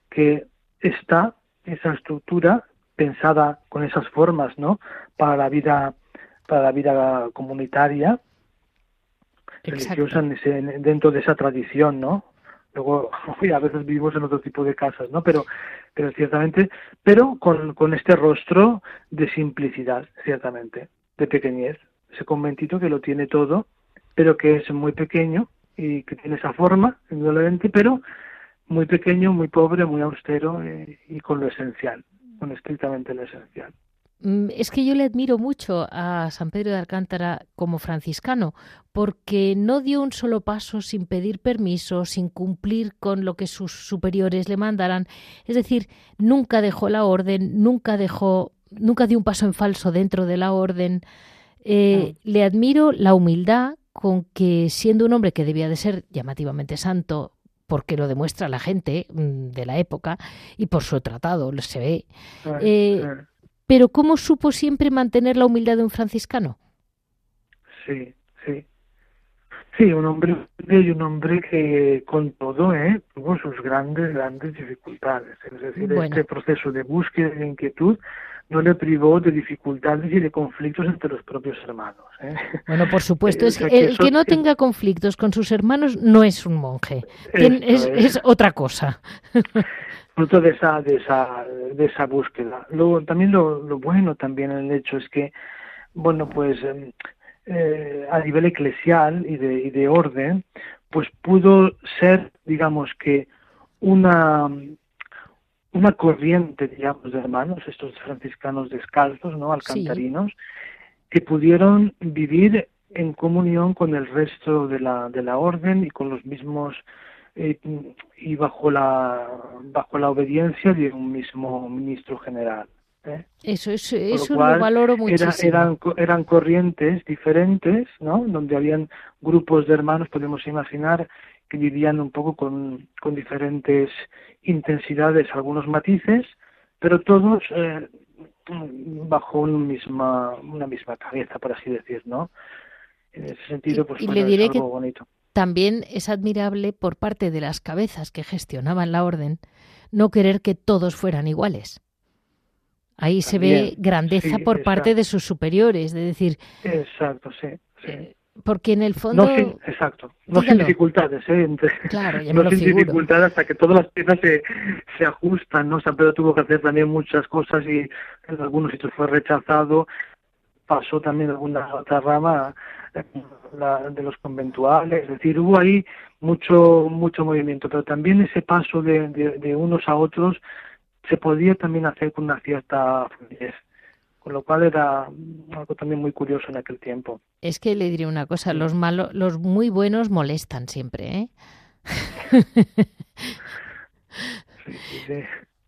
Que 0.09 0.47
está 0.81 1.33
esa 1.63 1.93
estructura 1.93 2.65
pensada 2.97 3.59
con 3.69 3.85
esas 3.85 4.05
formas, 4.09 4.59
¿no? 4.59 4.81
Para 5.15 5.37
la 5.37 5.47
vida, 5.47 5.93
para 6.45 6.63
la 6.63 6.71
vida 6.73 7.29
comunitaria, 7.31 8.19
religiosa 9.67 10.21
dentro 10.21 11.11
de 11.11 11.19
esa 11.19 11.35
tradición, 11.35 11.99
¿no? 11.99 12.25
Luego, 12.73 13.09
a 13.53 13.59
veces 13.59 13.85
vivimos 13.85 14.15
en 14.15 14.23
otro 14.23 14.39
tipo 14.39 14.63
de 14.63 14.75
casas, 14.75 15.09
¿no? 15.11 15.23
Pero, 15.23 15.45
pero 15.93 16.11
ciertamente, 16.11 16.69
pero 17.03 17.37
con, 17.39 17.73
con 17.73 17.93
este 17.93 18.15
rostro 18.15 18.81
de 19.11 19.29
simplicidad, 19.31 20.07
ciertamente, 20.23 20.89
de 21.17 21.27
pequeñez. 21.27 21.77
Ese 22.11 22.23
conventito 22.25 22.79
que 22.79 22.89
lo 22.89 23.01
tiene 23.01 23.27
todo, 23.27 23.67
pero 24.15 24.37
que 24.37 24.57
es 24.57 24.71
muy 24.71 24.93
pequeño 24.93 25.49
y 25.75 26.03
que 26.03 26.15
tiene 26.15 26.37
esa 26.37 26.53
forma, 26.53 26.97
indudablemente, 27.11 27.69
pero 27.69 28.01
muy 28.67 28.85
pequeño, 28.85 29.33
muy 29.33 29.47
pobre, 29.47 29.85
muy 29.85 30.01
austero 30.01 30.61
eh, 30.63 30.99
y 31.07 31.19
con 31.19 31.39
lo 31.39 31.47
esencial, 31.47 32.03
con 32.39 32.51
estrictamente 32.51 33.13
lo 33.13 33.23
esencial. 33.23 33.73
Mm, 34.19 34.47
es 34.55 34.71
que 34.71 34.83
yo 34.83 34.95
le 34.95 35.03
admiro 35.03 35.37
mucho 35.37 35.87
a 35.91 36.29
San 36.31 36.49
Pedro 36.49 36.71
de 36.71 36.77
Alcántara 36.77 37.45
como 37.55 37.77
franciscano, 37.77 38.55
porque 38.91 39.53
no 39.55 39.81
dio 39.81 40.01
un 40.01 40.11
solo 40.11 40.41
paso 40.41 40.81
sin 40.81 41.05
pedir 41.05 41.39
permiso, 41.39 42.05
sin 42.05 42.29
cumplir 42.29 42.95
con 42.99 43.25
lo 43.25 43.35
que 43.35 43.47
sus 43.47 43.71
superiores 43.87 44.49
le 44.49 44.57
mandaran. 44.57 45.07
Es 45.45 45.55
decir, 45.55 45.87
nunca 46.17 46.61
dejó 46.61 46.89
la 46.89 47.05
orden, 47.05 47.61
nunca 47.61 47.97
dejó, 47.97 48.53
nunca 48.71 49.05
dio 49.05 49.19
un 49.19 49.23
paso 49.23 49.45
en 49.45 49.53
falso 49.53 49.91
dentro 49.91 50.25
de 50.25 50.37
la 50.37 50.51
orden. 50.51 51.01
Eh, 51.63 52.15
le 52.23 52.43
admiro 52.43 52.91
la 52.91 53.13
humildad 53.13 53.75
con 53.93 54.23
que, 54.23 54.69
siendo 54.69 55.05
un 55.05 55.13
hombre 55.13 55.31
que 55.31 55.45
debía 55.45 55.69
de 55.69 55.75
ser 55.75 56.05
llamativamente 56.09 56.77
santo, 56.77 57.33
porque 57.67 57.97
lo 57.97 58.07
demuestra 58.07 58.49
la 58.49 58.59
gente 58.59 59.05
mm, 59.13 59.49
de 59.49 59.65
la 59.65 59.77
época 59.77 60.17
y 60.55 60.67
por 60.67 60.83
su 60.83 60.99
tratado 61.01 61.51
se 61.61 61.79
ve. 61.79 62.05
Eh, 62.61 63.03
pero 63.67 63.89
¿cómo 63.89 64.17
supo 64.17 64.51
siempre 64.51 64.89
mantener 64.89 65.37
la 65.37 65.45
humildad 65.45 65.77
de 65.77 65.83
un 65.83 65.89
franciscano? 65.89 66.57
Sí, 67.85 68.13
sí. 68.45 68.65
Sí, 69.77 69.93
un 69.93 70.05
hombre 70.05 70.35
y 70.67 70.89
un 70.89 71.01
hombre 71.03 71.39
que 71.41 72.03
con 72.07 72.31
todo 72.31 72.73
¿eh? 72.73 72.99
tuvo 73.13 73.37
sus 73.37 73.61
grandes, 73.61 74.13
grandes 74.13 74.55
dificultades. 74.55 75.37
Es 75.51 75.61
decir, 75.61 75.91
este 75.93 76.23
proceso 76.23 76.71
de 76.71 76.81
búsqueda 76.81 77.31
y 77.35 77.39
de 77.39 77.47
inquietud 77.47 77.99
no 78.49 78.61
le 78.61 78.75
privó 78.75 79.19
de 79.19 79.31
dificultades 79.31 80.11
y 80.11 80.19
de 80.19 80.31
conflictos 80.31 80.85
entre 80.85 81.09
los 81.09 81.21
propios 81.23 81.57
hermanos. 81.63 82.05
¿eh? 82.21 82.33
Bueno, 82.67 82.85
por 82.89 83.01
supuesto, 83.01 83.45
es 83.45 83.59
el 83.61 83.97
que 83.97 84.09
no 84.09 84.25
tenga 84.25 84.55
conflictos 84.55 85.17
con 85.17 85.33
sus 85.33 85.51
hermanos 85.51 85.97
no 85.97 86.23
es 86.23 86.45
un 86.45 86.55
monje, 86.55 87.03
es, 87.33 88.19
otra 88.23 88.53
cosa. 88.53 89.01
Fruto 90.17 90.41
de 90.41 90.49
esa, 90.49 90.81
de 90.81 90.95
esa, 90.95 91.45
de 91.75 91.85
esa 91.85 92.07
búsqueda. 92.07 92.65
Luego, 92.71 93.03
también 93.03 93.31
lo, 93.31 93.61
lo 93.61 93.77
bueno 93.77 94.15
también 94.15 94.49
en 94.49 94.65
el 94.65 94.71
hecho 94.71 94.97
es 94.97 95.07
que, 95.09 95.31
bueno, 95.93 96.27
pues 96.27 96.57
em, 96.63 96.91
eh, 97.45 98.07
a 98.09 98.19
nivel 98.21 98.45
eclesial 98.45 99.23
y 99.29 99.37
de, 99.37 99.59
y 99.59 99.69
de 99.69 99.87
orden, 99.87 100.43
pues 100.89 101.07
pudo 101.21 101.73
ser, 101.99 102.31
digamos 102.45 102.89
que, 102.99 103.27
una 103.79 104.49
una 105.71 105.91
corriente, 105.91 106.67
digamos, 106.67 107.11
de 107.11 107.19
hermanos, 107.19 107.59
estos 107.67 107.93
franciscanos 107.99 108.71
descalzos, 108.71 109.37
¿no? 109.37 109.53
Alcantarinos, 109.53 110.33
que 111.11 111.21
pudieron 111.21 111.93
vivir 111.99 112.69
en 112.95 113.13
comunión 113.13 113.75
con 113.75 113.93
el 113.93 114.07
resto 114.07 114.67
de 114.67 114.79
la, 114.79 115.09
de 115.09 115.21
la 115.21 115.37
orden 115.37 115.85
y 115.85 115.89
con 115.89 116.09
los 116.09 116.25
mismos 116.25 116.75
eh, 117.37 117.59
y 118.17 118.35
bajo 118.35 118.71
la 118.71 119.27
bajo 119.63 119.97
la 119.99 120.09
obediencia 120.09 120.73
de 120.73 120.91
un 120.91 121.11
mismo 121.11 121.69
ministro 121.69 122.17
general. 122.17 122.67
¿eh? 123.05 123.25
Eso, 123.43 123.71
eso, 123.71 123.95
eso 123.95 124.33
lo, 124.33 124.39
valoro 124.39 124.97
muchísimo. 124.97 125.31
eran, 125.43 125.77
eran 125.97 126.23
corrientes 126.23 127.05
diferentes, 127.05 127.87
¿no? 127.99 128.23
Donde 128.27 128.55
habían 128.55 128.89
grupos 129.21 129.67
de 129.67 129.75
hermanos, 129.75 130.09
podemos 130.09 130.45
imaginar, 130.47 131.07
que 131.49 131.57
vivían 131.57 131.99
un 131.99 132.11
poco 132.11 132.35
con, 132.35 132.87
con 133.01 133.15
diferentes 133.15 133.89
intensidades, 134.43 135.27
algunos 135.33 135.67
matices, 135.67 136.25
pero 136.79 137.01
todos 137.01 137.43
eh, 137.51 137.87
bajo 138.49 139.39
un 139.39 139.67
misma, 139.67 140.35
una 140.35 140.67
misma 140.67 140.97
cabeza, 140.97 141.39
por 141.39 141.53
así 141.53 141.69
decir, 141.69 142.01
¿no? 142.05 142.29
En 143.13 143.25
ese 143.25 143.47
sentido, 143.47 143.85
pues 143.85 144.01
y, 144.01 144.07
le 144.07 144.23
diré 144.25 144.49
que 144.49 144.59
bonito. 144.59 145.07
También 145.37 145.83
es 145.93 146.09
admirable 146.09 146.73
por 146.73 146.95
parte 146.95 147.29
de 147.29 147.41
las 147.41 147.61
cabezas 147.61 148.09
que 148.09 148.23
gestionaban 148.23 148.91
la 148.91 149.03
orden 149.03 149.37
no 149.91 150.09
querer 150.09 150.41
que 150.41 150.55
todos 150.55 150.95
fueran 150.95 151.27
iguales. 151.27 151.79
Ahí 152.97 153.21
se 153.21 153.37
ve 153.37 153.75
grandeza 153.77 154.39
por 154.43 154.63
parte 154.63 154.95
de 154.95 155.03
sus 155.03 155.23
superiores, 155.23 155.93
de 155.93 156.01
decir. 156.01 156.39
Exacto, 156.63 157.29
sí. 157.39 157.49
sí. 157.85 157.91
Eh, 157.91 158.15
porque 158.43 158.73
en 158.73 158.81
el 158.81 158.95
fondo... 158.95 159.27
No 159.27 159.35
sin, 159.35 159.49
exacto, 159.67 160.11
no 160.25 160.41
sin 160.41 160.57
dificultades, 160.57 161.23
¿eh? 161.27 161.47
claro, 161.87 162.19
ya 162.19 162.33
no 162.33 162.49
sin 162.49 162.75
dificultades 162.75 163.25
hasta 163.25 163.45
que 163.45 163.53
todas 163.53 163.77
las 163.77 163.91
piezas 163.91 164.19
se, 164.19 164.41
se 164.97 165.05
ajustan, 165.05 165.69
¿no? 165.69 165.79
San 165.81 165.95
Pedro 165.95 166.15
tuvo 166.15 166.33
que 166.33 166.41
hacer 166.41 166.61
también 166.61 166.87
muchas 166.87 167.27
cosas 167.27 167.63
y 167.67 167.87
en 168.27 168.41
algunos 168.41 168.71
sitios 168.71 168.91
fue 168.95 169.05
rechazado, 169.05 169.85
pasó 170.67 171.01
también 171.01 171.31
alguna 171.31 171.73
otra 171.73 171.99
rama 171.99 172.53
la, 173.57 173.89
de 173.89 174.03
los 174.03 174.17
conventuales, 174.17 175.03
es 175.03 175.09
decir, 175.09 175.39
hubo 175.39 175.57
ahí 175.59 175.85
mucho 176.19 176.87
mucho 176.89 177.25
movimiento, 177.25 177.69
pero 177.69 177.83
también 177.83 178.21
ese 178.21 178.41
paso 178.41 178.81
de, 178.81 179.07
de, 179.09 179.37
de 179.39 179.55
unos 179.55 179.87
a 179.87 179.95
otros 179.95 180.37
se 181.09 181.17
podía 181.17 181.55
también 181.55 181.85
hacer 181.85 182.11
con 182.11 182.25
una 182.25 182.39
cierta 182.41 183.07
fluidez 183.09 183.55
con 184.27 184.33
lo 184.33 184.43
cual 184.43 184.63
era 184.63 185.05
algo 185.51 185.75
también 185.75 186.01
muy 186.01 186.11
curioso 186.11 186.47
en 186.49 186.57
aquel 186.57 186.79
tiempo. 186.79 187.21
Es 187.39 187.59
que 187.59 187.75
le 187.75 187.89
diré 187.89 188.05
una 188.07 188.25
cosa, 188.25 188.53
los 188.53 188.73
malos, 188.73 189.13
los 189.13 189.39
muy 189.39 189.69
buenos 189.69 190.09
molestan 190.09 190.67
siempre, 190.67 191.07
¿eh? 191.17 191.29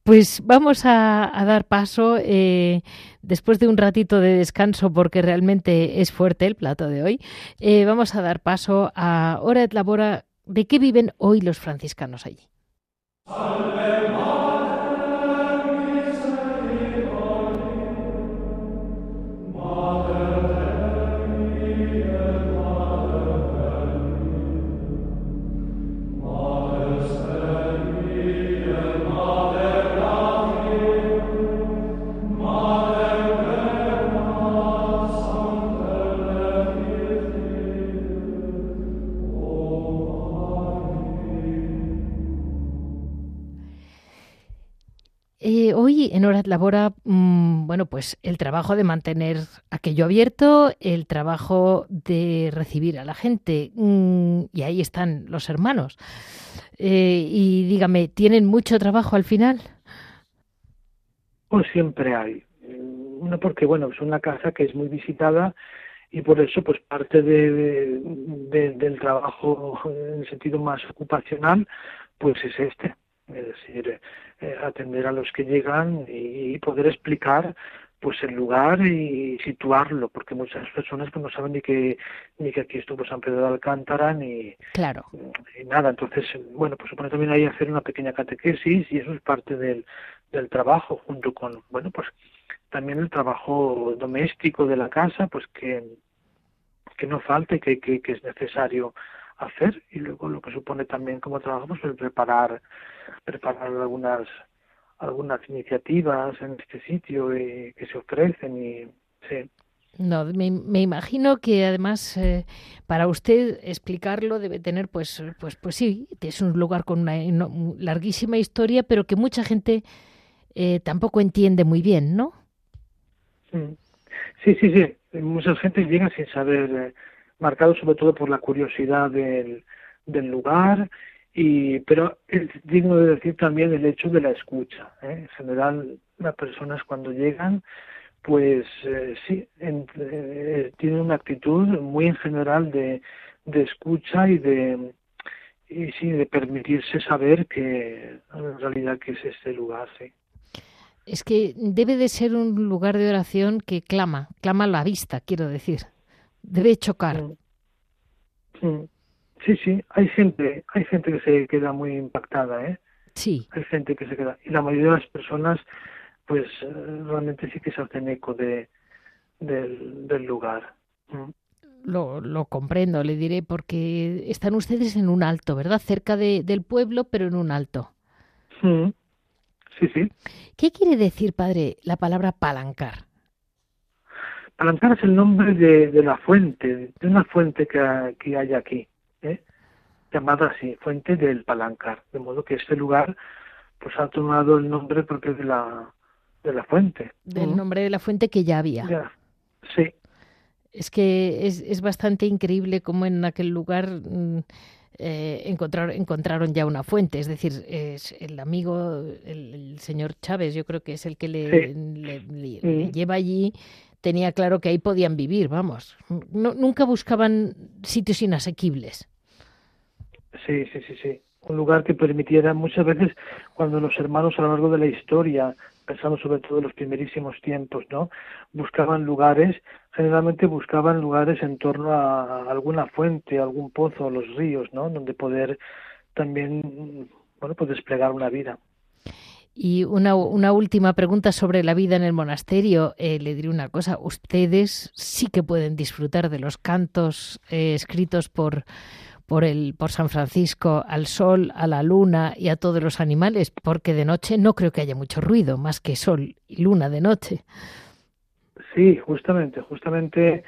Pues 0.04 0.42
vamos 0.44 0.86
a, 0.86 1.32
dar 1.46 1.64
paso, 1.66 2.18
eh, 2.20 2.82
después 3.22 3.60
de 3.60 3.68
un 3.68 3.78
ratito 3.78 4.20
de 4.20 4.38
descanso, 4.38 4.92
porque 4.92 5.22
realmente 5.22 6.02
es 6.02 6.12
fuerte 6.12 6.46
el 6.46 6.56
plato 6.56 6.88
de 6.88 7.04
hoy, 7.04 7.22
eh, 7.60 7.86
vamos 7.86 8.16
a 8.16 8.22
dar 8.22 8.40
paso 8.40 8.92
a 8.96 9.40
Hora 9.42 9.68
de 9.68 9.74
Labora. 9.74 10.26
¿De 10.46 10.66
qué 10.66 10.80
viven 10.80 11.14
hoy 11.18 11.42
los 11.42 11.60
franciscanos 11.60 12.26
allí? 12.26 12.50
En 46.20 46.26
Horas 46.26 46.48
Labora, 46.48 46.92
mm, 47.06 47.66
bueno, 47.66 47.86
pues 47.86 48.20
el 48.24 48.38
trabajo 48.38 48.76
de 48.76 48.84
mantener 48.84 49.38
aquello 49.72 50.04
abierto, 50.04 50.72
el 50.82 51.08
trabajo 51.08 51.86
de 51.88 52.52
recibir 52.54 53.00
a 53.00 53.06
la 53.06 53.14
gente, 53.14 53.72
mm, 53.74 54.42
y 54.52 54.64
ahí 54.64 54.82
están 54.82 55.28
los 55.30 55.50
hermanos. 55.50 55.98
Eh, 56.78 57.26
y 57.26 57.66
dígame, 57.70 58.10
¿tienen 58.10 58.46
mucho 58.46 58.78
trabajo 58.80 59.16
al 59.16 59.24
final? 59.24 59.60
Pues 61.48 61.66
siempre 61.72 62.14
hay. 62.14 62.44
Una 63.22 63.38
porque, 63.38 63.66
bueno, 63.66 63.90
es 63.90 64.02
una 64.02 64.20
casa 64.20 64.52
que 64.52 64.66
es 64.66 64.76
muy 64.76 64.90
visitada 64.90 65.56
y 66.12 66.22
por 66.22 66.42
eso, 66.42 66.62
pues 66.62 66.82
parte 66.82 67.22
de, 67.22 68.02
del 68.76 69.00
trabajo 69.00 69.80
en 69.86 70.26
sentido 70.26 70.60
más 70.60 70.82
ocupacional, 70.90 71.66
pues 72.18 72.36
es 72.44 72.60
este 72.60 72.94
es 73.34 73.48
decir, 73.48 74.00
eh, 74.42 74.56
atender 74.64 75.08
a 75.08 75.12
los 75.12 75.32
que 75.32 75.46
llegan 75.46 76.06
y, 76.08 76.58
poder 76.60 76.88
explicar 76.88 77.56
pues 78.00 78.22
el 78.24 78.34
lugar 78.34 78.80
y 78.82 79.38
situarlo, 79.44 80.08
porque 80.08 80.34
muchas 80.34 80.70
personas 80.70 81.10
pues 81.12 81.22
no 81.22 81.30
saben 81.30 81.52
ni 81.52 81.62
que 81.62 81.98
ni 82.38 82.52
que 82.54 82.62
aquí 82.62 82.78
estuvo 82.78 83.04
San 83.04 83.20
Pedro 83.20 83.42
de 83.42 83.48
Alcántara 83.48 84.14
ni, 84.14 84.56
claro. 84.74 85.06
nada. 85.66 85.90
Entonces, 85.90 86.26
bueno, 86.54 86.78
pues 86.78 86.90
supone 86.90 87.10
también 87.10 87.32
ahí 87.32 87.46
hacer 87.46 87.70
una 87.70 87.82
pequeña 87.82 88.14
catequesis 88.14 88.90
y 88.90 88.98
eso 88.98 89.14
es 89.14 89.22
parte 89.22 89.58
del, 89.58 89.86
del 90.32 90.48
trabajo, 90.48 91.02
junto 91.06 91.34
con, 91.34 91.62
bueno, 91.70 91.92
pues 91.92 92.08
también 92.70 93.00
el 93.00 93.10
trabajo 93.10 93.96
doméstico 93.98 94.66
de 94.66 94.78
la 94.78 94.90
casa, 94.90 95.28
pues 95.28 95.46
que, 95.48 95.84
que 96.98 97.08
no 97.08 97.20
falte, 97.20 97.60
que, 97.60 97.80
que, 97.80 98.02
que 98.02 98.14
es 98.14 98.24
necesario 98.24 98.94
hacer 99.40 99.82
y 99.92 100.00
luego 100.00 100.30
lo 100.30 100.42
que 100.42 100.52
supone 100.52 100.86
también 100.86 101.20
como 101.20 101.40
trabajamos 101.40 101.80
es 101.84 101.96
preparar 101.96 102.62
preparar 103.24 103.68
algunas 103.68 104.28
algunas 105.00 105.40
iniciativas 105.50 106.40
en 106.42 106.58
este 106.60 106.82
sitio 106.82 107.36
y, 107.36 107.74
que 107.74 107.86
se 107.88 107.98
ofrecen 107.98 108.58
y 108.58 108.88
sí 109.28 109.50
no, 109.98 110.24
me, 110.26 110.52
me, 110.52 110.82
imagino 110.82 111.38
que 111.38 111.66
además 111.66 112.16
eh, 112.16 112.46
para 112.88 113.08
usted 113.08 113.60
explicarlo 113.64 114.40
debe 114.40 114.60
tener, 114.60 114.88
pues, 114.88 115.22
pues, 115.40 115.58
pues 115.58 115.76
sí, 115.76 116.08
es 116.22 116.42
un 116.42 116.58
lugar 116.58 116.86
con 116.86 117.02
una 117.02 117.18
larguísima 117.78 118.38
historia, 118.38 118.84
pero 118.84 119.04
que 119.04 119.18
mucha 119.18 119.44
gente 119.44 119.84
eh, 120.56 120.80
tampoco 120.80 121.20
entiende 121.20 121.66
muy 121.66 121.82
bien, 121.82 122.16
¿no? 122.16 122.34
Sí, 123.52 124.56
sí, 124.56 124.72
sí. 124.72 125.20
Mucha 125.20 125.56
gente 125.56 125.84
llega 125.84 126.10
sin 126.12 126.28
saber 126.28 126.70
eh, 126.72 126.94
marcado 127.40 127.76
sobre 127.76 127.96
todo 127.96 128.14
por 128.14 128.30
la 128.30 128.38
curiosidad 128.38 129.10
del, 129.10 129.64
lugar, 130.06 130.90
y, 131.34 131.80
pero 131.82 132.18
es 132.28 132.50
digno 132.64 132.98
de 132.98 133.16
decir 133.16 133.38
también 133.38 133.74
el 133.74 133.86
hecho 133.86 134.10
de 134.10 134.22
la 134.22 134.32
escucha. 134.32 134.92
¿eh? 135.02 135.22
En 135.22 135.28
general, 135.30 135.98
las 136.18 136.36
personas 136.36 136.84
cuando 136.84 137.12
llegan, 137.12 137.64
pues 138.24 138.66
eh, 138.84 139.16
sí, 139.28 139.48
eh, 139.60 140.72
tienen 140.78 141.00
una 141.00 141.16
actitud 141.16 141.68
muy 141.68 142.08
en 142.08 142.16
general 142.16 142.72
de, 142.72 143.02
de 143.46 143.62
escucha 143.62 144.28
y 144.28 144.38
de 144.38 144.94
y 145.70 145.92
sí, 146.00 146.10
de 146.10 146.26
permitirse 146.26 147.00
saber 147.02 147.46
que 147.46 148.20
en 148.34 148.60
realidad 148.60 148.98
que 148.98 149.12
es 149.12 149.24
este 149.24 149.54
lugar, 149.54 149.88
sí. 150.00 150.12
Es 151.06 151.24
que 151.24 151.54
debe 151.56 151.96
de 151.96 152.10
ser 152.10 152.36
un 152.36 152.68
lugar 152.68 152.98
de 152.98 153.08
oración 153.10 153.62
que 153.62 153.82
clama, 153.82 154.30
clama 154.42 154.64
a 154.64 154.68
la 154.68 154.84
vista, 154.84 155.22
quiero 155.22 155.48
decir. 155.48 155.82
Debe 156.42 156.76
chocar. 156.78 157.24
Sí, 159.46 159.56
sí, 159.64 159.82
hay 159.90 160.08
gente, 160.10 160.66
hay 160.74 160.84
gente 160.86 161.12
que 161.12 161.20
se 161.22 161.48
queda 161.48 161.72
muy 161.72 161.96
impactada, 161.96 162.66
¿eh? 162.66 162.80
Sí. 163.16 163.48
Hay 163.52 163.64
gente 163.66 163.96
que 163.96 164.06
se 164.08 164.16
queda. 164.16 164.38
Y 164.44 164.50
la 164.50 164.62
mayoría 164.62 164.92
de 164.92 165.00
las 165.00 165.08
personas, 165.08 165.60
pues 166.26 166.46
eh, 166.62 167.04
realmente 167.06 167.50
sí 167.52 167.60
que 167.60 167.72
se 167.72 167.82
hacen 167.82 168.10
eco 168.10 168.34
de, 168.34 168.70
del, 169.40 170.08
del 170.08 170.24
lugar. 170.24 170.76
lo, 171.84 172.20
lo, 172.22 172.46
comprendo, 172.46 173.04
le 173.04 173.16
diré, 173.16 173.42
porque 173.42 174.30
están 174.30 174.54
ustedes 174.56 174.96
en 174.96 175.10
un 175.10 175.24
alto, 175.24 175.56
¿verdad? 175.56 175.80
Cerca 175.80 176.18
de, 176.18 176.44
del 176.44 176.64
pueblo, 176.64 177.06
pero 177.06 177.28
en 177.28 177.36
un 177.36 177.52
alto. 177.52 177.94
Mm. 178.62 178.90
Sí, 179.80 179.88
sí. 179.94 180.10
¿Qué 180.58 180.72
quiere 180.72 180.98
decir, 180.98 181.34
padre, 181.34 181.78
la 181.84 181.96
palabra 181.96 182.34
palancar? 182.34 183.09
Palancar 184.60 184.92
es 184.98 185.04
el 185.04 185.16
nombre 185.16 185.54
de, 185.54 185.88
de 185.88 186.04
la 186.04 186.18
fuente, 186.18 186.92
de 187.00 187.08
una 187.08 187.24
fuente 187.24 187.66
que, 187.66 187.80
que 188.20 188.36
hay 188.38 188.54
aquí, 188.54 188.86
¿eh? 189.22 189.42
llamada 190.12 190.48
así, 190.48 190.76
Fuente 190.82 191.16
del 191.16 191.46
Palancar. 191.46 192.04
De 192.12 192.20
modo 192.20 192.44
que 192.44 192.56
este 192.56 192.76
lugar 192.76 193.16
pues 193.80 193.96
ha 193.98 194.10
tomado 194.10 194.58
el 194.58 194.70
nombre 194.70 195.04
propio 195.04 195.34
de 195.34 195.46
la, 195.46 195.94
de 196.44 196.52
la 196.54 196.66
fuente. 196.66 197.12
Del 197.24 197.56
nombre 197.56 197.80
de 197.82 197.90
la 197.90 198.00
fuente 198.00 198.28
que 198.28 198.44
ya 198.44 198.60
había. 198.60 198.86
Ya. 198.90 199.12
Sí. 199.76 199.94
Es 200.74 200.92
que 200.92 201.48
es, 201.48 201.62
es 201.62 201.80
bastante 201.80 202.26
increíble 202.26 202.82
cómo 202.82 203.06
en 203.06 203.24
aquel 203.24 203.48
lugar 203.48 203.88
mm, 203.90 204.40
eh, 204.98 205.44
encontrar, 205.46 205.92
encontraron 205.92 206.54
ya 206.54 206.66
una 206.66 206.84
fuente. 206.84 207.20
Es 207.20 207.28
decir, 207.28 207.54
es 207.70 208.14
el 208.20 208.38
amigo, 208.42 209.06
el, 209.26 209.54
el 209.54 209.80
señor 209.80 210.16
Chávez, 210.22 210.54
yo 210.54 210.66
creo 210.66 210.82
que 210.82 210.92
es 210.94 211.06
el 211.06 211.16
que 211.16 211.30
le, 211.30 211.46
Sí. 211.50 211.74
le- 211.74 212.20
le- 212.20 212.60
le 212.62 212.92
lleva 212.92 213.14
allí, 213.14 213.54
tenía 214.02 214.32
claro 214.32 214.60
que 214.60 214.70
ahí 214.70 214.80
podían 214.80 215.16
vivir, 215.18 215.48
vamos. 215.48 215.98
No- 216.32 216.54
nunca 216.54 216.86
buscaban 216.86 217.54
sitios 217.84 218.22
inasequibles. 218.22 219.10
Sí, 220.46 220.66
sí, 220.68 220.82
sí, 220.88 220.96
sí. 221.02 221.22
Un 221.42 221.58
lugar 221.58 221.84
que 221.84 221.94
permitiera 221.94 222.54
muchas 222.54 222.86
veces 222.86 223.12
cuando 223.54 223.80
los 223.80 223.98
hermanos 223.98 224.36
a 224.38 224.42
lo 224.42 224.50
largo 224.50 224.70
de 224.70 224.78
la 224.78 224.86
historia, 224.88 225.56
pensando 225.86 226.18
sobre 226.18 226.40
todo 226.42 226.58
en 226.58 226.66
los 226.66 226.74
primerísimos 226.74 227.40
tiempos, 227.42 227.86
¿no? 227.90 228.10
Buscaban 228.52 229.06
lugares, 229.06 229.56
generalmente 229.94 230.46
buscaban 230.46 231.02
lugares 231.02 231.42
en 231.42 231.58
torno 231.58 231.94
a 231.94 232.52
alguna 232.52 232.88
fuente, 232.88 233.40
algún 233.40 233.72
pozo, 233.72 234.10
los 234.10 234.28
ríos, 234.36 234.68
¿no? 234.74 234.90
Donde 234.90 235.14
poder 235.14 235.58
también, 236.14 237.10
bueno, 237.40 237.56
pues 237.56 237.70
desplegar 237.70 238.12
una 238.12 238.30
vida. 238.30 238.60
Y 239.54 239.84
una, 239.84 240.16
una 240.16 240.54
última 240.54 240.94
pregunta 240.94 241.32
sobre 241.32 241.64
la 241.64 241.74
vida 241.74 241.96
en 241.96 242.04
el 242.04 242.14
monasterio. 242.14 242.96
Eh, 242.98 243.20
le 243.20 243.36
diré 243.36 243.50
una 243.50 243.70
cosa, 243.70 243.98
ustedes 244.00 244.92
sí 244.96 245.28
que 245.28 245.44
pueden 245.44 245.76
disfrutar 245.76 246.30
de 246.30 246.40
los 246.40 246.58
cantos 246.58 247.42
eh, 247.50 247.74
escritos 247.74 248.30
por, 248.30 248.64
por, 249.26 249.44
el, 249.44 249.76
por 249.78 249.92
San 249.92 250.10
Francisco 250.10 250.84
al 250.88 251.08
sol, 251.08 251.52
a 251.56 251.68
la 251.68 251.84
luna 251.84 252.34
y 252.38 252.50
a 252.50 252.56
todos 252.56 252.82
los 252.82 253.00
animales, 253.02 253.52
porque 253.52 253.94
de 253.94 254.06
noche 254.06 254.38
no 254.38 254.54
creo 254.54 254.72
que 254.72 254.82
haya 254.82 254.96
mucho 254.96 255.22
ruido, 255.22 255.58
más 255.58 255.80
que 255.82 255.96
sol 255.96 256.36
y 256.48 256.64
luna 256.64 256.90
de 256.90 257.02
noche. 257.02 257.44
Sí, 258.74 258.98
justamente, 258.98 259.62
justamente 259.62 260.44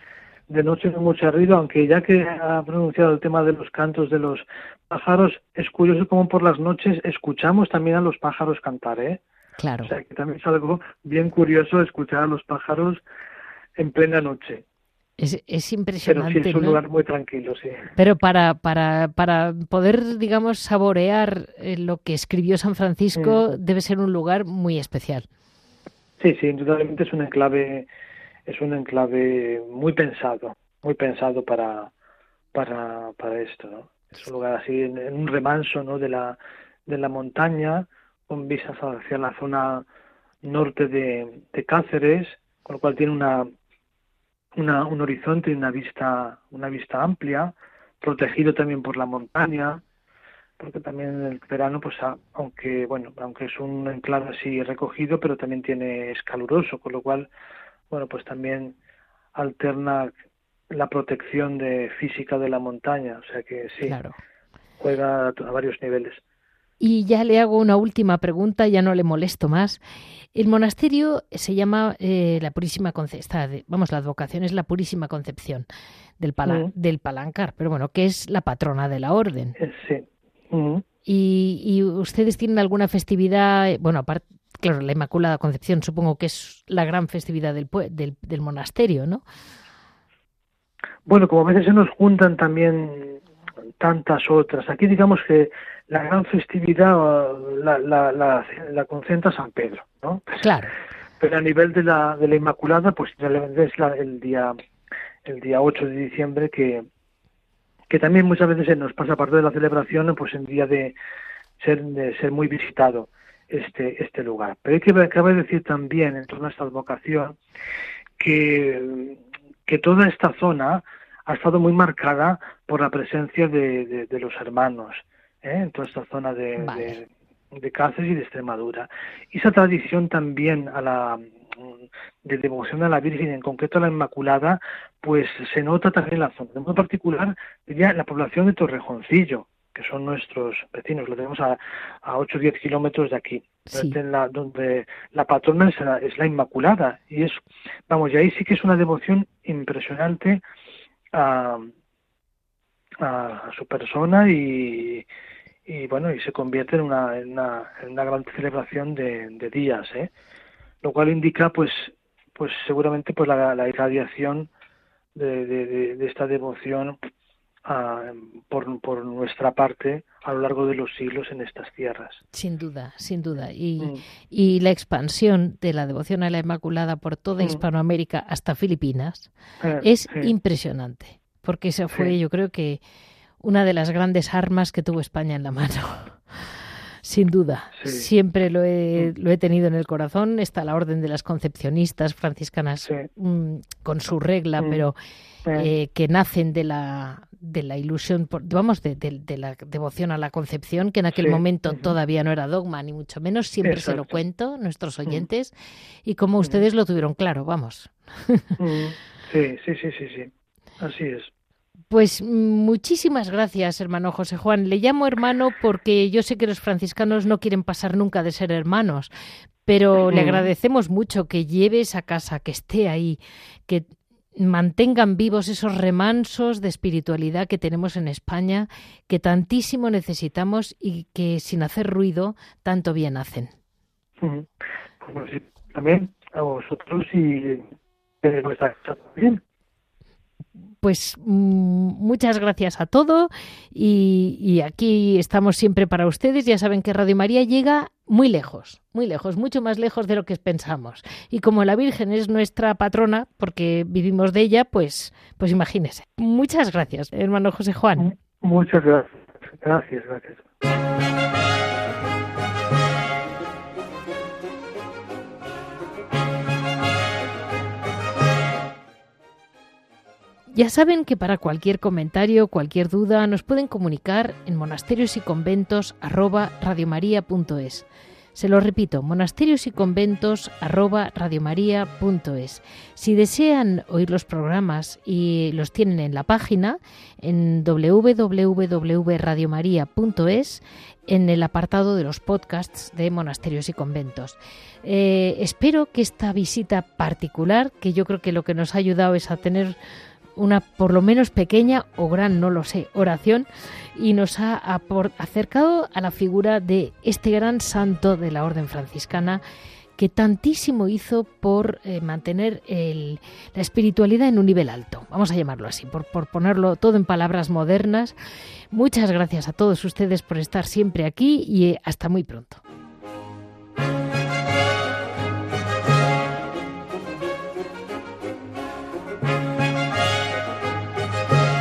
de 0.52 0.64
noche 0.64 0.90
no 0.90 0.98
hay 0.98 1.04
mucho 1.04 1.32
ruido, 1.32 1.56
aunque 1.58 1.88
ya 1.88 2.02
que 2.02 2.22
ha 2.24 2.62
pronunciado 2.64 3.14
el 3.14 3.20
tema 3.20 3.44
de 3.44 3.54
los 3.54 3.70
cantos 3.72 4.10
de 4.10 4.20
los 4.20 4.40
pájaros, 4.88 5.32
es 5.54 5.70
curioso 5.70 6.08
cómo 6.08 6.28
por 6.28 6.44
las 6.44 6.60
noches 6.60 7.00
escuchamos 7.04 7.70
también 7.70 7.96
a 7.98 8.02
los 8.02 8.18
pájaros 8.18 8.60
cantar, 8.62 9.00
¿eh? 9.00 9.22
Claro. 9.58 9.86
O 9.86 9.88
sea, 9.88 10.04
que 10.04 10.14
también 10.16 10.40
es 10.40 10.48
algo 10.48 10.80
bien 11.04 11.30
curioso 11.30 11.82
escuchar 11.82 12.24
a 12.24 12.28
los 12.28 12.44
pájaros 12.44 12.98
en 13.76 13.92
plena 13.92 14.22
noche. 14.22 14.66
Es, 15.18 15.34
es 15.34 15.44
Pero 15.48 15.60
sí 15.60 15.76
impresionante. 15.76 16.50
es 16.50 16.56
un 16.56 16.62
¿no? 16.62 16.68
lugar 16.70 16.90
muy 16.90 17.04
tranquilo, 17.04 17.54
sí. 17.62 17.70
Pero 17.96 18.16
para, 18.16 18.56
para, 18.56 19.10
para 19.14 19.54
poder, 19.70 20.18
digamos, 20.18 20.60
saborear 20.60 21.48
eh, 21.58 21.78
lo 21.78 21.98
que 21.98 22.14
escribió 22.14 22.58
San 22.58 22.76
Francisco, 22.76 23.56
debe 23.58 23.82
ser 23.82 24.00
un 24.00 24.12
lugar 24.12 24.46
muy 24.46 24.80
especial. 24.80 25.26
Sí, 26.22 26.36
sí, 26.40 26.48
indudablemente 26.48 27.04
es 27.04 27.14
un 27.14 27.22
enclave, 27.22 27.88
es 28.52 28.62
un 28.62 28.74
enclave 28.74 29.62
muy 29.70 29.94
pensado, 29.94 30.56
muy 30.82 30.94
pensado 30.94 31.44
para, 31.44 31.92
para, 32.52 33.12
para 33.18 33.42
esto. 33.42 33.90
Es 34.12 34.28
un 34.28 34.34
lugar 34.34 34.56
así 34.56 34.82
en, 34.82 35.14
un 35.14 35.28
remanso, 35.28 35.84
¿no? 35.84 35.98
De 35.98 36.10
la, 36.10 36.38
de 36.86 36.98
la 36.98 37.10
montaña, 37.10 37.88
con 38.28 38.48
vistas 38.48 38.78
hacia 38.78 39.18
la 39.18 39.34
zona 39.40 39.86
norte 40.42 40.88
de, 40.88 41.42
de 41.54 41.66
Cáceres, 41.66 42.28
con 42.64 42.76
lo 42.76 42.80
cual 42.80 42.96
tiene 42.96 43.14
una, 43.14 43.48
una, 44.56 44.86
un 44.86 45.02
horizonte 45.02 45.52
y 45.52 45.54
una 45.54 45.72
vista, 45.72 46.40
una 46.52 46.70
vista 46.70 47.02
amplia, 47.02 47.54
protegido 48.00 48.54
también 48.54 48.82
por 48.82 48.98
la 48.98 49.06
montaña, 49.06 49.82
porque 50.58 50.80
también 50.80 51.10
en 51.10 51.26
el 51.28 51.42
verano, 51.50 51.80
pues 51.80 51.96
aunque 52.34 52.86
bueno, 52.86 53.14
aunque 53.18 53.46
es 53.46 53.60
un 53.60 53.88
enclave 53.88 54.30
así 54.30 54.62
recogido, 54.62 55.20
pero 55.20 55.38
también 55.38 55.62
tiene 55.62 56.12
es 56.12 56.22
caluroso, 56.24 56.80
con 56.80 56.92
lo 56.92 57.02
cual, 57.02 57.30
bueno, 57.92 58.08
pues 58.08 58.26
también 58.26 58.76
alterna 59.34 60.12
la 60.70 60.88
protección 60.88 61.58
de 61.58 61.90
física 62.00 62.38
de 62.40 62.50
la 62.50 62.58
montaña, 62.60 63.20
o 63.20 63.32
sea 63.32 63.44
que 63.44 63.68
sí, 63.80 63.88
Claro. 63.88 64.12
juega 64.80 65.28
a, 65.28 65.32
varios 65.52 65.76
niveles. 65.82 66.14
Y 66.80 67.06
ya 67.06 67.24
le 67.24 67.40
hago 67.40 67.60
una 67.60 67.76
última 67.76 68.18
pregunta, 68.18 68.68
ya 68.68 68.82
no 68.82 68.96
le 68.96 69.04
molesto 69.04 69.48
más. 69.50 69.80
El 70.34 70.48
monasterio 70.48 71.24
se 71.30 71.54
llama 71.54 71.96
eh, 72.00 72.40
la 72.42 72.50
Purísima 72.52 72.92
Concepción, 72.92 73.64
vamos, 73.68 73.92
la 73.92 74.00
advocación 74.00 74.44
es 74.44 74.52
la 74.54 74.64
Purísima 74.64 75.08
Concepción 75.08 75.68
del, 76.18 76.34
pala- 76.34 76.72
del 76.74 76.98
Palancar, 77.00 77.54
pero 77.56 77.70
bueno, 77.70 77.90
que 77.90 78.06
es 78.06 78.30
la 78.30 78.42
patrona 78.42 78.90
de 78.90 79.00
la 79.00 79.14
orden. 79.14 79.54
Eh, 79.60 79.72
sí. 79.88 79.96
Y 81.04 81.84
ustedes 81.84 82.38
tienen 82.38 82.60
alguna 82.60 82.88
festividad, 82.88 83.70
eh, 83.72 83.78
bueno, 83.80 84.00
aparte, 84.00 84.26
claro, 84.62 84.80
la 84.82 84.92
Inmaculada 84.94 85.38
Concepción 85.38 85.84
supongo 85.84 86.18
que 86.18 86.28
es 86.28 86.64
la 86.68 86.86
gran 86.86 87.08
festividad 87.08 87.54
del, 87.54 87.68
del, 87.90 88.16
del 88.22 88.42
monasterio, 88.42 89.06
¿no? 89.06 89.24
Bueno, 91.04 91.28
como 91.28 91.42
a 91.42 91.52
veces 91.52 91.66
se 91.66 91.74
nos 91.74 91.90
juntan 91.90 92.38
también 92.38 93.20
tantas 93.78 94.30
otras. 94.30 94.70
Aquí 94.70 94.88
digamos 94.88 95.20
que 95.28 95.50
la 95.88 96.04
gran 96.04 96.26
festividad 96.26 96.96
la, 97.64 97.78
la, 97.80 98.12
la, 98.12 98.46
la 98.72 98.86
concentra 98.86 99.32
San 99.32 99.52
Pedro, 99.52 99.84
¿no? 100.02 100.22
Claro, 100.42 100.68
Pero 101.20 101.38
a 101.38 101.42
nivel 101.42 101.74
de 101.74 101.84
la, 101.84 102.16
de 102.18 102.28
la 102.28 102.36
Inmaculada, 102.36 102.92
pues 102.94 103.12
realmente 103.18 103.66
es 103.66 103.78
la- 103.78 103.96
el 103.96 104.20
día 104.20 104.54
el 105.24 105.40
día 105.40 105.62
8 105.62 105.86
de 105.86 105.96
diciembre 105.96 106.50
que, 106.50 106.84
que 107.88 108.00
también 108.00 108.26
muchas 108.26 108.48
veces 108.50 108.66
se 108.66 108.76
nos 108.76 108.92
pasa 108.94 109.14
aparte 109.14 109.36
de 109.36 109.44
la 109.44 109.52
celebración, 109.52 110.16
pues 110.16 110.34
en 110.34 110.46
día 110.46 110.66
de 110.66 110.96
ser, 111.64 111.84
de 111.84 112.18
ser 112.18 112.32
muy 112.32 112.48
visitado 112.48 113.10
este, 113.52 114.04
este 114.04 114.24
lugar. 114.24 114.58
Pero 114.62 114.76
hay 114.76 114.82
que 114.82 115.10
cabe 115.10 115.34
decir 115.34 115.64
también 115.64 116.16
en 116.16 116.26
torno 116.26 116.48
a 116.48 116.50
esta 116.52 116.64
advocación 116.64 117.38
que, 118.18 119.18
que 119.66 119.78
toda 119.80 120.08
esta 120.08 120.34
zona 120.40 120.84
ha 121.26 121.34
estado 121.34 121.60
muy 121.60 121.74
marcada 121.74 122.40
por 122.66 122.82
la 122.82 122.90
presencia 122.90 123.48
de, 123.48 123.86
de, 123.86 124.06
de 124.08 124.20
los 124.20 124.34
hermanos, 124.40 124.96
¿eh? 125.42 125.60
en 125.64 125.72
toda 125.72 125.88
esta 125.88 126.06
zona 126.06 126.34
de, 126.34 126.58
Vale. 126.58 127.08
de, 127.52 127.60
de 127.60 127.72
Cáceres 127.72 128.12
y 128.12 128.16
de 128.16 128.22
Extremadura. 128.22 128.90
Y 129.30 129.38
esa 129.38 129.52
tradición 129.52 130.10
también 130.10 130.68
a 130.70 130.82
la 130.82 131.20
de 132.24 132.38
devoción 132.38 132.84
a 132.84 132.90
la 132.90 133.00
Virgen, 133.00 133.32
en 133.32 133.42
concreto 133.42 133.78
a 133.78 133.82
la 133.82 133.88
Inmaculada, 133.88 134.60
pues 135.00 135.28
se 135.54 135.62
nota 135.62 135.92
también 135.92 136.16
en 136.16 136.20
la 136.22 136.32
zona. 136.32 136.52
De 136.54 136.60
modo 136.60 136.76
particular, 136.76 137.36
diría 137.66 137.94
la 137.94 138.04
población 138.04 138.48
de 138.48 138.54
Torrejoncillo, 138.54 139.48
que 139.74 139.84
son 139.84 140.06
nuestros 140.06 140.56
vecinos, 140.74 141.08
lo 141.08 141.16
tenemos 141.16 141.40
a, 141.40 141.58
a 142.02 142.18
8 142.18 142.38
o 142.38 142.42
10 142.42 142.60
kilómetros 142.60 143.10
de 143.10 143.16
aquí, 143.16 143.44
Sí. 143.66 143.92
en 143.96 144.12
la- 144.12 144.28
donde 144.28 144.86
la 145.12 145.26
patrona 145.26 145.70
es 145.70 145.80
la, 145.80 145.98
es 146.00 146.18
la 146.18 146.26
Inmaculada. 146.26 147.00
Y 147.10 147.24
es, 147.24 147.32
vamos, 147.88 148.12
y 148.12 148.18
ahí 148.18 148.32
sí 148.32 148.44
que 148.44 148.56
es 148.56 148.64
una 148.64 148.76
devoción 148.76 149.28
impresionante 149.44 150.42
a, 151.14 151.58
a, 153.00 153.52
su 153.58 153.66
persona 153.68 154.30
y, 154.30 155.06
y 155.66 155.88
bueno, 155.88 156.14
y 156.14 156.20
se 156.22 156.32
convierte 156.32 156.76
en 156.76 156.82
una, 156.84 157.18
en 157.18 157.32
una, 157.34 157.64
en 157.84 157.92
una 157.92 158.04
gran 158.04 158.24
celebración 158.36 158.96
de, 158.96 159.30
de 159.30 159.50
días, 159.50 159.88
¿eh? 159.96 160.10
Lo 160.82 160.92
cual 160.92 161.10
indica, 161.10 161.50
pues, 161.52 161.72
pues 162.34 162.52
seguramente 162.66 163.14
pues 163.14 163.28
la, 163.28 163.54
la 163.56 163.70
irradiación 163.70 164.50
de- 165.14 165.46
de 165.96 166.08
esta 166.08 166.26
devoción 166.26 166.98
por, 168.50 168.80
por 168.82 169.06
nuestra 169.06 169.52
parte 169.54 170.04
a 170.24 170.34
lo 170.34 170.42
largo 170.42 170.66
de 170.66 170.76
los 170.76 170.90
siglos 170.98 171.28
en 171.32 171.42
estas 171.42 171.72
tierras. 171.74 172.14
sin 172.32 172.58
duda, 172.58 172.94
sin 172.98 173.22
duda. 173.22 173.52
Y, 173.54 173.80
Mm. 173.82 173.94
y 174.30 174.60
la 174.62 174.72
expansión 174.72 175.58
de 175.62 175.74
la 175.74 175.86
devoción 175.88 176.24
a 176.24 176.30
la 176.30 176.40
Inmaculada 176.40 176.96
por 176.96 177.18
toda 177.18 177.44
Mm. 177.44 177.48
Hispanoamérica 177.48 178.20
hasta 178.20 178.56
Filipinas 178.56 179.32
Eh, 179.64 179.80
es 179.84 180.02
sí. 180.12 180.20
impresionante, 180.28 181.22
porque 181.42 181.70
esa 181.70 181.88
fue, 181.88 182.10
Sí. 182.12 182.20
yo 182.20 182.30
creo 182.30 182.50
que 182.50 182.82
una 183.40 183.64
de 183.66 183.74
las 183.74 183.90
grandes 183.92 184.34
armas 184.34 184.72
que 184.72 184.84
tuvo 184.84 185.00
España 185.00 185.36
en 185.36 185.44
la 185.44 185.52
mano. 185.52 185.74
Sin 187.02 187.28
duda, 187.28 187.72
Sí. 187.84 187.90
siempre 187.90 188.50
lo 188.50 188.64
he, 188.64 189.14
Mm. 189.18 189.22
lo 189.24 189.32
he 189.32 189.38
tenido 189.38 189.68
en 189.68 189.74
el 189.74 189.86
corazón. 189.88 190.40
Está 190.40 190.64
la 190.64 190.76
orden 190.76 191.02
de 191.02 191.08
las 191.08 191.24
concepcionistas 191.24 192.14
franciscanas 192.14 192.82
Sí. 192.82 192.94
mm, 193.16 193.56
con 193.84 194.02
su 194.02 194.20
regla, 194.20 194.62
Mm. 194.62 194.70
pero 194.70 194.96
Eh, 195.44 195.90
que 195.96 196.08
nacen 196.08 196.54
de 196.54 196.64
la, 196.64 197.28
de 197.40 197.64
la 197.64 197.76
ilusión, 197.76 198.28
por- 198.28 198.44
vamos, 198.44 198.84
de, 198.84 198.96
de- 198.96 199.22
de 199.26 199.38
la 199.40 199.56
devoción 199.66 200.12
a 200.12 200.20
la 200.20 200.30
concepción, 200.30 200.92
que 200.92 201.00
en 201.00 201.08
aquel 201.08 201.30
momento 201.32 201.74
todavía 201.74 202.24
no 202.24 202.32
era 202.32 202.46
dogma, 202.46 202.84
ni 202.84 202.94
mucho 202.94 203.20
menos. 203.22 203.48
Siempre 203.48 203.78
se 203.80 203.96
lo 203.96 204.06
cuento, 204.06 204.58
nuestros 204.58 205.00
oyentes, 205.00 205.52
y 206.04 206.14
como 206.14 206.38
ustedes 206.38 206.76
lo 206.76 206.86
tuvieron 206.86 207.16
claro, 207.16 207.44
vamos. 207.44 207.90
sí, 209.32 209.58
sí, 209.66 209.74
sí, 209.82 209.90
sí, 209.98 210.08
sí. 210.16 210.32
Así 210.80 211.04
es. 211.06 211.24
Pues 211.88 212.22
muchísimas 212.22 213.30
gracias, 213.30 213.82
hermano 213.82 214.12
José 214.12 214.38
Juan. 214.38 214.70
Le 214.70 214.78
llamo 214.78 215.08
hermano 215.08 215.50
porque 215.62 216.10
yo 216.10 216.24
sé 216.24 216.38
que 216.38 216.48
los 216.48 216.60
franciscanos 216.60 217.26
no 217.26 217.40
quieren 217.40 217.64
pasar 217.64 217.96
nunca 217.96 218.24
de 218.24 218.32
ser 218.32 218.52
hermanos, 218.52 219.12
pero 219.66 220.12
le 220.12 220.22
agradecemos 220.22 220.90
mucho 220.90 221.28
que 221.28 221.46
lleve 221.46 221.82
esa 221.82 222.02
casa, 222.02 222.40
que 222.40 222.52
esté 222.52 222.90
ahí, 222.90 223.20
que 223.68 223.86
mantengan 224.38 225.18
vivos 225.18 225.48
esos 225.48 225.78
remansos 225.78 226.62
de 226.62 226.70
espiritualidad 226.70 227.48
que 227.48 227.58
tenemos 227.58 227.98
en 227.98 228.08
España, 228.08 228.68
que 229.08 229.20
tantísimo 229.20 229.90
necesitamos 229.90 230.76
y 230.80 231.08
que 231.14 231.40
sin 231.40 231.64
hacer 231.64 231.88
ruido 231.88 232.36
tanto 232.64 232.94
bien 232.94 233.18
hacen. 233.18 233.50
Pues 234.20 235.42
también 235.74 236.14
a 236.34 236.42
vosotros 236.42 237.06
y 237.14 237.62
eh, 238.24 238.42
vuestra 238.44 238.76
bien 239.16 239.42
pues 240.82 241.16
mm, 241.20 242.06
muchas 242.06 242.40
gracias 242.40 242.82
a 242.82 242.88
todo 242.88 243.30
y, 243.72 244.62
aquí 244.66 245.18
estamos 245.18 245.56
siempre 245.56 245.88
para 245.88 246.08
ustedes. 246.08 246.46
Ya 246.46 246.58
saben 246.58 246.82
que 246.82 246.92
Radio 246.92 247.16
María 247.16 247.44
llega 247.44 247.88
muy 248.06 248.28
lejos, 248.28 248.82
muy 248.92 249.08
lejos, 249.08 249.38
mucho 249.38 249.62
más 249.62 249.80
lejos 249.80 250.08
de 250.08 250.16
lo 250.16 250.26
que 250.26 250.36
pensamos. 250.36 251.04
Y 251.30 251.40
como 251.40 251.64
la 251.64 251.76
Virgen 251.76 252.12
es 252.12 252.28
nuestra 252.28 252.76
patrona, 252.76 253.28
porque 253.38 253.86
vivimos 253.88 254.34
de 254.34 254.42
ella, 254.42 254.66
pues, 254.66 255.14
pues 255.38 255.52
imagínese. 255.52 256.06
Muchas 256.18 256.72
gracias, 256.74 257.10
hermano 257.14 257.52
José 257.52 257.74
Juan. 257.74 258.18
Muchas 258.42 258.84
gracias. 258.84 259.22
Gracias, 259.62 260.04
gracias. 260.06 260.81
Ya 270.54 270.70
saben 270.70 271.06
que 271.06 271.16
para 271.16 271.38
cualquier 271.38 271.80
comentario, 271.80 272.50
cualquier 272.50 272.90
duda, 272.90 273.26
nos 273.26 273.42
pueden 273.42 273.68
comunicar 273.68 274.36
en 274.46 274.58
monasterios 274.58 275.16
y 275.16 275.22
conventos 275.22 275.96
Se 278.34 278.50
lo 278.50 278.60
repito, 278.60 279.02
monasterios 279.02 279.66
y 279.68 279.72
conventos 279.72 280.52
Si 282.96 283.14
desean 283.14 283.86
oír 283.88 284.10
los 284.10 284.26
programas 284.26 285.00
y 285.06 285.52
los 285.54 285.72
tienen 285.72 286.02
en 286.02 286.14
la 286.14 286.24
página, 286.24 286.80
en 287.22 287.64
www.radiomaria.es, 287.64 290.64
en 291.08 291.30
el 291.30 291.44
apartado 291.44 291.96
de 291.96 292.04
los 292.04 292.20
podcasts 292.20 292.92
de 292.96 293.10
monasterios 293.10 293.70
y 293.70 293.74
conventos. 293.74 294.38
Eh, 294.84 295.38
espero 295.40 295.88
que 295.92 296.02
esta 296.02 296.34
visita 296.34 296.82
particular, 296.82 297.72
que 297.80 297.94
yo 297.94 298.06
creo 298.06 298.22
que 298.22 298.32
lo 298.32 298.44
que 298.44 298.54
nos 298.54 298.76
ha 298.76 298.80
ayudado 298.80 299.16
es 299.16 299.32
a 299.32 299.38
tener 299.38 299.78
una 300.36 300.62
por 300.62 300.94
lo 300.94 301.02
menos 301.02 301.30
pequeña 301.30 301.86
o 301.96 302.10
gran, 302.10 302.40
no 302.40 302.50
lo 302.50 302.64
sé, 302.64 302.88
oración 302.94 303.48
y 303.98 304.14
nos 304.14 304.40
ha 304.40 304.56
acercado 304.56 305.90
a 305.94 306.02
la 306.02 306.12
figura 306.12 306.60
de 306.60 306.94
este 307.04 307.32
gran 307.32 307.62
santo 307.62 308.18
de 308.18 308.32
la 308.32 308.44
orden 308.44 308.68
franciscana 308.68 309.42
que 310.02 310.10
tantísimo 310.10 310.88
hizo 310.88 311.26
por 311.26 311.80
eh, 311.84 312.02
mantener 312.02 312.64
la 312.68 313.62
espiritualidad 313.62 314.30
en 314.30 314.40
un 314.40 314.48
nivel 314.48 314.70
alto, 314.70 315.06
vamos 315.12 315.30
a 315.32 315.36
llamarlo 315.36 315.68
así, 315.68 315.86
por, 315.86 316.06
ponerlo 316.26 316.76
todo 316.76 316.98
en 316.98 317.06
palabras 317.06 317.52
modernas. 317.52 318.16
Muchas 318.72 319.12
gracias 319.12 319.48
a 319.48 319.54
todos 319.54 319.86
ustedes 319.86 320.24
por 320.24 320.40
estar 320.40 320.66
siempre 320.66 321.06
aquí 321.06 321.46
y 321.48 321.66
eh, 321.66 321.82
hasta 321.84 322.10
muy 322.10 322.24
pronto. 322.24 322.58